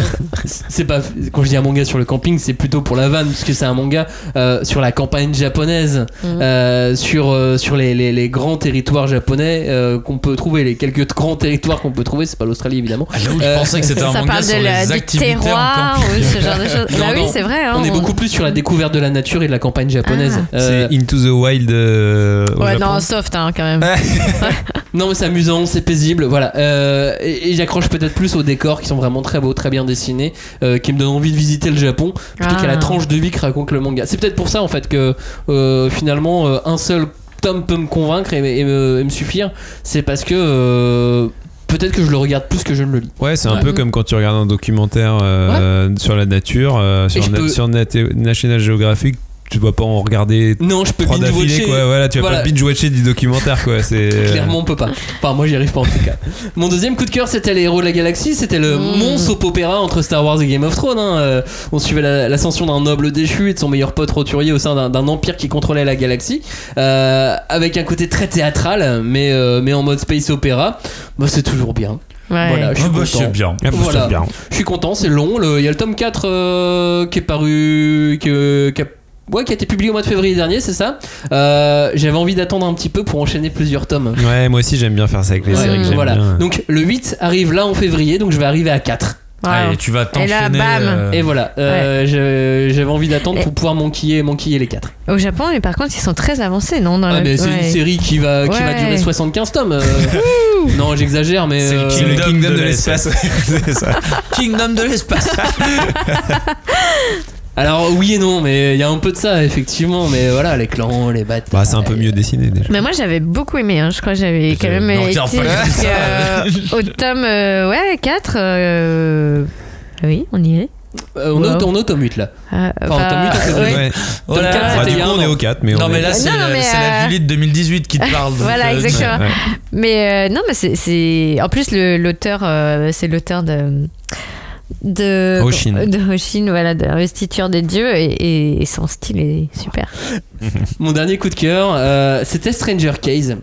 c'est 0.44 0.84
pas 0.84 1.00
quand 1.32 1.42
je 1.44 1.48
dis 1.50 1.56
un 1.56 1.62
manga 1.62 1.84
sur 1.84 1.98
le 1.98 2.04
camping, 2.04 2.38
c'est 2.38 2.54
plutôt 2.54 2.80
pour 2.80 2.96
la 2.96 3.08
vanne, 3.08 3.26
parce 3.28 3.44
que 3.44 3.52
c'est 3.52 3.64
un 3.64 3.74
manga 3.74 4.06
euh, 4.36 4.64
sur 4.64 4.80
la 4.80 4.90
campagne 4.92 5.32
japonaise, 5.34 6.06
Mm. 6.24 6.26
euh, 6.42 6.96
sur 6.96 7.30
euh, 7.30 7.58
sur 7.58 7.76
les, 7.76 7.94
les- 7.94 8.12
les 8.12 8.28
grands 8.28 8.56
territoires 8.56 9.06
japonais 9.06 9.66
euh, 9.68 9.98
qu'on 10.00 10.18
peut 10.18 10.34
trouver, 10.36 10.64
les 10.64 10.76
quelques 10.76 11.06
grands 11.14 11.36
territoires 11.36 11.80
qu'on 11.80 11.92
peut 11.92 12.04
trouver, 12.04 12.26
c'est 12.26 12.38
pas 12.38 12.44
l'Australie 12.44 12.78
évidemment. 12.78 13.06
Ah, 13.12 13.18
J'avoue, 13.22 13.40
je 13.40 13.44
Euh, 13.44 13.56
pensais 13.58 13.80
que 13.80 13.86
c'était 13.86 13.99
un 14.08 14.12
ça 14.12 14.20
manga 14.20 14.32
parle 14.32 14.44
sur 14.44 14.58
de 14.58 14.64
la, 14.64 14.80
les 14.82 14.86
du 14.86 14.92
activités 14.92 15.30
terroir 15.30 16.00
ou 16.00 16.22
ce 16.22 16.40
genre 16.40 16.58
de 16.58 16.64
choses. 16.68 16.98
Non, 16.98 17.06
bah 17.06 17.12
oui, 17.14 17.20
non. 17.22 17.30
c'est 17.32 17.42
vrai. 17.42 17.64
hein, 17.64 17.74
On 17.76 17.84
est 17.84 17.90
beaucoup 17.90 18.14
plus 18.14 18.28
sur 18.28 18.44
la 18.44 18.50
découverte 18.50 18.92
de 18.94 18.98
la 19.00 19.10
nature 19.10 19.42
et 19.42 19.46
de 19.46 19.52
la 19.52 19.58
campagne 19.58 19.90
japonaise. 19.90 20.38
Ah. 20.52 20.56
Euh, 20.56 20.86
C'est 20.90 20.96
Into 20.96 21.16
the 21.16 21.30
Wild. 21.30 21.70
euh, 21.70 22.46
au 22.56 22.62
Ouais, 22.62 22.72
Japon. 22.78 22.94
non, 22.94 23.00
soft 23.00 23.34
hein, 23.36 23.50
quand 23.56 23.64
même. 23.64 23.80
non, 24.94 25.08
mais 25.08 25.14
c'est 25.14 25.26
amusant, 25.26 25.66
c'est 25.66 25.82
paisible, 25.82 26.24
voilà. 26.24 26.52
Euh, 26.56 27.14
et 27.20 27.50
et 27.50 27.54
j'accroche 27.54 27.88
peut-être 27.88 28.14
plus 28.14 28.34
aux 28.36 28.42
décors 28.42 28.80
qui 28.80 28.88
sont 28.88 28.96
vraiment 28.96 29.22
très 29.22 29.40
beaux, 29.40 29.52
très 29.54 29.70
bien 29.70 29.84
dessinés, 29.84 30.32
euh, 30.62 30.78
qui 30.78 30.92
me 30.92 30.98
donnent 30.98 31.08
envie 31.08 31.32
de 31.32 31.36
visiter 31.36 31.70
le 31.70 31.76
Japon 31.76 32.12
plutôt 32.36 32.54
Ah. 32.56 32.60
qu'à 32.60 32.66
la 32.66 32.76
tranche 32.76 33.08
de 33.08 33.16
vie 33.16 33.30
que 33.30 33.40
raconte 33.40 33.70
le 33.70 33.80
manga. 33.80 34.04
C'est 34.06 34.16
peut-être 34.18 34.34
pour 34.36 34.48
ça 34.48 34.62
en 34.62 34.68
fait 34.68 34.88
que 34.88 35.14
euh, 35.48 35.90
finalement 35.90 36.46
euh, 36.48 36.58
un 36.64 36.76
seul 36.78 37.06
tome 37.42 37.64
peut 37.64 37.76
me 37.76 37.86
convaincre 37.86 38.32
et, 38.34 38.38
et 38.60 38.64
me, 38.64 38.98
et 39.00 39.04
me 39.04 39.08
suffire, 39.10 39.50
c'est 39.82 40.02
parce 40.02 40.24
que 40.24 40.34
euh, 40.36 41.28
peut-être 41.70 41.92
que 41.92 42.04
je 42.04 42.10
le 42.10 42.16
regarde 42.16 42.44
plus 42.48 42.62
que 42.62 42.74
je 42.74 42.82
ne 42.82 42.92
le 42.92 42.98
lis. 43.00 43.10
Ouais, 43.20 43.36
c'est 43.36 43.48
un 43.48 43.54
Ouais. 43.56 43.62
peu 43.62 43.72
comme 43.72 43.90
quand 43.90 44.02
tu 44.04 44.14
regardes 44.14 44.36
un 44.36 44.46
documentaire 44.46 45.18
euh, 45.22 45.88
sur 45.98 46.16
la 46.16 46.26
nature, 46.26 46.76
euh, 46.78 47.08
sur, 47.08 47.28
Na- 47.30 47.38
peux- 47.38 47.48
sur 47.48 47.68
Nat- 47.68 47.84
National 48.14 48.58
Geographic. 48.60 49.16
Tu 49.50 49.58
vas 49.58 49.72
pas 49.72 49.82
en 49.82 50.00
regarder 50.00 50.54
Non, 50.60 50.84
je 50.84 50.92
peux 50.92 51.04
binge-watcher. 51.06 51.32
d'affilée, 51.48 51.64
quoi. 51.66 51.84
Voilà, 51.86 52.08
tu 52.08 52.18
vas 52.18 52.28
Voilà. 52.28 52.42
pas 52.42 52.48
binge-watcher 52.48 52.88
du 52.90 53.02
documentaire, 53.02 53.62
quoi. 53.64 53.82
C'est 53.82 54.08
Clairement, 54.30 54.58
on 54.60 54.64
peut 54.64 54.76
pas. 54.76 54.90
Enfin, 55.20 55.34
moi, 55.34 55.46
j'y 55.48 55.56
arrive 55.56 55.72
pas 55.72 55.80
en 55.80 55.84
tout 55.84 56.04
cas. 56.04 56.14
Mon 56.54 56.68
deuxième 56.68 56.94
coup 56.94 57.04
de 57.04 57.10
cœur, 57.10 57.26
c'était 57.26 57.52
les 57.52 57.62
héros 57.62 57.80
de 57.80 57.86
la 57.86 57.90
galaxie. 57.92 58.34
C'était 58.36 58.60
le 58.60 58.76
Mm. 58.78 58.98
mon 58.98 59.18
soap 59.18 59.42
opéra 59.44 59.80
entre 59.80 60.02
Star 60.02 60.24
Wars 60.24 60.40
et 60.40 60.46
Game 60.46 60.62
of 60.62 60.76
Thrones. 60.76 60.98
hein. 61.00 61.18
Euh, 61.18 61.42
On 61.72 61.80
suivait 61.80 62.00
la- 62.02 62.28
l'ascension 62.28 62.64
d'un 62.66 62.80
noble 62.80 63.10
déchu 63.10 63.50
et 63.50 63.54
de 63.54 63.58
son 63.58 63.68
meilleur 63.68 63.92
pote 63.92 64.10
roturier 64.12 64.52
au 64.52 64.58
sein 64.58 64.88
d'un- 64.88 65.08
empire 65.08 65.36
qui 65.36 65.48
contrôlait 65.48 65.84
la 65.84 65.96
galaxie. 65.96 66.42
Euh, 66.78 67.34
avec 67.48 67.76
un 67.76 67.82
côté 67.82 68.08
très 68.08 68.28
théâtral, 68.28 69.02
mais, 69.02 69.32
euh, 69.32 69.60
mais 69.62 69.72
en 69.72 69.82
mode 69.82 69.98
space 69.98 70.30
opéra. 70.30 70.78
Bah, 71.18 71.26
c'est 71.28 71.42
toujours 71.42 71.74
bien. 71.74 71.98
Ouais. 72.30 72.48
Voilà, 72.50 72.72
je 72.74 72.78
suis 72.78 72.86
Ah 72.86 72.92
bah, 72.92 73.00
content. 73.04 73.18
c'est 73.18 73.32
bien. 73.32 73.56
Ah, 73.64 73.70
bah, 73.70 73.76
Voilà. 73.80 74.06
bien. 74.06 74.22
Je 74.50 74.54
suis 74.54 74.64
content, 74.64 74.94
c'est 74.94 75.08
long. 75.08 75.40
Il 75.58 75.64
y 75.64 75.66
a 75.66 75.70
le 75.72 75.76
tome 75.76 75.96
4 75.96 76.28
euh, 76.28 77.06
qui 77.06 77.18
est 77.18 77.22
paru. 77.22 78.18
Qui, 78.20 78.28
qui 78.72 78.82
a, 78.82 78.84
ouais, 79.32 79.44
qui 79.44 79.52
a 79.52 79.54
été 79.54 79.66
publié 79.66 79.90
au 79.90 79.92
mois 79.92 80.02
de 80.02 80.06
février 80.06 80.34
dernier, 80.34 80.60
c'est 80.60 80.72
ça. 80.72 80.98
Euh, 81.32 81.90
J'avais 81.94 82.16
envie 82.16 82.34
d'attendre 82.34 82.66
un 82.66 82.74
petit 82.74 82.88
peu 82.88 83.04
pour 83.04 83.20
enchaîner 83.20 83.50
plusieurs 83.50 83.86
tomes. 83.86 84.14
Ouais, 84.26 84.48
moi 84.48 84.60
aussi 84.60 84.76
j'aime 84.76 84.94
bien 84.94 85.06
faire 85.06 85.24
ça 85.24 85.32
avec 85.32 85.46
les 85.46 85.54
Ouais, 85.54 85.62
séries 85.62 85.78
que 85.78 85.84
j'aime 85.84 85.94
voilà. 85.94 86.14
bien. 86.16 86.34
Donc 86.38 86.62
le 86.68 86.80
8 86.80 87.16
arrive 87.20 87.52
là 87.52 87.66
en 87.66 87.74
février, 87.74 88.18
donc 88.18 88.32
je 88.32 88.38
vais 88.38 88.44
arriver 88.46 88.70
à 88.70 88.78
4. 88.80 89.16
Wow. 89.42 89.72
et 89.72 89.76
tu 89.78 89.90
vas 89.90 90.02
Et 90.22 90.26
là, 90.26 90.40
t'enchaîner. 90.50 90.58
bam. 90.58 90.82
euh, 90.82 91.12
Et 91.12 91.22
voilà, 91.22 91.54
euh, 91.56 92.04
j'avais 92.70 92.90
envie 92.90 93.08
d'attendre 93.08 93.40
pour 93.40 93.54
pouvoir 93.54 93.74
manquiller, 93.74 94.22
manquiller 94.22 94.58
les 94.58 94.66
4. 94.66 94.90
Au 95.08 95.16
Japon, 95.16 95.44
mais 95.50 95.60
par 95.60 95.76
contre, 95.76 95.94
ils 95.96 96.00
sont 96.02 96.12
très 96.12 96.42
avancés, 96.42 96.78
non 96.80 96.98
dans 96.98 97.06
Ah, 97.08 97.16
le- 97.20 97.24
mais 97.24 97.38
c'est 97.38 97.46
ouais. 97.46 97.60
une 97.62 97.70
série 97.70 97.96
qui 97.96 98.18
va, 98.18 98.46
qui 98.46 98.62
va 98.62 98.74
durer 98.74 98.98
75 98.98 99.50
tomes. 99.50 99.72
euh. 99.72 99.80
non, 100.76 100.94
j'exagère, 100.94 101.46
mais. 101.46 101.66
C'est 101.66 101.72
le 101.74 101.80
euh, 101.80 102.16
le 102.16 102.22
Kingdom 102.22 102.50
de 102.50 102.56
de 102.56 102.60
l'espace. 102.64 103.08
c'est 103.64 103.72
ça. 103.72 103.92
Kingdom 104.36 104.74
de 104.74 104.82
l'espace. 104.82 105.30
Alors 107.56 107.90
oui 107.94 108.14
et 108.14 108.18
non, 108.18 108.40
mais 108.40 108.74
il 108.74 108.78
y 108.78 108.82
a 108.82 108.88
un 108.88 108.96
peu 108.98 109.12
de 109.12 109.16
ça, 109.16 109.44
effectivement. 109.44 110.08
Mais 110.08 110.30
voilà, 110.30 110.56
les 110.56 110.66
clans, 110.66 111.10
les 111.10 111.24
batailles. 111.24 111.50
Bah, 111.52 111.64
c'est 111.64 111.74
un 111.76 111.82
peu 111.82 111.94
mieux 111.96 112.12
dessiné 112.12 112.46
déjà. 112.48 112.66
Mais 112.70 112.80
moi 112.80 112.90
j'avais 112.96 113.20
beaucoup 113.20 113.58
aimé, 113.58 113.80
hein. 113.80 113.90
je 113.90 114.00
crois 114.00 114.12
que 114.14 114.18
j'avais 114.20 114.56
quand 114.60 114.68
même 114.68 114.86
Non, 114.86 115.06
été 115.06 115.14
comme 115.16 115.28
jusqu'à- 115.64 116.76
au 116.76 116.82
tome 116.82 117.24
euh, 117.24 117.68
ouais, 117.70 117.98
4. 118.00 118.34
euh, 118.36 119.44
Oui, 120.04 120.26
on 120.32 120.42
y 120.42 120.58
est. 120.60 120.68
Euh, 121.16 121.32
on, 121.34 121.44
est 121.44 121.46
au, 121.48 121.52
Wow. 121.52 121.68
on 121.68 121.74
est 121.76 121.78
au 121.78 121.82
tome 121.84 122.00
8 122.02 122.16
là. 122.16 122.30
Ah, 122.50 122.72
Enfin, 122.82 122.94
enfin, 122.94 123.08
tome 123.08 123.22
huit, 123.22 123.30
on 123.30 123.38
fait 123.40 123.52
ouais. 123.60 123.74
Ouais. 123.76 123.92
Voilà. 124.26 124.50
quatre, 124.50 124.60
Bah, 124.62 124.70
c'était 124.84 124.96
du 124.96 125.02
coup, 125.02 125.08
un 125.08 125.12
on 125.18 125.20
est 125.20 125.26
au 125.26 125.36
4, 125.36 125.58
mais 125.62 125.72
Non 125.74 125.84
on 125.84 125.88
mais 125.88 125.98
est- 125.98 126.02
là 126.02 126.12
c'est 126.12 126.30
Non, 126.30 126.36
la, 126.36 126.48
mais, 126.48 126.62
c'est 126.62 126.72
la 126.76 126.82
euh, 126.82 127.04
Julie 127.04 127.20
de 127.20 127.26
2018 127.26 127.86
qui 127.88 127.98
te 127.98 128.10
parle. 128.12 128.32
donc, 128.32 128.42
Voilà, 128.42 128.68
euh, 128.68 128.74
exactement. 128.76 129.18
Ouais. 129.18 129.30
Mais 129.72 130.28
euh, 130.30 130.34
non, 130.34 130.40
mais 130.48 130.54
c'est- 130.54 130.74
c'est. 130.76 131.36
En 131.42 131.48
plus, 131.48 131.70
le- 131.72 131.96
l'auteur, 131.96 132.40
euh, 132.42 132.90
c'est 132.92 133.06
l'auteur 133.08 133.42
de. 133.42 133.86
De, 134.82 135.40
Hoshin. 135.42 135.86
de 135.86 135.98
Hoshin, 136.12 136.46
voilà, 136.48 136.74
de 136.74 136.84
l'investiture 136.84 137.48
des 137.48 137.62
dieux, 137.62 137.94
et, 137.96 138.62
et 138.62 138.66
son 138.66 138.86
style 138.86 139.18
est 139.18 139.48
super. 139.58 139.92
Mon 140.78 140.92
dernier 140.92 141.18
coup 141.18 141.28
de 141.28 141.34
cœur, 141.34 141.72
euh, 141.74 142.22
c'était 142.24 142.52
Stranger 142.52 142.92
Case. 143.02 143.36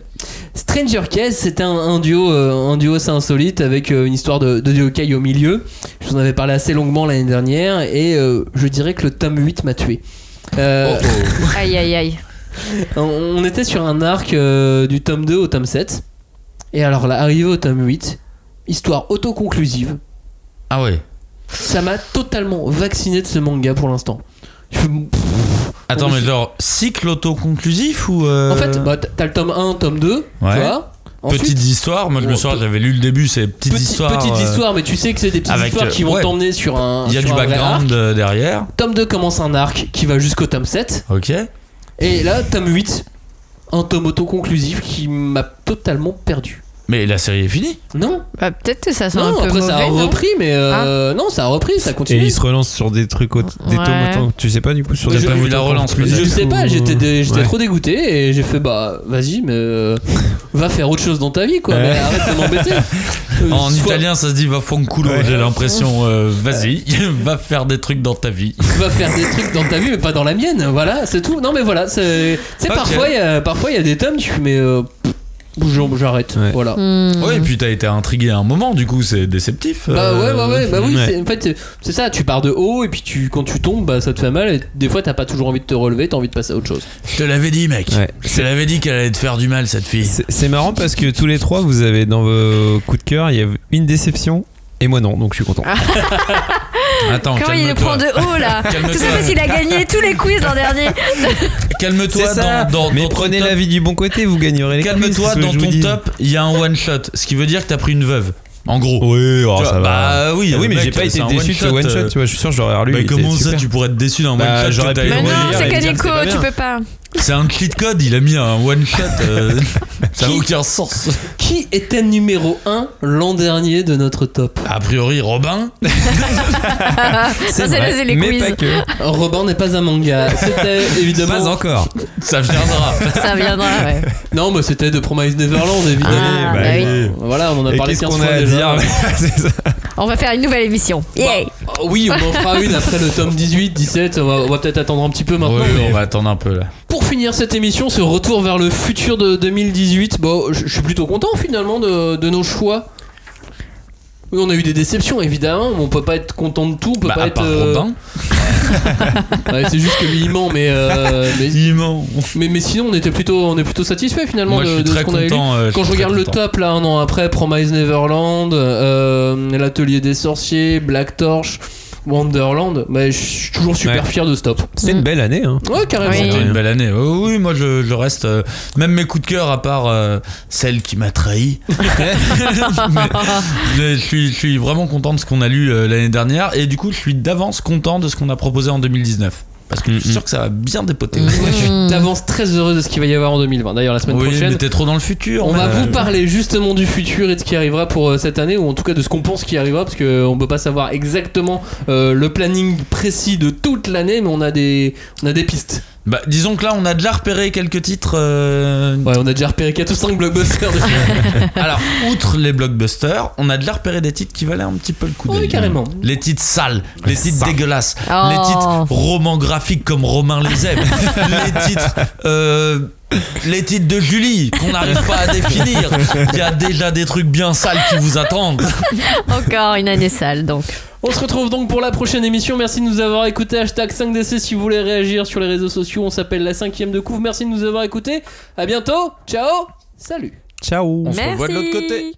Stranger 0.54 1.02
Case, 1.10 1.34
c'était 1.36 1.62
un, 1.62 1.70
un 1.70 2.00
duo, 2.00 2.32
euh, 2.32 2.52
un 2.72 2.76
duo 2.76 2.94
assez 2.94 3.10
insolite 3.10 3.60
avec 3.60 3.92
euh, 3.92 4.04
une 4.06 4.14
histoire 4.14 4.38
de, 4.40 4.58
de 4.60 4.72
yokai 4.72 5.14
au 5.14 5.20
milieu. 5.20 5.64
Je 6.00 6.08
vous 6.08 6.16
en 6.16 6.18
avais 6.18 6.32
parlé 6.32 6.54
assez 6.54 6.72
longuement 6.72 7.06
l'année 7.06 7.24
dernière 7.28 7.80
et 7.82 8.14
euh, 8.16 8.44
je 8.54 8.66
dirais 8.66 8.94
que 8.94 9.02
le 9.04 9.10
tome 9.10 9.38
8 9.38 9.64
m'a 9.64 9.74
tué. 9.74 10.00
Euh, 10.58 10.98
Aïe, 11.56 11.76
aïe, 11.76 11.94
aïe. 11.94 12.18
on, 12.96 13.02
on 13.02 13.44
était 13.44 13.64
sur 13.64 13.84
un 13.86 14.02
arc 14.02 14.32
euh, 14.32 14.86
du 14.88 15.00
tome 15.02 15.24
2 15.24 15.36
au 15.36 15.46
tome 15.46 15.66
7. 15.66 16.02
Et 16.72 16.82
alors 16.82 17.06
là, 17.06 17.20
arrivé 17.20 17.44
au 17.44 17.56
tome 17.56 17.86
8, 17.86 18.18
histoire 18.66 19.10
autoconclusive, 19.10 19.96
Ah 20.70 20.82
ouais. 20.82 20.98
Ça 21.52 21.82
m'a 21.82 21.98
totalement 21.98 22.68
vacciné 22.70 23.22
de 23.22 23.26
ce 23.26 23.38
manga 23.38 23.74
pour 23.74 23.88
l'instant. 23.88 24.20
Je- 24.70 24.80
Attends 25.88 26.10
mais 26.10 26.20
genre 26.20 26.54
cycle 26.58 27.08
autoconclusif 27.08 28.08
ou 28.10 28.26
euh, 28.26 28.52
En 28.52 28.56
fait, 28.56 28.78
bah, 28.84 28.96
t'as 28.98 29.24
le 29.24 29.32
tome 29.32 29.50
1, 29.50 29.74
tome 29.74 29.98
2, 29.98 30.26
Ouais. 30.42 30.54
tu 30.54 30.60
vois. 30.60 30.92
Ensuite, 31.22 31.42
petites 31.42 31.64
histoires. 31.64 32.10
Moi 32.10 32.20
je 32.22 32.28
me 32.28 32.36
souviens 32.36 32.58
j'avais 32.60 32.78
lu 32.78 32.92
le 32.92 33.00
début 33.00 33.26
c'est 33.26 33.48
petites 33.48 33.72
Petite- 33.72 33.88
histoires. 33.90 34.18
Petite 34.18 34.34
euh, 34.36 34.44
histoire, 34.50 34.74
mais 34.74 34.82
tu 34.82 34.94
sais 34.96 35.12
que 35.14 35.20
c'est 35.20 35.30
des 35.30 35.40
petites 35.40 35.52
avec, 35.52 35.72
histoires 35.72 35.88
qui 35.90 36.04
vont 36.04 36.14
ouais. 36.14 36.22
t'emmener 36.22 36.52
sur 36.52 36.76
un. 36.76 37.06
Il 37.08 37.14
y 37.14 37.18
a 37.18 37.22
du 37.22 37.32
background 37.32 37.90
arc. 37.90 37.92
euh, 37.92 38.14
derrière. 38.14 38.66
Tome 38.76 38.94
2 38.94 39.04
commence 39.06 39.40
un 39.40 39.52
arc 39.54 39.88
qui 39.92 40.06
va 40.06 40.18
jusqu'au 40.18 40.46
tome 40.46 40.64
7. 40.66 41.06
Ok. 41.10 41.32
Et 41.98 42.22
là, 42.22 42.42
tome 42.44 42.68
8, 42.68 43.04
un 43.72 43.82
tome 43.82 44.06
autoconclusif 44.06 44.80
qui 44.82 45.08
m'a 45.08 45.42
totalement 45.42 46.12
perdu. 46.12 46.62
Mais 46.90 47.04
la 47.04 47.18
série 47.18 47.44
est 47.44 47.48
finie. 47.48 47.78
Non, 47.94 48.22
Bah, 48.40 48.50
Peut-être 48.50 48.80
que 48.86 48.94
ça 48.94 49.10
sent 49.10 49.18
non 49.18 49.24
un 49.28 49.32
peu 49.42 49.48
après 49.48 49.60
ça 49.60 49.76
a 49.76 49.82
Ah. 49.82 49.90
repris, 49.90 50.26
mais 50.38 50.52
euh, 50.54 51.12
non, 51.12 51.28
ça 51.28 51.44
a 51.44 51.46
repris, 51.48 51.78
ça 51.80 51.90
Et 51.90 51.94
continue. 51.94 52.22
il 52.24 52.30
se 52.32 52.40
relance 52.40 52.70
sur 52.72 52.90
des 52.90 53.06
trucs, 53.06 53.36
au- 53.36 53.42
des 53.42 53.48
Ouais. 53.76 53.84
tomes 53.84 53.94
autant- 54.10 54.32
Tu 54.38 54.48
sais 54.48 54.60
pas 54.62 54.72
du 54.72 54.84
coup 54.84 54.94
sur 54.94 55.10
Je- 55.10 55.18
des 55.18 55.26
pas 55.26 55.34
vu 55.34 55.48
la 55.50 55.60
relance, 55.60 55.90
conclusifs 55.90 56.18
Je 56.24 56.24
sais 56.28 56.46
pas, 56.46 56.66
j'étais 56.66 56.94
Ouais. 56.96 57.42
trop 57.42 57.58
dégoûté 57.58 58.28
et 58.28 58.32
j'ai 58.32 58.42
fait 58.42 58.58
bah 58.58 59.00
vas-y, 59.06 59.42
mais 59.42 59.52
euh, 59.52 59.96
va 60.54 60.68
faire 60.70 60.88
autre 60.88 61.02
chose 61.02 61.18
dans 61.18 61.30
ta 61.30 61.44
vie 61.44 61.60
quoi, 61.60 61.74
Ouais. 61.74 61.82
mais 61.82 61.98
arrête 61.98 62.34
de 62.36 62.40
m'embêter. 62.40 62.70
Euh, 63.40 63.50
En 63.52 63.70
soit- 63.70 63.84
italien 63.94 64.16
ça 64.16 64.30
se 64.30 64.34
dit 64.34 64.46
va 64.48 64.60
fanculo. 64.60 65.10
Ouais. 65.10 65.22
J'ai 65.24 65.36
l'impression. 65.36 66.04
euh, 66.06 66.28
Vas-y 66.42 66.82
va 67.22 67.38
faire 67.38 67.66
des 67.66 67.78
trucs 67.78 68.02
dans 68.02 68.16
ta 68.16 68.30
vie. 68.30 68.56
va 68.78 68.90
faire 68.90 69.14
des 69.14 69.22
trucs 69.30 69.52
dans 69.54 69.62
ta 69.62 69.78
vie 69.78 69.90
mais 69.92 69.98
pas 69.98 70.10
dans 70.12 70.24
la 70.24 70.34
mienne 70.34 70.66
voilà 70.72 71.06
c'est 71.06 71.22
tout 71.22 71.40
non 71.40 71.52
mais 71.52 71.62
voilà 71.62 71.86
c'est 71.86 72.40
c'est 72.58 72.68
Ok. 72.70 72.74
parfois 72.74 73.08
il 73.08 73.14
y 73.14 73.18
a 73.18 73.40
parfois 73.40 73.70
il 73.70 73.76
y 73.76 73.78
a 73.78 73.82
des 73.82 73.96
tomes 73.96 74.16
tu 74.16 74.30
fais 74.30 74.40
mais 74.40 74.56
euh, 74.56 74.82
j'arrête 75.96 76.36
Ouais. 76.36 76.52
voilà 76.52 76.74
Hmm. 76.76 77.22
Ouais 77.24 77.36
et 77.36 77.40
puis 77.40 77.56
t'as 77.58 77.68
été 77.70 77.86
intrigué 77.86 78.30
à 78.30 78.38
un 78.38 78.44
moment 78.44 78.74
du 78.74 78.86
coup 78.86 79.02
c'est 79.02 79.26
déceptif. 79.26 79.88
bah 79.88 79.94
euh, 80.12 80.34
ouais 80.34 80.40
ouais 80.40 80.54
ouais 80.54 80.66
bah 80.70 80.78
oui 80.84 80.94
ouais. 80.96 81.06
c'est- 81.06 81.20
en 81.20 81.24
fait 81.24 81.42
c'est- 81.42 81.56
c'est 81.80 81.92
ça 81.92 82.10
tu 82.10 82.24
pars 82.24 82.40
de 82.42 82.50
haut 82.50 82.84
et 82.84 82.88
puis 82.88 83.02
tu 83.02 83.28
quand 83.30 83.44
tu 83.44 83.60
tombes 83.60 83.84
bah 83.86 84.00
ça 84.00 84.12
te 84.12 84.20
fait 84.20 84.30
mal 84.30 84.48
et 84.54 84.60
des 84.74 84.88
fois 84.88 85.02
t'as 85.02 85.14
pas 85.14 85.24
toujours 85.26 85.48
envie 85.48 85.60
de 85.60 85.64
te 85.64 85.74
relever 85.74 86.08
t'as 86.08 86.16
envie 86.16 86.28
de 86.28 86.32
passer 86.32 86.52
à 86.52 86.56
autre 86.56 86.68
chose 86.68 86.82
Je 87.10 87.16
te 87.16 87.22
l'avais 87.22 87.50
dit 87.50 87.68
mec. 87.68 87.88
Ouais. 87.96 88.08
Je 88.20 88.36
te 88.36 88.40
l'avais 88.40 88.66
dit 88.66 88.80
qu'elle 88.80 88.94
allait 88.94 89.10
te 89.10 89.16
faire 89.16 89.36
du 89.38 89.48
mal 89.48 89.66
cette 89.66 89.84
fille. 89.84 90.04
C'est 90.04 90.24
c'est 90.28 90.48
marrant 90.48 90.72
parce 90.72 90.94
que 90.94 91.10
tous 91.10 91.26
les 91.26 91.38
trois, 91.38 91.60
vous 91.60 91.82
avez 91.82 92.06
dans 92.06 92.22
vos 92.22 92.80
coups 92.86 92.98
de 92.98 93.04
cœur, 93.04 93.30
il 93.30 93.38
y 93.38 93.42
a 93.42 93.46
une 93.72 93.86
déception 93.86 94.44
et 94.80 94.88
moi 94.88 95.00
non, 95.00 95.16
donc 95.16 95.34
je 95.34 95.38
suis 95.38 95.44
content. 95.44 95.64
Attends 97.12 97.36
Comment 97.40 97.52
il 97.52 97.68
le 97.68 97.74
prend 97.74 97.96
de 97.96 98.04
haut 98.04 98.38
là 98.38 98.62
ça 98.62 99.06
parce 99.12 99.26
qu'il 99.28 99.38
a 99.38 99.46
gagné 99.46 99.86
tous 99.86 100.00
les 100.00 100.14
quiz 100.14 100.40
l'an 100.42 100.54
dernier. 100.54 100.88
Calme-toi 101.80 102.26
C'est 102.26 102.40
dans, 102.40 102.70
dans, 102.70 102.90
Mais 102.90 103.02
dans 103.02 103.08
ton 103.08 103.16
prenez 103.16 103.38
top- 103.38 103.48
la 103.48 103.54
vie 103.54 103.68
du 103.68 103.80
bon 103.80 103.94
côté, 103.94 104.24
vous 104.24 104.38
gagnerez 104.38 104.78
les 104.78 104.82
quiz, 104.82 104.92
Calme-toi, 104.92 105.30
c'est 105.34 105.40
dans 105.40 105.52
ton 105.52 105.70
dis. 105.70 105.80
top, 105.80 106.10
il 106.18 106.30
y 106.30 106.36
a 106.36 106.42
un 106.44 106.54
one 106.54 106.76
shot, 106.76 107.02
ce 107.14 107.26
qui 107.26 107.34
veut 107.34 107.46
dire 107.46 107.62
que 107.62 107.68
t'as 107.68 107.76
pris 107.76 107.92
une 107.92 108.04
veuve. 108.04 108.32
En 108.66 108.78
gros. 108.78 108.98
Oui, 109.14 109.44
oh, 109.44 109.56
ça 109.64 109.72
vois, 109.72 109.80
va. 109.80 109.80
bah 109.80 110.34
oui, 110.34 110.52
Ah 110.54 110.58
oui, 110.60 110.68
mais 110.68 110.76
j'ai 110.78 110.90
pas 110.90 111.04
été 111.04 111.20
c'est 111.20 111.26
déçu 111.34 111.52
de 111.52 111.56
ce 111.58 111.66
one 111.66 111.88
shot, 111.88 112.08
tu 112.08 112.18
vois. 112.18 112.26
Je 112.26 112.30
suis 112.30 112.38
sûr, 112.38 112.50
que 112.50 112.56
j'aurais 112.56 112.76
relu. 112.76 112.92
Bah 112.92 112.98
il 112.98 113.04
était 113.04 113.14
comment 113.14 113.30
ça, 113.34 113.54
tu 113.54 113.68
pourrais 113.68 113.88
être 113.88 113.96
déçu 113.96 114.22
d'un 114.22 114.36
Bah, 114.36 114.64
one 114.66 114.72
shot 114.72 114.82
Mais 114.96 115.04
le 115.04 115.10
non, 115.10 115.30
c'est 115.52 115.58
c'est 115.80 115.94
pas 115.96 116.26
tu 116.26 116.36
peux 116.38 116.50
pas. 116.50 116.78
C'est 117.16 117.32
un 117.32 117.48
cheat 117.48 117.74
code, 117.74 118.00
il 118.02 118.14
a 118.14 118.20
mis 118.20 118.36
un 118.36 118.54
one 118.64 118.86
shot. 118.86 119.02
euh, 119.22 119.58
ça 120.12 120.26
n'a 120.26 120.32
Qui- 120.32 120.38
aucun 120.38 120.62
sens. 120.62 121.08
qui 121.38 121.66
était 121.72 122.02
numéro 122.02 122.58
1 122.66 122.88
l'an 123.02 123.34
dernier 123.34 123.82
de 123.82 123.96
notre 123.96 124.26
top 124.26 124.58
A 124.68 124.78
priori, 124.78 125.20
Robin. 125.20 125.70
Non, 125.82 125.88
c'est 127.50 127.66
vrai, 127.66 128.04
les 128.04 128.14
mais 128.16 128.28
quiz. 128.28 128.40
pas 128.44 128.50
que. 128.52 129.02
Robin 129.04 129.44
n'est 129.44 129.54
pas 129.54 129.76
un 129.76 129.80
manga 129.80 130.28
c'était 130.36 130.82
évidemment 131.00 131.34
Pas 131.34 131.46
encore. 131.48 131.88
Ça 132.20 132.40
viendra. 132.40 132.94
Ça 133.14 133.34
viendra, 133.36 133.66
ouais. 133.84 134.02
non 134.34 134.50
mais 134.50 134.62
c'était 134.62 134.90
de 134.90 134.98
Promise 135.00 135.36
Neverland 135.36 135.86
évidemment 135.86 136.16
Ah, 136.16 136.52
bah 136.54 136.60
bah 136.60 136.68
oui. 136.76 136.84
oui. 136.84 137.10
voilà 137.18 137.52
on 137.52 137.60
en 137.60 137.66
a 137.66 137.74
Et 137.74 137.76
parlé 137.76 137.92
qu'est-ce 137.94 138.00
15 138.02 138.10
qu'on 138.10 138.16
fois 138.22 138.26
a 138.32 138.36
à 138.36 138.40
déjà 138.40 138.56
dire 138.76 138.88
C'est 139.16 139.38
ça. 139.38 139.48
On 139.96 140.06
va 140.06 140.16
faire 140.16 140.32
une 140.32 140.42
nouvelle 140.42 140.64
émission. 140.64 141.02
Yay 141.16 141.46
Bah, 141.66 141.72
oui, 141.84 142.10
on 142.10 142.14
en 142.28 142.32
fera 142.32 142.60
une 142.60 142.74
après 142.74 142.98
le 142.98 143.08
tome 143.08 143.30
18, 143.34 143.70
17. 143.70 144.18
On 144.18 144.26
va, 144.26 144.34
on 144.34 144.48
va 144.48 144.58
peut-être 144.58 144.78
attendre 144.78 145.02
un 145.04 145.10
petit 145.10 145.24
peu 145.24 145.36
maintenant. 145.38 145.56
Oui, 145.58 145.72
mais 145.76 145.86
on 145.88 145.92
va 145.92 146.00
attendre 146.00 146.28
un 146.30 146.36
peu 146.36 146.54
là. 146.54 146.64
Pour 146.88 147.04
finir 147.04 147.34
cette 147.34 147.54
émission, 147.54 147.90
ce 147.90 148.00
retour 148.00 148.40
vers 148.42 148.58
le 148.58 148.70
futur 148.70 149.18
de 149.18 149.36
2018, 149.36 150.20
bon, 150.20 150.52
je 150.52 150.66
je 150.66 150.72
suis 150.72 150.82
plutôt 150.82 151.06
content 151.06 151.28
finalement 151.36 151.78
de, 151.80 152.16
de 152.16 152.30
nos 152.30 152.42
choix. 152.42 152.86
Oui, 154.32 154.40
on 154.44 154.50
a 154.50 154.54
eu 154.54 154.62
des 154.62 154.72
déceptions 154.74 155.20
évidemment, 155.22 155.70
mais 155.76 155.82
on 155.82 155.88
peut 155.88 156.02
pas 156.02 156.16
être 156.16 156.34
content 156.34 156.66
de 156.68 156.76
tout. 156.76 156.94
On 156.96 156.98
peut 157.00 157.08
Bah, 157.08 157.14
pas 157.14 157.22
à 157.22 157.26
être. 157.28 157.34
part 157.34 157.44
euh, 157.46 157.74
ouais, 159.52 159.64
c'est 159.70 159.78
juste 159.78 159.96
que 159.98 160.04
lui 160.06 160.28
ment, 160.28 160.50
mais, 160.52 160.68
euh, 160.70 161.30
mais, 161.38 161.46
Il 161.52 161.74
ment. 161.74 162.06
mais 162.36 162.48
mais 162.48 162.60
sinon 162.60 162.86
on 162.90 162.94
était 162.94 163.10
plutôt 163.10 163.38
on 163.46 163.56
est 163.56 163.64
plutôt 163.64 163.84
satisfait 163.84 164.26
finalement 164.26 164.56
Moi, 164.56 164.64
je 164.64 164.68
de, 164.70 164.74
suis 164.76 164.84
de 164.84 164.88
ce 164.88 164.94
très 164.94 165.04
qu'on 165.04 165.14
a 165.14 165.24
eu. 165.24 165.28
content. 165.30 165.54
euh, 165.54 165.68
je 165.70 165.74
Quand 165.74 165.84
je 165.84 165.90
regarde 165.92 166.12
très 166.12 166.20
le 166.20 166.26
content. 166.26 166.40
top 166.42 166.56
là 166.58 166.70
un 166.72 166.84
an 166.84 166.98
après, 166.98 167.30
Promise 167.30 167.72
Neverland, 167.72 168.52
euh, 168.52 169.58
l'atelier 169.58 170.00
des 170.02 170.12
sorciers, 170.14 170.80
Black 170.80 171.16
Torch, 171.16 171.58
Wonderland, 172.06 172.86
mais 172.88 173.10
je 173.12 173.18
suis 173.18 173.52
toujours 173.52 173.76
super 173.76 174.02
Ouais. 174.04 174.08
fier 174.10 174.24
de 174.26 174.34
ce 174.34 174.42
top. 174.42 174.62
C'était 174.76 174.92
une 174.92 175.02
belle 175.02 175.20
année. 175.20 175.42
Hein. 175.44 175.58
Ouais, 175.70 175.86
carrément. 175.88 176.10
Oui. 176.12 176.30
C'était 176.30 176.42
une 176.42 176.52
belle 176.52 176.66
année. 176.66 176.90
Oh, 176.90 177.24
oui, 177.26 177.38
moi 177.38 177.54
je, 177.54 177.82
je 177.82 177.94
reste. 177.94 178.24
euh, 178.24 178.42
même 178.76 178.92
mes 178.92 179.04
coups 179.04 179.22
de 179.22 179.26
cœur, 179.28 179.50
à 179.50 179.60
part 179.62 179.86
euh, 179.86 180.18
celle 180.48 180.80
qui 180.82 180.96
m'a 180.96 181.10
trahi. 181.10 181.60
Mais 181.68 181.84
je, 183.76 183.94
je 183.94 184.00
suis, 184.00 184.28
je 184.28 184.34
suis 184.34 184.56
vraiment 184.58 184.86
content 184.86 185.14
de 185.14 185.20
ce 185.20 185.26
qu'on 185.26 185.40
a 185.42 185.48
lu 185.48 185.70
euh, 185.70 185.86
l'année 185.88 186.08
dernière. 186.08 186.54
Et 186.56 186.66
du 186.66 186.76
coup, 186.76 186.92
je 186.92 186.96
suis 186.96 187.14
d'avance 187.14 187.60
content 187.60 187.98
de 187.98 188.08
ce 188.08 188.16
qu'on 188.16 188.28
a 188.30 188.36
proposé 188.36 188.70
en 188.70 188.78
2019. 188.78 189.44
Parce 189.68 189.82
que 189.82 189.92
je 189.92 189.98
suis 189.98 190.12
sûr 190.12 190.24
que 190.24 190.30
ça 190.30 190.38
va 190.38 190.48
bien 190.48 190.82
dépoter. 190.82 191.20
Moi, 191.20 191.30
je 191.50 191.56
suis 191.56 191.68
d'avance 191.90 192.24
très 192.26 192.46
heureux 192.46 192.74
de 192.74 192.80
ce 192.80 192.88
qu'il 192.88 193.00
va 193.00 193.06
y 193.06 193.14
avoir 193.14 193.32
en 193.32 193.38
2020. 193.38 193.74
D'ailleurs, 193.74 193.94
la 193.94 194.00
semaine 194.00 194.16
Oui, 194.16 194.28
prochaine, 194.28 194.56
t'es 194.56 194.68
trop 194.70 194.86
dans 194.86 194.94
le 194.94 195.00
futur. 195.00 195.46
on 195.46 195.52
va 195.52 195.68
vous 195.68 195.86
parler 195.88 196.26
justement 196.26 196.74
du 196.74 196.86
futur 196.86 197.30
et 197.30 197.34
de 197.34 197.40
ce 197.40 197.44
qui 197.44 197.56
arrivera 197.56 197.86
pour 197.86 198.10
euh, 198.10 198.18
cette 198.18 198.38
année, 198.38 198.56
ou 198.56 198.68
en 198.68 198.74
tout 198.74 198.82
cas 198.82 198.94
de 198.94 199.02
ce 199.02 199.08
qu'on 199.08 199.22
pense 199.22 199.44
qui 199.44 199.56
arrivera, 199.58 199.84
parce 199.84 199.96
qu'on 199.96 200.36
peut 200.38 200.48
pas 200.48 200.58
savoir 200.58 200.92
exactement 200.92 201.62
euh, 201.88 202.12
le 202.14 202.32
planning 202.32 202.76
précis 202.90 203.36
de 203.38 203.50
toute 203.50 203.86
l'année, 203.88 204.20
mais 204.20 204.28
on 204.28 204.40
a 204.40 204.50
des, 204.50 204.94
on 205.22 205.26
a 205.26 205.32
des 205.32 205.44
pistes. 205.44 205.82
Bah, 206.08 206.20
disons 206.26 206.56
que 206.56 206.64
là, 206.64 206.72
on 206.74 206.84
a 206.86 206.94
déjà 206.94 207.12
repéré 207.12 207.50
quelques 207.50 207.82
titres. 207.82 208.12
euh, 208.14 208.96
Ouais, 208.96 209.14
on 209.18 209.26
a 209.26 209.32
déjà 209.34 209.48
repéré 209.48 209.72
4 209.74 209.90
ou 209.90 209.94
5 209.94 210.16
blockbusters. 210.16 210.72
dessus. 210.72 210.84
Alors, 211.56 211.78
outre 212.10 212.36
les 212.38 212.52
blockbusters, 212.52 213.30
on 213.36 213.50
a 213.50 213.58
déjà 213.58 213.72
repéré 213.74 214.00
des 214.00 214.12
titres 214.12 214.32
qui 214.32 214.44
valaient 214.46 214.64
un 214.64 214.72
petit 214.72 214.92
peu 214.94 215.06
le 215.06 215.12
coup 215.12 215.28
Oui, 215.30 215.40
d'œil. 215.40 215.48
carrément. 215.48 215.84
Les 216.02 216.18
titres 216.18 216.42
sales, 216.42 216.82
les 217.04 217.14
titres 217.14 217.44
dégueulasses, 217.44 217.94
Oh. 218.10 218.28
les 218.30 218.36
titres 218.36 218.86
romans 218.90 219.36
graphiques 219.38 219.84
comme 219.84 220.04
Romain 220.04 220.40
les 220.42 220.66
aime, 220.66 220.78
les 221.44 221.60
titres. 221.68 221.94
euh, 222.24 222.78
les 223.46 223.64
titres 223.64 223.88
de 223.88 224.00
Julie 224.00 224.50
qu'on 224.50 224.72
n'arrive 224.72 225.00
pas 225.06 225.16
à 225.18 225.26
définir. 225.32 225.90
Il 226.32 226.38
y 226.38 226.42
a 226.42 226.52
déjà 226.52 226.90
des 226.90 227.04
trucs 227.04 227.26
bien 227.26 227.54
sales 227.54 227.78
qui 227.90 227.96
vous 227.98 228.18
attendent. 228.18 228.62
Encore 229.28 229.74
une 229.74 229.88
année 229.88 230.08
sale 230.08 230.44
donc. 230.44 230.64
On 231.02 231.12
se 231.12 231.20
retrouve 231.20 231.48
donc 231.48 231.68
pour 231.68 231.80
la 231.80 231.90
prochaine 231.92 232.24
émission. 232.24 232.56
Merci 232.56 232.80
de 232.80 232.86
nous 232.86 233.00
avoir 233.00 233.26
écouté. 233.26 233.58
Hashtag 233.58 233.92
5DC 233.92 234.40
si 234.40 234.54
vous 234.54 234.60
voulez 234.60 234.80
réagir 234.80 235.26
sur 235.26 235.38
les 235.38 235.46
réseaux 235.46 235.68
sociaux. 235.68 236.04
On 236.04 236.10
s'appelle 236.10 236.42
la 236.42 236.54
cinquième 236.54 236.90
de 236.90 236.98
couvre. 237.00 237.20
Merci 237.20 237.44
de 237.44 237.50
nous 237.50 237.62
avoir 237.62 237.84
écouté. 237.84 238.22
À 238.56 238.66
bientôt. 238.66 239.12
Ciao. 239.26 239.68
Salut. 239.96 240.32
Ciao 240.62 241.04
On 241.06 241.12
se 241.12 241.20
revoit 241.20 241.48
de 241.48 241.54
l'autre 241.54 241.72
côté. 241.72 242.12